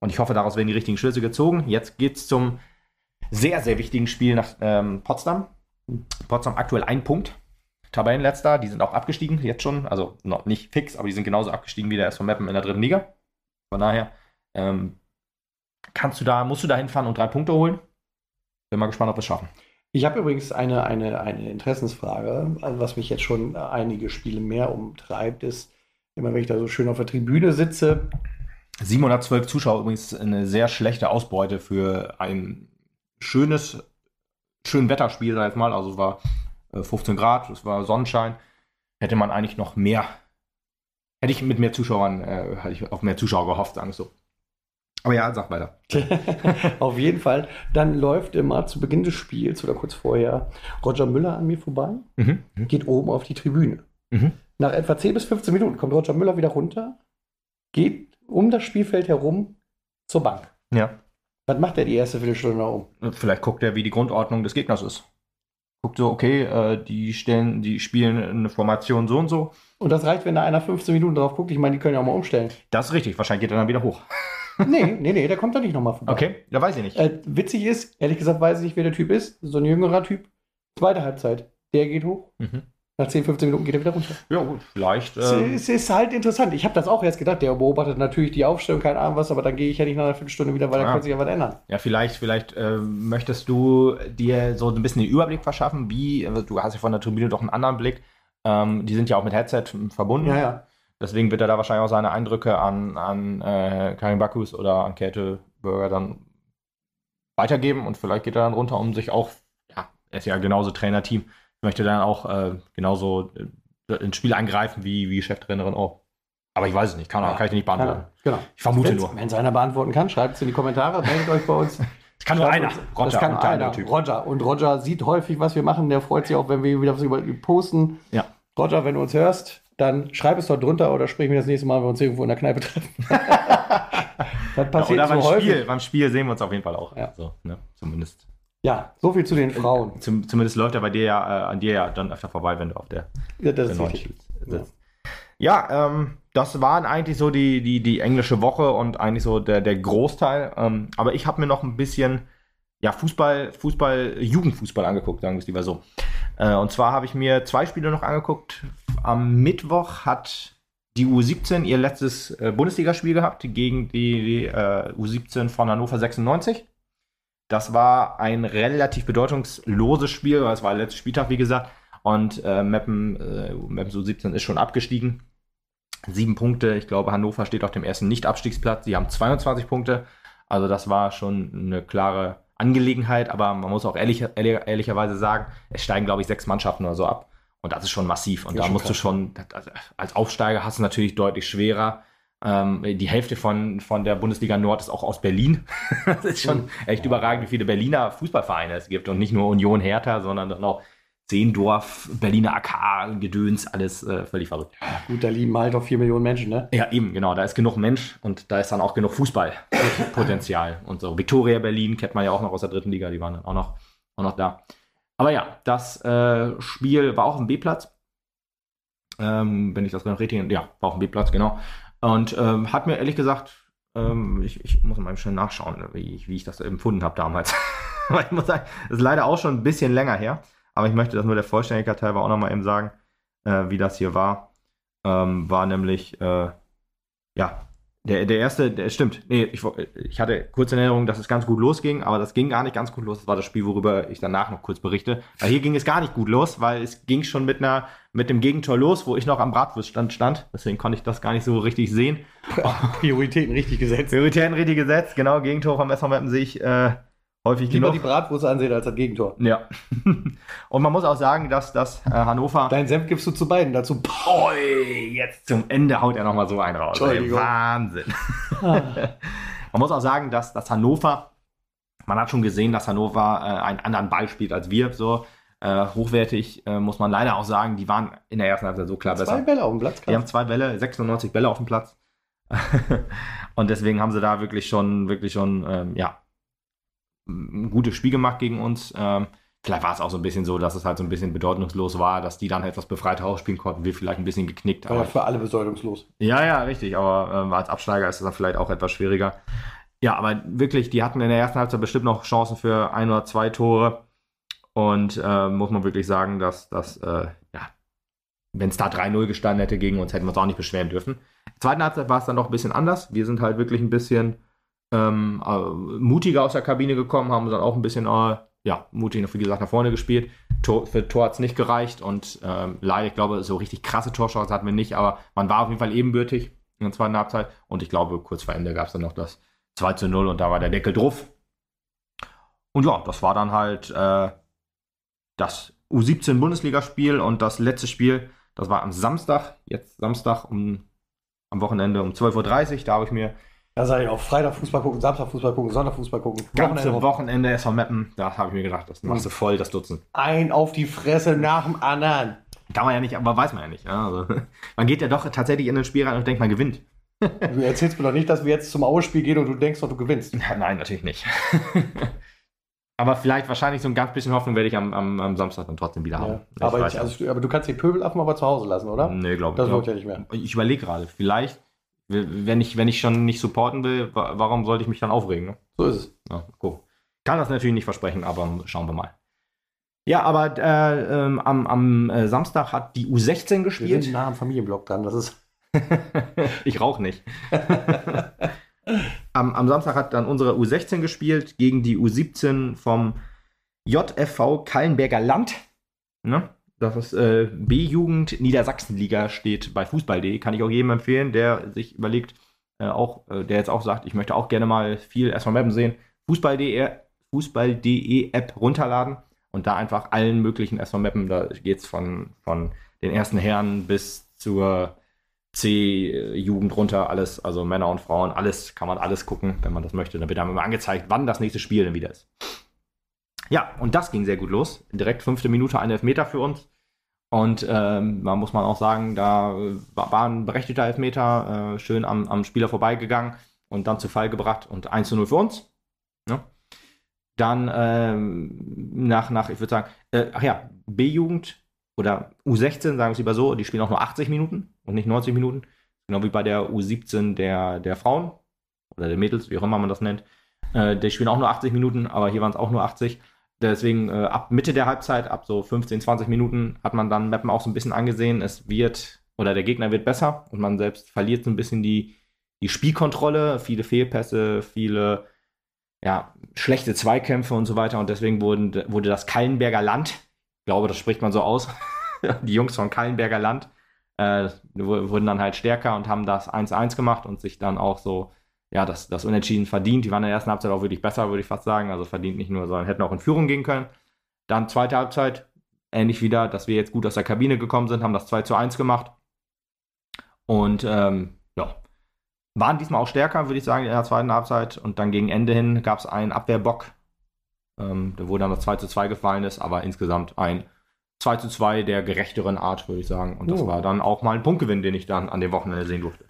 [0.00, 1.64] Und ich hoffe, daraus werden die richtigen Schlüsse gezogen.
[1.68, 2.58] Jetzt geht es zum
[3.30, 5.46] sehr, sehr wichtigen Spiel nach ähm, Potsdam.
[6.28, 7.38] Potsdam aktuell ein Punkt.
[7.92, 9.86] Tabellenletzter, die sind auch abgestiegen, jetzt schon.
[9.86, 12.62] Also noch nicht fix, aber die sind genauso abgestiegen wie der SV Meppen in der
[12.62, 13.12] dritten Liga.
[13.72, 14.12] Von daher
[14.54, 14.98] ähm,
[15.94, 17.78] kannst du da, musst du da hinfahren und drei Punkte holen.
[18.70, 19.48] Bin mal gespannt, ob wir es schaffen.
[19.92, 25.42] Ich habe übrigens eine, eine, eine Interessensfrage, was mich jetzt schon einige Spiele mehr umtreibt,
[25.42, 25.70] ist,
[26.14, 28.08] immer wenn ich da so schön auf der Tribüne sitze.
[28.80, 32.68] 712 Zuschauer übrigens eine sehr schlechte Ausbeute für ein
[33.18, 33.84] schönes,
[34.66, 35.74] schön Wetterspiel, sag ich mal.
[35.74, 36.20] Also es war
[36.72, 38.36] 15 äh, Grad, es war Sonnenschein.
[38.98, 40.08] Hätte man eigentlich noch mehr,
[41.20, 44.10] hätte ich mit mehr Zuschauern, äh, hätte ich auf mehr Zuschauer gehofft, sagen wir so.
[45.04, 45.80] Aber ja, sag weiter.
[46.80, 47.48] Auf jeden Fall.
[47.72, 50.50] Dann läuft immer zu Beginn des Spiels oder kurz vorher
[50.84, 52.44] Roger Müller an mir vorbei, mhm.
[52.68, 53.84] geht oben auf die Tribüne.
[54.10, 54.32] Mhm.
[54.58, 56.98] Nach etwa 10 bis 15 Minuten kommt Roger Müller wieder runter,
[57.72, 59.56] geht um das Spielfeld herum
[60.08, 60.48] zur Bank.
[60.72, 61.00] Ja.
[61.48, 63.12] Was macht er die erste Viertelstunde da oben?
[63.12, 65.04] Vielleicht guckt er, wie die Grundordnung des Gegners ist.
[65.84, 69.50] Guckt so, okay, äh, die stellen, die spielen eine Formation so und so.
[69.78, 71.50] Und das reicht, wenn da einer 15 Minuten drauf guckt.
[71.50, 72.52] Ich meine, die können ja auch mal umstellen.
[72.70, 73.18] Das ist richtig.
[73.18, 74.00] Wahrscheinlich geht er dann wieder hoch.
[74.68, 76.12] nee, nee, nee, der kommt da nicht nochmal vorbei.
[76.12, 76.96] Okay, da weiß ich nicht.
[76.96, 79.38] Äh, witzig ist, ehrlich gesagt, weiß ich nicht, wer der Typ ist.
[79.42, 80.28] So ein jüngerer Typ.
[80.78, 81.50] Zweite Halbzeit.
[81.74, 82.30] Der geht hoch.
[82.38, 82.62] Mhm.
[82.98, 84.14] Nach 10, 15 Minuten geht er wieder runter.
[84.28, 85.16] Ja, gut, vielleicht.
[85.16, 86.52] Ähm es, ist halt interessant.
[86.52, 87.40] Ich habe das auch erst gedacht.
[87.40, 90.04] Der beobachtet natürlich die Aufstellung, keine Ahnung was, aber dann gehe ich ja nicht nach
[90.04, 90.84] einer Viertelstunde wieder, weil ja.
[90.84, 91.56] da könnte sich ja was ändern.
[91.68, 96.42] Ja, vielleicht, vielleicht äh, möchtest du dir so ein bisschen den Überblick verschaffen, wie, also
[96.42, 98.02] du hast ja von der Tribüne doch einen anderen Blick.
[98.44, 100.28] Ähm, die sind ja auch mit Headset verbunden.
[100.28, 100.66] Ja, ja.
[101.02, 104.94] Deswegen wird er da wahrscheinlich auch seine Eindrücke an, an äh, Karin Bakus oder an
[104.94, 106.24] Käthe Burger dann
[107.36, 109.30] weitergeben und vielleicht geht er dann runter, um sich auch,
[109.74, 111.24] ja, er ist ja genauso Trainerteam,
[111.60, 113.32] möchte dann auch äh, genauso
[113.88, 116.02] äh, ins Spiel eingreifen wie, wie Cheftrainerin auch.
[116.54, 118.04] Aber ich weiß es nicht, kann, ja, kann ich nicht beantworten.
[118.22, 118.38] Genau.
[118.54, 119.16] Ich vermute wenn's, nur.
[119.16, 121.80] Wenn es einer beantworten kann, schreibt es in die Kommentare, meldet euch bei uns.
[122.18, 122.68] Das kann nur einer.
[122.96, 123.76] Roger, das kann einer.
[123.84, 124.24] Roger.
[124.28, 125.88] Und Roger sieht häufig, was wir machen.
[125.88, 127.98] Der freut sich auch, wenn wir wieder was über posten.
[128.12, 128.26] Ja.
[128.56, 131.66] Roger, wenn du uns hörst, dann schreib es dort drunter oder sprich mir das nächste
[131.66, 132.94] Mal, wenn wir uns irgendwo in der Kneipe treffen.
[134.56, 135.50] das passiert ja, oder so beim häufig.
[135.50, 136.96] Spiel, beim Spiel sehen wir uns auf jeden Fall auch.
[136.96, 137.12] Ja.
[137.16, 137.58] So, ne?
[137.74, 138.26] Zumindest.
[138.64, 140.00] Ja, so viel zu den Frauen.
[140.00, 142.68] Zum, zumindest läuft er bei dir ja, äh, an dir ja dann öfter vorbei, wenn
[142.68, 143.08] du auf der,
[143.40, 144.74] ja, das der ist sitzt.
[145.38, 149.40] Ja, ja ähm, das waren eigentlich so die, die, die englische Woche und eigentlich so
[149.40, 150.52] der, der Großteil.
[150.56, 152.22] Ähm, aber ich habe mir noch ein bisschen
[152.82, 155.82] ja, Fußball, Fußball, Jugendfußball angeguckt, sagen wir es lieber so.
[156.36, 158.64] Äh, und zwar habe ich mir zwei Spiele noch angeguckt.
[159.02, 160.56] Am Mittwoch hat
[160.96, 166.66] die U17 ihr letztes äh, Bundesligaspiel gehabt gegen die, die äh, U17 von Hannover 96.
[167.48, 171.70] Das war ein relativ bedeutungsloses Spiel, weil es war der letzte Spieltag, wie gesagt.
[172.02, 175.22] Und äh, Meppen, äh, Meppen U17 ist schon abgestiegen.
[176.08, 176.74] Sieben Punkte.
[176.74, 178.86] Ich glaube, Hannover steht auf dem ersten Nicht-Abstiegsplatz.
[178.86, 180.06] Sie haben 22 Punkte.
[180.48, 185.46] Also das war schon eine klare Angelegenheit, aber man muss auch ehrlich, ehrlich, ehrlicherweise sagen,
[185.70, 187.28] es steigen, glaube ich, sechs Mannschaften oder so ab.
[187.60, 188.46] Und das ist schon massiv.
[188.46, 188.96] Und ja, da musst krass.
[188.96, 189.34] du schon,
[189.96, 192.02] als Aufsteiger hast du natürlich deutlich schwerer.
[192.44, 195.64] Ähm, die Hälfte von, von der Bundesliga Nord ist auch aus Berlin.
[196.06, 199.08] das ist schon echt überragend, wie viele Berliner Fußballvereine es gibt.
[199.08, 200.82] Und nicht nur Union Hertha, sondern auch
[201.28, 204.74] Zehendorf, Berliner AK, Gedöns, alles äh, völlig verrückt.
[205.06, 206.68] Gut, da lieben halt auch vier Millionen Menschen, ne?
[206.72, 207.34] Ja, eben, genau.
[207.34, 210.80] Da ist genug Mensch und da ist dann auch genug Fußballpotenzial.
[210.86, 211.16] und so.
[211.16, 213.54] Viktoria Berlin kennt man ja auch noch aus der dritten Liga, die waren dann auch
[213.54, 213.78] noch,
[214.16, 214.62] auch noch da.
[215.16, 217.94] Aber ja, das äh, Spiel war auch ein B-Platz.
[219.18, 221.58] Ähm, wenn ich das richtig, ja, war auch ein B-Platz, genau.
[222.00, 223.62] Und ähm, hat mir ehrlich gesagt,
[223.94, 227.54] ähm, ich, ich, muss mal schnell nachschauen, wie ich, wie ich das empfunden habe damals.
[228.20, 230.42] Ich muss sagen, das ist leider auch schon ein bisschen länger her.
[230.74, 232.90] Aber ich möchte das nur der Vollständigkeit halber auch nochmal eben sagen,
[233.44, 234.52] äh, wie das hier war.
[235.04, 236.50] Ähm, war nämlich, äh,
[237.34, 237.68] ja,
[238.04, 239.22] der, der erste, der stimmt.
[239.28, 239.62] Nee, ich,
[239.94, 242.92] ich hatte kurze Erinnerung, dass es ganz gut losging, aber das ging gar nicht ganz
[242.92, 243.18] gut los.
[243.18, 245.22] Das war das Spiel, worüber ich danach noch kurz berichte.
[245.38, 248.28] Weil hier ging es gar nicht gut los, weil es ging schon mit einer, mit
[248.28, 250.48] dem Gegentor los, wo ich noch am Bratwurststand stand.
[250.52, 252.18] Deswegen konnte ich das gar nicht so richtig sehen.
[252.98, 254.10] Prioritäten richtig gesetzt.
[254.10, 255.40] Prioritäten richtig gesetzt, genau.
[255.40, 256.96] Gegentor vom SV Meppen sehe ich äh,
[257.46, 258.02] häufig Lieber genug.
[258.02, 259.36] die Bratwurst ansehen als das Gegentor.
[259.38, 259.68] Ja.
[260.68, 262.68] Und man muss auch sagen, dass das äh, Hannover.
[262.70, 264.02] Dein Senf gibst du zu beiden dazu.
[264.26, 267.00] Oi, jetzt zum Ende haut er nochmal so einen raus.
[267.00, 268.12] Ey, Wahnsinn.
[268.62, 268.80] Ah.
[269.72, 271.32] man muss auch sagen, dass, dass Hannover,
[272.06, 274.92] man hat schon gesehen, dass Hannover äh, einen anderen Ball spielt als wir.
[274.92, 275.26] So.
[275.60, 278.96] Äh, hochwertig äh, muss man leider auch sagen, die waren in der ersten Halbzeit so
[278.96, 279.36] klar zwei besser.
[279.36, 280.00] Zwei Bälle auf dem Platz.
[280.00, 281.96] Die haben zwei Bälle, 96 Bälle auf dem Platz.
[283.54, 286.21] und deswegen haben sie da wirklich schon, wirklich schon, ähm, ja,
[287.28, 288.92] ein gutes Spiel gemacht gegen uns.
[288.96, 289.26] Ähm,
[289.64, 291.98] vielleicht war es auch so ein bisschen so, dass es halt so ein bisschen bedeutungslos
[291.98, 293.84] war, dass die dann etwas befreiter ausspielen konnten.
[293.84, 294.88] Wir vielleicht ein bisschen geknickt.
[294.88, 296.06] War ja für alle bedeutungslos.
[296.18, 296.96] Ja, ja, richtig.
[296.96, 299.36] Aber äh, als Absteiger ist es dann vielleicht auch etwas schwieriger.
[300.02, 303.24] Ja, aber wirklich, die hatten in der ersten Halbzeit bestimmt noch Chancen für ein oder
[303.24, 304.04] zwei Tore.
[304.74, 307.68] Und äh, muss man wirklich sagen, dass das, äh, ja,
[308.52, 311.14] wenn es da 3-0 gestanden hätte gegen uns, hätten wir uns auch nicht beschweren dürfen.
[311.14, 313.12] In der zweiten Halbzeit war es dann noch ein bisschen anders.
[313.14, 314.38] Wir sind halt wirklich ein bisschen
[314.92, 315.58] ähm, äh,
[315.98, 319.60] mutiger aus der Kabine gekommen, haben dann auch ein bisschen, äh, ja, mutig, wie gesagt,
[319.60, 320.30] nach vorne gespielt.
[320.62, 324.12] Tor, für Tor hat es nicht gereicht und ähm, leider, ich glaube, so richtig krasse
[324.12, 327.48] Torchancen hatten wir nicht, aber man war auf jeden Fall ebenbürtig in der zweiten Halbzeit
[327.66, 329.40] und ich glaube, kurz vor Ende gab es dann noch das
[329.76, 331.28] 2 zu 0 und da war der Deckel drauf.
[332.72, 334.30] Und ja, das war dann halt äh,
[335.36, 340.88] das U17 Bundesligaspiel und das letzte Spiel, das war am Samstag, jetzt Samstag um,
[341.50, 342.84] am Wochenende um 12.30 Uhr.
[342.84, 343.34] Da habe ich mir.
[343.74, 346.46] Da sage ich auch Freitag Fußball gucken, Samstag Fußball gucken, Sonntag Fußball gucken.
[346.54, 349.70] Ganze Wochenende, Wochenende SV Meppen, da habe ich mir gedacht, das machst du voll, das
[349.70, 350.02] Dutzend.
[350.12, 352.36] Ein auf die Fresse nach dem anderen.
[352.74, 353.84] Kann man ja nicht, aber weiß man ja nicht.
[353.84, 354.26] Ja, also,
[354.76, 356.82] man geht ja doch tatsächlich in ein Spiel rein und denkt, man gewinnt.
[357.20, 359.88] Du erzählst mir doch nicht, dass wir jetzt zum Ausspiel gehen und du denkst doch,
[359.88, 360.36] du gewinnst.
[360.36, 361.24] Nein, natürlich nicht.
[362.98, 365.76] Aber vielleicht wahrscheinlich so ein ganz bisschen Hoffnung werde ich am, am, am Samstag dann
[365.76, 366.40] trotzdem wieder haben.
[366.60, 369.08] Ja, aber, ich, also, aber, du kannst den Pöbelaffen aber zu Hause lassen, oder?
[369.08, 369.56] Nee, glaube ich.
[369.56, 370.24] Das wird ja nicht mehr.
[370.30, 371.60] Ich überlege gerade, vielleicht,
[372.12, 375.46] wenn ich, wenn ich schon nicht supporten will, warum sollte ich mich dann aufregen?
[375.46, 375.56] Ne?
[375.76, 376.14] So ist es.
[376.30, 376.80] Ja, cool.
[377.24, 379.14] Kann das natürlich nicht versprechen, aber schauen wir mal.
[380.04, 383.90] Ja, aber äh, ähm, am, am äh, Samstag hat die U16 gespielt.
[383.90, 385.36] Wir sind nah am Familienblock dran, das ist.
[386.64, 387.22] ich rauche nicht.
[389.32, 393.14] am, am Samstag hat dann unsere U16 gespielt gegen die U17 vom
[393.84, 395.54] JFV Kallenberger Land.
[396.24, 396.50] Ne?
[396.82, 400.38] Das äh, B-Jugend Niedersachsenliga steht bei Fußball.de.
[400.40, 402.34] Kann ich auch jedem empfehlen, der sich überlegt,
[402.78, 405.70] äh, auch, äh, der jetzt auch sagt, ich möchte auch gerne mal viel erstmal Mappen
[405.70, 405.94] sehen.
[406.26, 406.88] Fußball.de
[407.30, 409.16] Fußball.de App runterladen
[409.52, 411.28] und da einfach allen möglichen erstmal Mappen.
[411.28, 414.96] Da geht es von, von den ersten Herren bis zur
[415.52, 419.92] C-Jugend runter, alles, also Männer und Frauen, alles, kann man alles gucken, wenn man das
[419.92, 420.18] möchte.
[420.18, 422.28] Dann wird einem immer angezeigt, wann das nächste Spiel denn wieder ist.
[423.50, 424.84] Ja, und das ging sehr gut los.
[424.90, 426.71] Direkt fünfte Minute, ein Elfmeter für uns.
[427.32, 429.54] Und ähm, man muss man auch sagen, da
[429.94, 433.36] war ein berechtigter Elfmeter, äh, schön am, am Spieler vorbeigegangen
[433.68, 435.72] und dann zu Fall gebracht und 1 zu 0 für uns.
[436.28, 436.44] Ja.
[437.36, 438.60] Dann ähm,
[439.08, 441.64] nach, nach, ich würde sagen, äh, ach ja, B-Jugend
[441.96, 445.06] oder U16, sagen wir es lieber so, die spielen auch nur 80 Minuten und nicht
[445.06, 445.62] 90 Minuten.
[446.08, 448.32] Genau wie bei der U17 der, der Frauen
[448.94, 450.22] oder der Mädels, wie auch immer man das nennt.
[450.74, 453.22] Äh, die spielen auch nur 80 Minuten, aber hier waren es auch nur 80.
[453.62, 457.50] Deswegen äh, ab Mitte der Halbzeit, ab so 15, 20 Minuten, hat man dann Mappen
[457.50, 458.42] auch so ein bisschen angesehen.
[458.42, 462.16] Es wird, oder der Gegner wird besser und man selbst verliert so ein bisschen die,
[462.62, 465.26] die Spielkontrolle, viele Fehlpässe, viele
[466.04, 467.98] ja, schlechte Zweikämpfe und so weiter.
[467.98, 471.68] Und deswegen wurden, wurde das Kallenberger Land, ich glaube, das spricht man so aus,
[472.42, 473.68] die Jungs von Kallenberger Land,
[474.16, 478.32] äh, wurden dann halt stärker und haben das 1-1 gemacht und sich dann auch so,
[478.72, 480.04] ja, das, das Unentschieden verdient.
[480.04, 481.90] Die waren in der ersten Halbzeit auch wirklich besser, würde ich fast sagen.
[481.90, 483.86] Also verdient nicht nur, sondern hätten auch in Führung gehen können.
[484.46, 485.46] Dann zweite Halbzeit,
[485.92, 488.54] ähnlich wieder, dass wir jetzt gut aus der Kabine gekommen sind, haben das 2 zu
[488.54, 489.12] 1 gemacht.
[490.46, 491.76] Und ähm, ja,
[492.54, 494.78] waren diesmal auch stärker, würde ich sagen, in der zweiten Halbzeit.
[494.78, 496.86] Und dann gegen Ende hin gab es einen Abwehrbock,
[497.78, 500.64] ähm, wo dann das 2 zu 2 gefallen ist, aber insgesamt ein
[501.20, 503.36] 2 zu 2 der gerechteren Art, würde ich sagen.
[503.36, 503.66] Und das oh.
[503.66, 506.24] war dann auch mal ein Punktgewinn, den ich dann an dem Wochenende sehen durfte.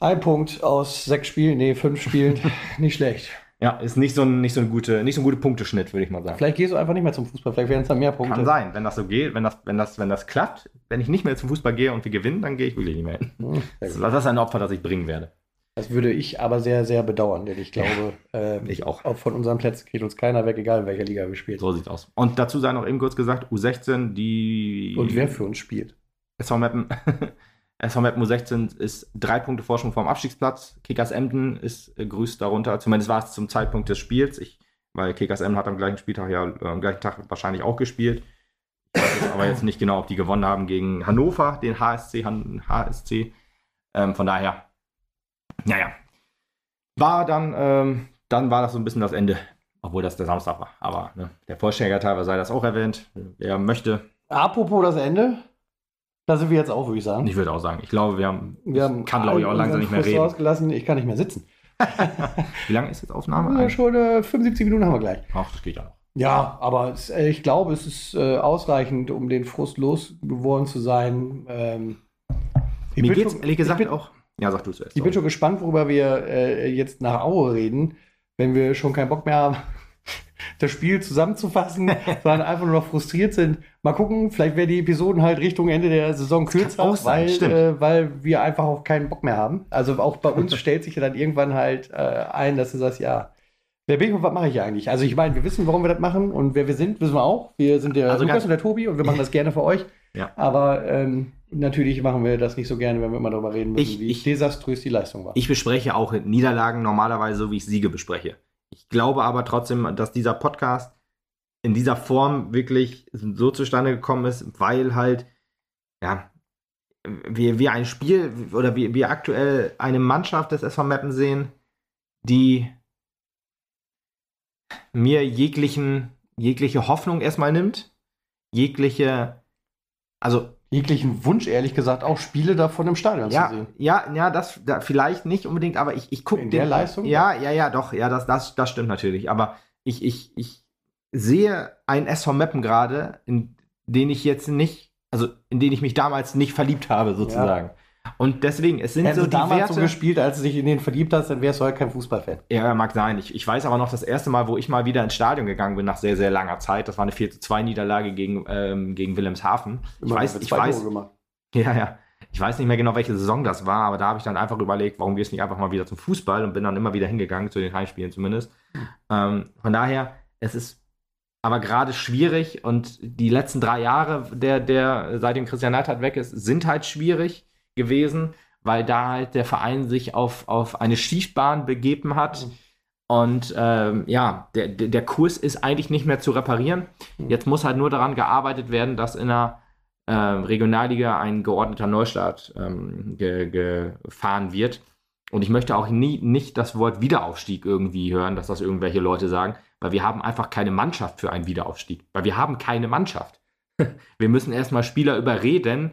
[0.00, 2.38] Ein Punkt aus sechs Spielen, nee, fünf Spielen,
[2.78, 3.30] nicht schlecht.
[3.60, 6.04] Ja, ist nicht so ein, nicht so ein, gute, nicht so ein guter Punkteschnitt, würde
[6.04, 6.36] ich mal sagen.
[6.36, 8.34] Vielleicht gehst du einfach nicht mehr zum Fußball, vielleicht werden es dann mehr Punkte.
[8.34, 11.08] Kann sein, wenn das so geht, wenn das, wenn das, wenn das klappt, wenn ich
[11.08, 13.30] nicht mehr zum Fußball gehe und wir gewinnen, dann gehe ich wirklich nicht mehr hin.
[13.38, 15.32] Hm, das, das ist ein Opfer, das ich bringen werde.
[15.76, 19.04] Das würde ich aber sehr, sehr bedauern, denn ich glaube, äh, ich auch.
[19.04, 19.16] auch.
[19.16, 21.58] von unseren Plätzen geht uns keiner weg, egal in welcher Liga wir spielen.
[21.58, 22.12] So sieht's aus.
[22.14, 24.94] Und dazu sei noch eben kurz gesagt, U16, die.
[24.96, 25.96] Und wer für uns spielt?
[26.38, 26.88] SV Meppen.
[27.84, 30.76] SV Meppen U16 ist drei Punkte Forschung vom Abstiegsplatz.
[30.82, 32.80] Kickers Emden ist äh, grüßt darunter.
[32.80, 34.38] Zumindest war es zum Zeitpunkt des Spiels.
[34.38, 34.58] Ich,
[34.92, 38.22] weil Kickers Emden hat am gleichen Spieltag ja äh, am gleichen Tag wahrscheinlich auch gespielt.
[38.94, 42.24] Ich weiß aber jetzt nicht genau, ob die gewonnen haben gegen Hannover, den HSC.
[42.24, 43.32] Han HSC.
[43.94, 44.64] Ähm, von daher
[45.64, 45.92] naja.
[46.96, 49.36] War dann, ähm, dann war das so ein bisschen das Ende,
[49.82, 50.70] obwohl das der Samstag war.
[50.80, 53.10] Aber ne, der Vollständiger sei das auch erwähnt.
[53.14, 54.08] Wer möchte.
[54.28, 55.38] Apropos das Ende,
[56.26, 57.26] da sind wir jetzt auch, würde ich sagen.
[57.26, 57.80] Ich würde auch sagen.
[57.82, 58.56] Ich glaube, wir haben.
[58.64, 60.20] Wir haben kann, glaube ich, auch langsam nicht mehr reden.
[60.20, 60.70] Ausgelassen.
[60.70, 61.46] Ich kann nicht mehr sitzen.
[62.68, 63.60] Wie lange ist jetzt Aufnahme?
[63.60, 65.18] Ja, schon äh, 75 Minuten haben wir gleich.
[65.32, 65.94] Ach, das geht ja noch.
[66.16, 70.78] Ja, aber es, äh, ich glaube, es ist äh, ausreichend, um den Frust losgeworden zu
[70.78, 71.46] sein.
[71.48, 71.96] Ähm,
[72.94, 74.10] Mir geht es ehrlich gesagt auch.
[74.40, 74.96] Ja, sag du zuerst.
[74.96, 77.96] Ich bin schon gespannt, worüber wir äh, jetzt nach Aue reden,
[78.36, 79.56] wenn wir schon keinen Bock mehr haben.
[80.58, 81.90] Das Spiel zusammenzufassen,
[82.22, 83.58] sondern einfach nur noch frustriert sind.
[83.82, 88.22] Mal gucken, vielleicht werden die Episoden halt Richtung Ende der Saison kürzer, weil, äh, weil
[88.22, 89.66] wir einfach auch keinen Bock mehr haben.
[89.70, 93.00] Also auch bei uns stellt sich ja dann irgendwann halt äh, ein, dass du sagst,
[93.00, 93.30] ja,
[93.86, 94.88] Wer bin ich und was mache ich eigentlich?
[94.88, 97.22] Also ich meine, wir wissen, warum wir das machen und wer wir sind, wissen wir
[97.22, 97.52] auch.
[97.58, 99.84] Wir sind der also Lukas und der Tobi und wir machen das gerne für euch.
[100.16, 100.30] Ja.
[100.36, 103.82] Aber ähm, natürlich machen wir das nicht so gerne, wenn wir immer darüber reden müssen,
[103.82, 105.32] ich, wie ich, desaströs die Leistung war.
[105.36, 108.36] Ich bespreche auch Niederlagen normalerweise so, wie ich Siege bespreche.
[108.74, 110.98] Ich glaube aber trotzdem, dass dieser Podcast
[111.62, 115.26] in dieser Form wirklich so zustande gekommen ist, weil halt,
[116.02, 116.30] ja,
[117.06, 121.52] wir, wir ein Spiel oder wir, wir aktuell eine Mannschaft des SV Mappen sehen,
[122.26, 122.68] die
[124.92, 127.94] mir jeglichen, jegliche Hoffnung erstmal nimmt,
[128.52, 129.44] jegliche,
[130.20, 133.66] also jeglichen Wunsch, ehrlich gesagt, auch Spiele davon im Stadion ja, zu sehen.
[133.78, 136.42] Ja, ja, das da, vielleicht nicht unbedingt, aber ich, ich gucke.
[136.42, 137.04] In der den, Leistung?
[137.04, 139.30] Ja, ja, ja, doch, ja, das, das, das stimmt natürlich.
[139.30, 140.64] Aber ich, ich, ich
[141.12, 143.56] sehe einen SV Meppen gerade, in
[143.86, 147.68] den ich jetzt nicht, also in den ich mich damals nicht verliebt habe, sozusagen.
[147.68, 147.74] Ja.
[148.18, 149.74] Und deswegen, es sind Hätten so die damals Werte.
[149.74, 152.38] so gespielt, als du dich in den verliebt hast, dann wärst du heute kein Fußballfan.
[152.50, 153.18] Ja, mag sein.
[153.18, 155.76] Ich, ich weiß aber noch, das erste Mal, wo ich mal wieder ins Stadion gegangen
[155.76, 158.94] bin, nach sehr, sehr langer Zeit, das war eine 4 zu 2 Niederlage gegen, ähm,
[158.94, 159.80] gegen Wilhelmshaven.
[159.96, 160.84] Ich Immer weiß, ich weiß.
[161.54, 161.98] Ja, ja.
[162.32, 164.58] Ich weiß nicht mehr genau, welche Saison das war, aber da habe ich dann einfach
[164.58, 167.06] überlegt, warum gehst du nicht einfach mal wieder zum Fußball und bin dann immer wieder
[167.06, 168.50] hingegangen, zu den Heimspielen zumindest.
[168.72, 168.88] Mhm.
[169.10, 170.82] Ähm, von daher, es ist
[171.42, 176.30] aber gerade schwierig und die letzten drei Jahre, der, der seitdem Christian Neidhardt weg ist,
[176.30, 177.46] sind halt schwierig
[177.76, 182.46] gewesen, weil da halt der Verein sich auf, auf eine Schiefbahn begeben hat.
[182.46, 182.52] Mhm.
[183.06, 186.86] Und ähm, ja, der, der Kurs ist eigentlich nicht mehr zu reparieren.
[187.18, 187.30] Mhm.
[187.30, 189.60] Jetzt muss halt nur daran gearbeitet werden, dass in der
[190.06, 194.80] äh, Regionalliga ein geordneter Neustart ähm, ge gefahren wird.
[195.30, 199.28] Und ich möchte auch nie nicht das Wort Wiederaufstieg irgendwie hören, dass das irgendwelche Leute
[199.28, 202.06] sagen, weil wir haben einfach keine Mannschaft für einen Wiederaufstieg.
[202.12, 203.40] Weil wir haben keine Mannschaft.
[204.18, 205.92] wir müssen erstmal Spieler überreden,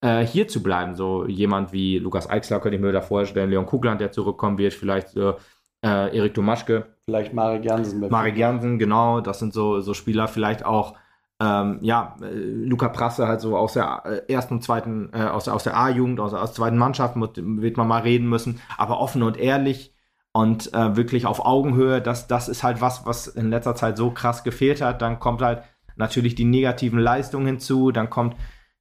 [0.00, 0.94] äh, hier zu bleiben.
[0.94, 4.74] So jemand wie Lukas Eichsler könnte ich mir da vorstellen, Leon Kugland, der zurückkommen wird,
[4.74, 5.34] vielleicht äh,
[5.82, 6.86] Erik Tomaschke.
[7.06, 8.08] Vielleicht Marek Jansen.
[8.08, 10.94] Marek Jansen, genau, das sind so, so Spieler, vielleicht auch
[11.40, 15.48] ähm, ja, äh, Luca Prasse halt so aus der äh, ersten und zweiten, äh, aus,
[15.48, 19.00] aus der A-Jugend, aus, aus der zweiten Mannschaft, mit, wird man mal reden müssen, aber
[19.00, 19.94] offen und ehrlich
[20.32, 24.10] und äh, wirklich auf Augenhöhe, das, das ist halt was, was in letzter Zeit so
[24.10, 25.00] krass gefehlt hat.
[25.00, 25.62] Dann kommt halt
[25.96, 28.36] natürlich die negativen Leistungen hinzu, dann kommt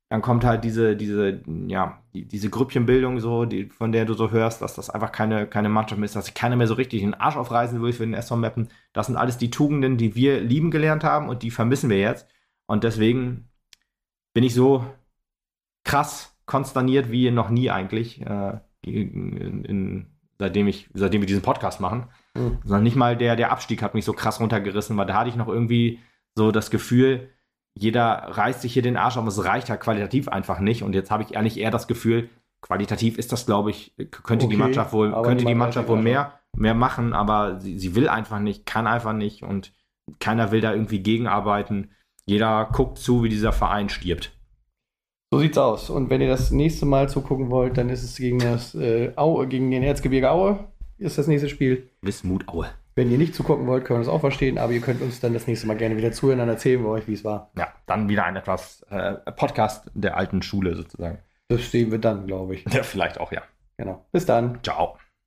[0.10, 4.32] dann kommt halt diese, diese, ja, die, diese Grüppchenbildung so, die, von der du so
[4.32, 7.14] hörst, dass das einfach keine, keine Mannschaft ist, dass sich keiner mehr so richtig den
[7.14, 8.70] Arsch aufreißen will für den SV Mappen.
[8.92, 12.28] Das sind alles die Tugenden, die wir lieben gelernt haben und die vermissen wir jetzt.
[12.66, 13.50] Und deswegen
[14.34, 14.84] bin ich so
[15.84, 20.08] krass konsterniert wie noch nie eigentlich, äh, in, in,
[20.40, 22.08] seitdem, ich, seitdem wir diesen Podcast machen.
[22.34, 22.58] Mhm.
[22.64, 25.36] Sondern nicht mal der, der Abstieg hat mich so krass runtergerissen, weil da hatte ich
[25.36, 26.00] noch irgendwie
[26.34, 27.30] so das Gefühl,
[27.80, 30.84] jeder reißt sich hier den Arsch, aber es reicht halt qualitativ einfach nicht.
[30.84, 32.30] Und jetzt habe ich eigentlich eher das Gefühl,
[32.62, 36.40] qualitativ ist das, glaube ich, könnte okay, die Mannschaft wohl, könnte die Mannschaft wohl mehr,
[36.56, 39.72] mehr machen, aber sie, sie will einfach nicht, kann einfach nicht und
[40.20, 41.92] keiner will da irgendwie gegenarbeiten.
[42.26, 44.32] Jeder guckt zu, wie dieser Verein stirbt.
[45.32, 45.90] So sieht's aus.
[45.90, 49.48] Und wenn ihr das nächste Mal zugucken wollt, dann ist es gegen das äh, Aue,
[49.48, 50.68] gegen den Erzgebirge Aue.
[50.98, 51.90] Ist das nächste Spiel.
[52.02, 52.68] Wismut Aue.
[53.00, 55.34] Wenn ihr nicht zugucken wollt, können wir das auch verstehen, aber ihr könnt uns dann
[55.34, 57.50] das nächste Mal gerne wieder zuhören, dann erzählen wir euch, wie es war.
[57.58, 61.20] Ja, dann wieder ein etwas äh, Podcast der alten Schule sozusagen.
[61.48, 62.66] Das sehen wir dann, glaube ich.
[62.70, 63.42] Ja, vielleicht auch, ja.
[63.78, 64.06] Genau.
[64.12, 64.60] Bis dann.
[64.64, 64.98] Ciao.